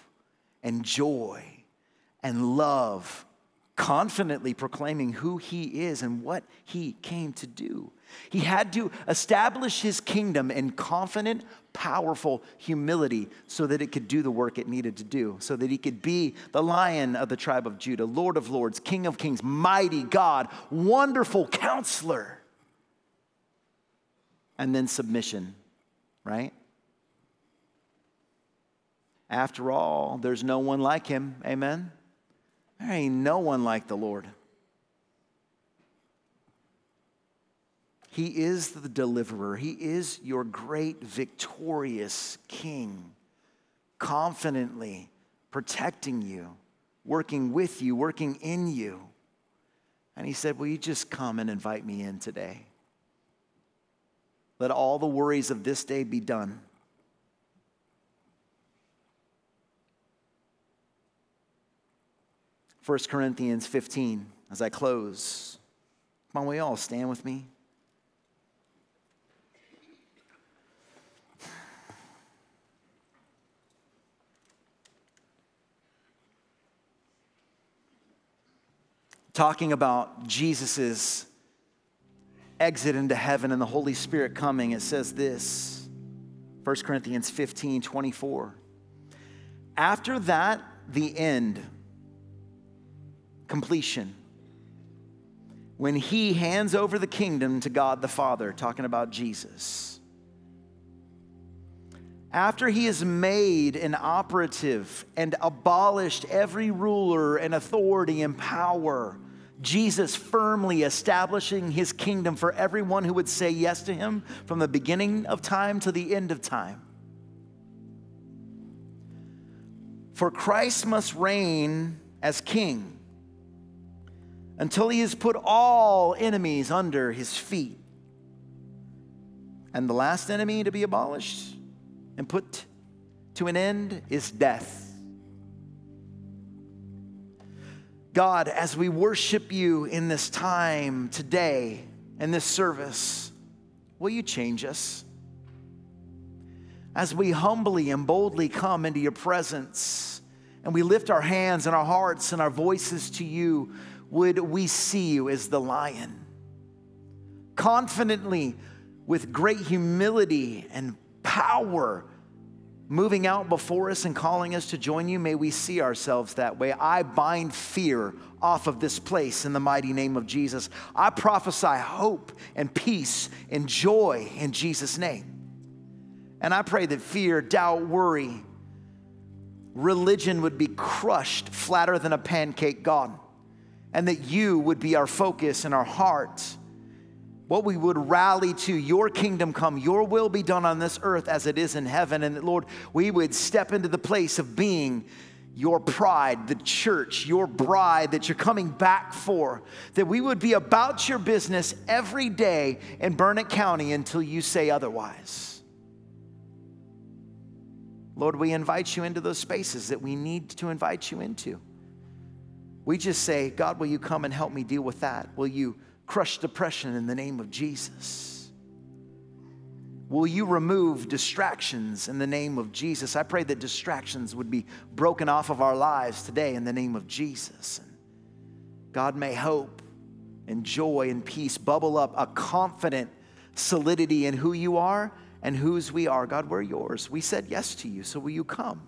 and 0.62 0.84
joy 0.84 1.44
and 2.24 2.56
love, 2.56 3.24
confidently 3.76 4.52
proclaiming 4.52 5.12
who 5.12 5.36
He 5.36 5.84
is 5.84 6.02
and 6.02 6.24
what 6.24 6.42
He 6.64 6.96
came 7.02 7.32
to 7.34 7.46
do. 7.46 7.92
He 8.30 8.40
had 8.40 8.72
to 8.72 8.90
establish 9.06 9.82
His 9.82 10.00
kingdom 10.00 10.50
in 10.50 10.72
confident, 10.72 11.44
powerful 11.76 12.42
humility 12.56 13.28
so 13.46 13.66
that 13.66 13.82
it 13.82 13.92
could 13.92 14.08
do 14.08 14.22
the 14.22 14.30
work 14.30 14.56
it 14.56 14.66
needed 14.66 14.96
to 14.96 15.04
do, 15.04 15.36
so 15.40 15.54
that 15.54 15.70
He 15.70 15.76
could 15.76 16.00
be 16.00 16.34
the 16.52 16.62
lion 16.62 17.14
of 17.14 17.28
the 17.28 17.36
tribe 17.36 17.66
of 17.66 17.76
Judah, 17.76 18.06
Lord 18.06 18.38
of 18.38 18.48
lords, 18.48 18.80
King 18.80 19.06
of 19.06 19.18
kings, 19.18 19.42
mighty 19.42 20.02
God, 20.02 20.48
wonderful 20.70 21.46
counselor 21.46 22.40
and 24.58 24.74
then 24.74 24.88
submission, 24.88 25.54
right? 26.24 26.52
After 29.28 29.70
all, 29.70 30.18
there's 30.18 30.44
no 30.44 30.60
one 30.60 30.80
like 30.80 31.06
him. 31.06 31.36
Amen? 31.44 31.92
There 32.80 32.90
ain't 32.90 33.14
no 33.14 33.38
one 33.38 33.64
like 33.64 33.86
the 33.86 33.96
Lord. 33.96 34.26
He 38.16 38.28
is 38.28 38.70
the 38.70 38.88
deliverer. 38.88 39.56
He 39.56 39.72
is 39.72 40.18
your 40.22 40.42
great 40.42 41.04
victorious 41.04 42.38
king, 42.48 43.12
confidently 43.98 45.10
protecting 45.50 46.22
you, 46.22 46.56
working 47.04 47.52
with 47.52 47.82
you, 47.82 47.94
working 47.94 48.36
in 48.36 48.68
you. 48.68 49.02
And 50.16 50.26
he 50.26 50.32
said, 50.32 50.58
Will 50.58 50.66
you 50.66 50.78
just 50.78 51.10
come 51.10 51.38
and 51.38 51.50
invite 51.50 51.84
me 51.84 52.00
in 52.00 52.18
today? 52.18 52.64
Let 54.58 54.70
all 54.70 54.98
the 54.98 55.04
worries 55.04 55.50
of 55.50 55.62
this 55.62 55.84
day 55.84 56.02
be 56.02 56.20
done. 56.20 56.58
First 62.80 63.10
Corinthians 63.10 63.66
15, 63.66 64.24
as 64.50 64.62
I 64.62 64.70
close. 64.70 65.58
Come 66.32 66.40
on, 66.40 66.48
we 66.48 66.60
all 66.60 66.78
stand 66.78 67.10
with 67.10 67.22
me. 67.22 67.44
Talking 79.36 79.74
about 79.74 80.26
Jesus's 80.26 81.26
exit 82.58 82.96
into 82.96 83.14
heaven 83.14 83.52
and 83.52 83.60
the 83.60 83.66
Holy 83.66 83.92
Spirit 83.92 84.34
coming, 84.34 84.70
it 84.70 84.80
says 84.80 85.12
this 85.12 85.86
1 86.64 86.76
Corinthians 86.76 87.28
15 87.28 87.82
24. 87.82 88.54
After 89.76 90.18
that, 90.20 90.62
the 90.88 91.18
end, 91.18 91.60
completion. 93.46 94.14
When 95.76 95.96
he 95.96 96.32
hands 96.32 96.74
over 96.74 96.98
the 96.98 97.06
kingdom 97.06 97.60
to 97.60 97.68
God 97.68 98.00
the 98.00 98.08
Father, 98.08 98.54
talking 98.54 98.86
about 98.86 99.10
Jesus. 99.10 100.00
After 102.32 102.70
he 102.70 102.86
has 102.86 103.04
made 103.04 103.76
an 103.76 103.94
operative 104.00 105.04
and 105.14 105.34
abolished 105.42 106.24
every 106.30 106.70
ruler 106.70 107.36
and 107.36 107.54
authority 107.54 108.22
and 108.22 108.34
power 108.38 109.18
Jesus 109.60 110.14
firmly 110.14 110.82
establishing 110.82 111.70
his 111.70 111.92
kingdom 111.92 112.36
for 112.36 112.52
everyone 112.52 113.04
who 113.04 113.14
would 113.14 113.28
say 113.28 113.50
yes 113.50 113.82
to 113.84 113.94
him 113.94 114.22
from 114.44 114.58
the 114.58 114.68
beginning 114.68 115.26
of 115.26 115.40
time 115.40 115.80
to 115.80 115.92
the 115.92 116.14
end 116.14 116.30
of 116.30 116.42
time. 116.42 116.82
For 120.14 120.30
Christ 120.30 120.86
must 120.86 121.14
reign 121.14 122.00
as 122.22 122.40
king 122.40 122.98
until 124.58 124.88
he 124.88 125.00
has 125.00 125.14
put 125.14 125.36
all 125.36 126.14
enemies 126.18 126.70
under 126.70 127.12
his 127.12 127.36
feet. 127.36 127.78
And 129.74 129.88
the 129.88 129.94
last 129.94 130.30
enemy 130.30 130.64
to 130.64 130.72
be 130.72 130.82
abolished 130.82 131.54
and 132.16 132.26
put 132.26 132.64
to 133.34 133.46
an 133.46 133.56
end 133.56 134.00
is 134.08 134.30
death. 134.30 134.85
God, 138.16 138.48
as 138.48 138.74
we 138.74 138.88
worship 138.88 139.52
you 139.52 139.84
in 139.84 140.08
this 140.08 140.30
time 140.30 141.10
today, 141.10 141.84
in 142.18 142.30
this 142.30 142.46
service, 142.46 143.30
will 143.98 144.08
you 144.08 144.22
change 144.22 144.64
us? 144.64 145.04
As 146.94 147.14
we 147.14 147.30
humbly 147.30 147.90
and 147.90 148.06
boldly 148.06 148.48
come 148.48 148.86
into 148.86 149.00
your 149.00 149.12
presence 149.12 150.22
and 150.64 150.72
we 150.72 150.82
lift 150.82 151.10
our 151.10 151.20
hands 151.20 151.66
and 151.66 151.76
our 151.76 151.84
hearts 151.84 152.32
and 152.32 152.40
our 152.40 152.48
voices 152.48 153.10
to 153.10 153.24
you, 153.26 153.74
would 154.08 154.38
we 154.38 154.66
see 154.66 155.10
you 155.10 155.28
as 155.28 155.48
the 155.48 155.60
lion? 155.60 156.24
Confidently, 157.54 158.54
with 159.06 159.30
great 159.30 159.60
humility 159.60 160.66
and 160.72 160.96
power, 161.22 162.06
moving 162.88 163.26
out 163.26 163.48
before 163.48 163.90
us 163.90 164.04
and 164.04 164.14
calling 164.14 164.54
us 164.54 164.70
to 164.70 164.78
join 164.78 165.08
you, 165.08 165.18
may 165.18 165.34
we 165.34 165.50
see 165.50 165.80
ourselves 165.80 166.34
that 166.34 166.58
way. 166.58 166.72
I 166.72 167.02
bind 167.02 167.54
fear 167.54 168.14
off 168.40 168.66
of 168.66 168.80
this 168.80 168.98
place 168.98 169.44
in 169.44 169.52
the 169.52 169.60
mighty 169.60 169.92
name 169.92 170.16
of 170.16 170.26
Jesus. 170.26 170.70
I 170.94 171.10
prophesy 171.10 171.78
hope 171.78 172.32
and 172.54 172.72
peace 172.72 173.28
and 173.50 173.68
joy 173.68 174.30
in 174.38 174.52
Jesus' 174.52 174.98
name. 174.98 175.32
And 176.40 176.54
I 176.54 176.62
pray 176.62 176.86
that 176.86 177.00
fear, 177.00 177.40
doubt, 177.40 177.86
worry, 177.86 178.42
religion 179.74 180.42
would 180.42 180.58
be 180.58 180.68
crushed 180.68 181.48
flatter 181.48 181.98
than 181.98 182.12
a 182.12 182.18
pancake, 182.18 182.82
God, 182.82 183.18
and 183.92 184.06
that 184.08 184.24
you 184.24 184.58
would 184.58 184.78
be 184.78 184.94
our 184.94 185.06
focus 185.06 185.64
and 185.64 185.74
our 185.74 185.84
heart 185.84 186.42
what 187.48 187.64
we 187.64 187.76
would 187.76 187.96
rally 187.96 188.54
to 188.54 188.74
your 188.74 189.08
kingdom 189.08 189.52
come, 189.52 189.78
your 189.78 190.02
will 190.04 190.28
be 190.28 190.42
done 190.42 190.64
on 190.64 190.78
this 190.78 190.98
earth 191.02 191.28
as 191.28 191.46
it 191.46 191.58
is 191.58 191.76
in 191.76 191.86
heaven. 191.86 192.22
And 192.22 192.36
that, 192.36 192.44
Lord, 192.44 192.64
we 192.92 193.10
would 193.10 193.34
step 193.34 193.72
into 193.72 193.88
the 193.88 193.98
place 193.98 194.38
of 194.38 194.56
being 194.56 195.04
your 195.54 195.80
pride, 195.80 196.48
the 196.48 196.54
church, 196.56 197.24
your 197.24 197.46
bride 197.46 198.10
that 198.10 198.28
you're 198.28 198.36
coming 198.36 198.68
back 198.68 199.14
for. 199.14 199.62
That 199.94 200.06
we 200.06 200.20
would 200.20 200.38
be 200.38 200.52
about 200.52 201.08
your 201.08 201.18
business 201.18 201.74
every 201.88 202.28
day 202.28 202.80
in 203.00 203.14
Burnet 203.14 203.48
County 203.48 203.92
until 203.92 204.20
you 204.20 204.42
say 204.42 204.68
otherwise. 204.68 205.62
Lord, 208.16 208.36
we 208.36 208.52
invite 208.52 208.96
you 208.96 209.04
into 209.04 209.20
those 209.20 209.38
spaces 209.38 209.88
that 209.88 210.02
we 210.02 210.16
need 210.16 210.50
to 210.50 210.68
invite 210.68 211.10
you 211.10 211.20
into. 211.20 211.60
We 212.84 212.98
just 212.98 213.22
say, 213.22 213.50
God, 213.50 213.78
will 213.78 213.86
you 213.86 213.98
come 213.98 214.24
and 214.24 214.34
help 214.34 214.52
me 214.52 214.64
deal 214.64 214.82
with 214.82 215.00
that? 215.00 215.28
Will 215.36 215.46
you? 215.46 215.76
Crush 216.06 216.38
depression 216.38 216.94
in 216.94 217.06
the 217.06 217.14
name 217.14 217.40
of 217.40 217.50
Jesus? 217.50 218.50
Will 220.08 220.26
you 220.26 220.46
remove 220.46 221.08
distractions 221.08 222.08
in 222.08 222.18
the 222.18 222.26
name 222.26 222.58
of 222.58 222.70
Jesus? 222.70 223.16
I 223.16 223.24
pray 223.24 223.42
that 223.44 223.58
distractions 223.58 224.34
would 224.36 224.50
be 224.50 224.66
broken 224.94 225.28
off 225.28 225.50
of 225.50 225.60
our 225.60 225.74
lives 225.74 226.22
today 226.22 226.54
in 226.54 226.64
the 226.64 226.72
name 226.72 226.94
of 226.94 227.08
Jesus. 227.08 227.80
God, 228.92 229.16
may 229.16 229.34
hope 229.34 229.82
and 230.46 230.62
joy 230.64 231.10
and 231.10 231.24
peace 231.24 231.58
bubble 231.58 231.98
up 231.98 232.14
a 232.16 232.26
confident 232.26 233.10
solidity 233.56 234.26
in 234.26 234.34
who 234.34 234.52
you 234.52 234.76
are 234.76 235.12
and 235.42 235.56
whose 235.56 235.90
we 235.90 236.06
are. 236.06 236.26
God, 236.26 236.48
we're 236.48 236.62
yours. 236.62 237.10
We 237.10 237.20
said 237.20 237.46
yes 237.48 237.74
to 237.76 237.88
you, 237.88 238.04
so 238.04 238.20
will 238.20 238.30
you 238.30 238.44
come? 238.44 238.82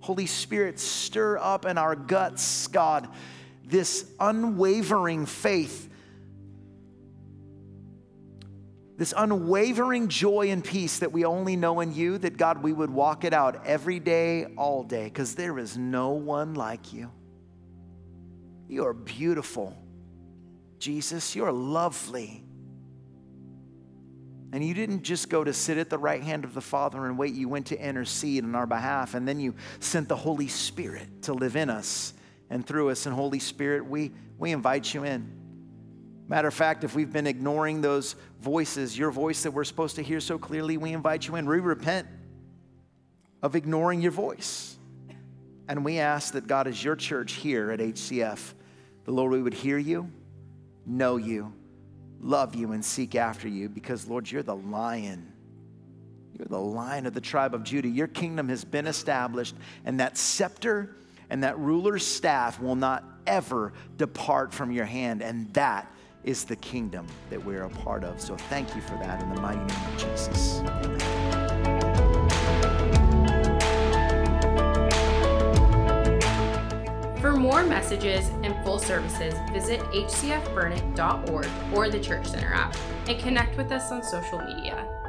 Holy 0.00 0.26
Spirit, 0.26 0.78
stir 0.78 1.36
up 1.38 1.66
in 1.66 1.78
our 1.78 1.96
guts, 1.96 2.68
God, 2.68 3.08
this 3.64 4.08
unwavering 4.20 5.26
faith 5.26 5.90
this 8.96 9.12
unwavering 9.16 10.08
joy 10.08 10.50
and 10.50 10.64
peace 10.64 11.00
that 11.00 11.12
we 11.12 11.24
only 11.24 11.54
know 11.54 11.80
in 11.80 11.94
you, 11.94 12.16
that 12.18 12.36
God, 12.36 12.62
we 12.62 12.72
would 12.72 12.90
walk 12.90 13.24
it 13.24 13.34
out 13.34 13.66
every 13.66 14.00
day, 14.00 14.46
all 14.56 14.82
day, 14.82 15.04
because 15.04 15.34
there 15.34 15.58
is 15.58 15.76
no 15.76 16.10
one 16.10 16.54
like 16.54 16.92
you. 16.92 17.10
You 18.68 18.86
are 18.86 18.94
beautiful. 18.94 19.76
Jesus, 20.78 21.36
you're 21.36 21.52
lovely. 21.52 22.42
And 24.52 24.64
you 24.64 24.72
didn't 24.72 25.02
just 25.02 25.28
go 25.28 25.44
to 25.44 25.52
sit 25.52 25.76
at 25.76 25.90
the 25.90 25.98
right 25.98 26.22
hand 26.22 26.44
of 26.44 26.54
the 26.54 26.62
Father 26.62 27.04
and 27.04 27.18
wait, 27.18 27.34
you 27.34 27.48
went 27.48 27.66
to 27.66 27.78
intercede 27.78 28.44
on 28.44 28.54
our 28.54 28.66
behalf, 28.66 29.14
and 29.14 29.28
then 29.28 29.38
you 29.38 29.54
sent 29.80 30.08
the 30.08 30.16
Holy 30.16 30.48
Spirit 30.48 31.22
to 31.22 31.34
live 31.34 31.56
in 31.56 31.68
us 31.68 32.14
and 32.48 32.66
through 32.66 32.88
us. 32.88 33.04
And 33.04 33.14
Holy 33.14 33.40
Spirit, 33.40 33.84
we, 33.84 34.12
we 34.38 34.52
invite 34.52 34.94
you 34.94 35.04
in. 35.04 35.45
Matter 36.28 36.48
of 36.48 36.54
fact, 36.54 36.82
if 36.82 36.94
we've 36.94 37.12
been 37.12 37.26
ignoring 37.26 37.80
those 37.80 38.16
voices, 38.40 38.98
your 38.98 39.10
voice 39.10 39.44
that 39.44 39.52
we're 39.52 39.64
supposed 39.64 39.96
to 39.96 40.02
hear 40.02 40.20
so 40.20 40.38
clearly, 40.38 40.76
we 40.76 40.92
invite 40.92 41.28
you 41.28 41.36
in. 41.36 41.46
We 41.46 41.60
repent 41.60 42.08
of 43.42 43.54
ignoring 43.54 44.00
your 44.00 44.12
voice. 44.12 44.76
And 45.68 45.84
we 45.84 45.98
ask 45.98 46.32
that 46.34 46.46
God, 46.46 46.66
as 46.66 46.82
your 46.82 46.96
church 46.96 47.34
here 47.34 47.70
at 47.70 47.80
HCF, 47.80 48.54
the 49.04 49.12
Lord, 49.12 49.32
we 49.32 49.42
would 49.42 49.54
hear 49.54 49.78
you, 49.78 50.10
know 50.84 51.16
you, 51.16 51.52
love 52.20 52.54
you, 52.54 52.72
and 52.72 52.84
seek 52.84 53.14
after 53.14 53.46
you 53.48 53.68
because, 53.68 54.08
Lord, 54.08 54.30
you're 54.30 54.42
the 54.42 54.56
lion. 54.56 55.32
You're 56.36 56.48
the 56.48 56.60
lion 56.60 57.06
of 57.06 57.14
the 57.14 57.20
tribe 57.20 57.54
of 57.54 57.62
Judah. 57.62 57.88
Your 57.88 58.08
kingdom 58.08 58.48
has 58.48 58.64
been 58.64 58.86
established, 58.86 59.54
and 59.84 60.00
that 60.00 60.18
scepter 60.18 60.96
and 61.30 61.42
that 61.42 61.58
ruler's 61.58 62.06
staff 62.06 62.60
will 62.60 62.76
not 62.76 63.04
ever 63.26 63.72
depart 63.96 64.52
from 64.52 64.70
your 64.70 64.84
hand. 64.84 65.22
And 65.22 65.52
that 65.54 65.90
is 66.26 66.44
the 66.44 66.56
kingdom 66.56 67.06
that 67.30 67.42
we're 67.42 67.62
a 67.62 67.70
part 67.70 68.04
of. 68.04 68.20
So 68.20 68.36
thank 68.36 68.74
you 68.74 68.82
for 68.82 68.94
that 68.96 69.22
in 69.22 69.34
the 69.34 69.40
mighty 69.40 69.58
name 69.58 69.68
of 69.68 69.96
Jesus. 69.96 70.60
For 77.20 77.32
more 77.32 77.64
messages 77.64 78.28
and 78.42 78.54
full 78.64 78.78
services, 78.78 79.34
visit 79.52 79.80
hcfburnet.org 79.80 81.48
or 81.72 81.88
the 81.88 82.00
Church 82.00 82.26
Center 82.26 82.52
app 82.52 82.76
and 83.08 83.18
connect 83.18 83.56
with 83.56 83.70
us 83.72 83.90
on 83.92 84.02
social 84.02 84.40
media. 84.40 85.05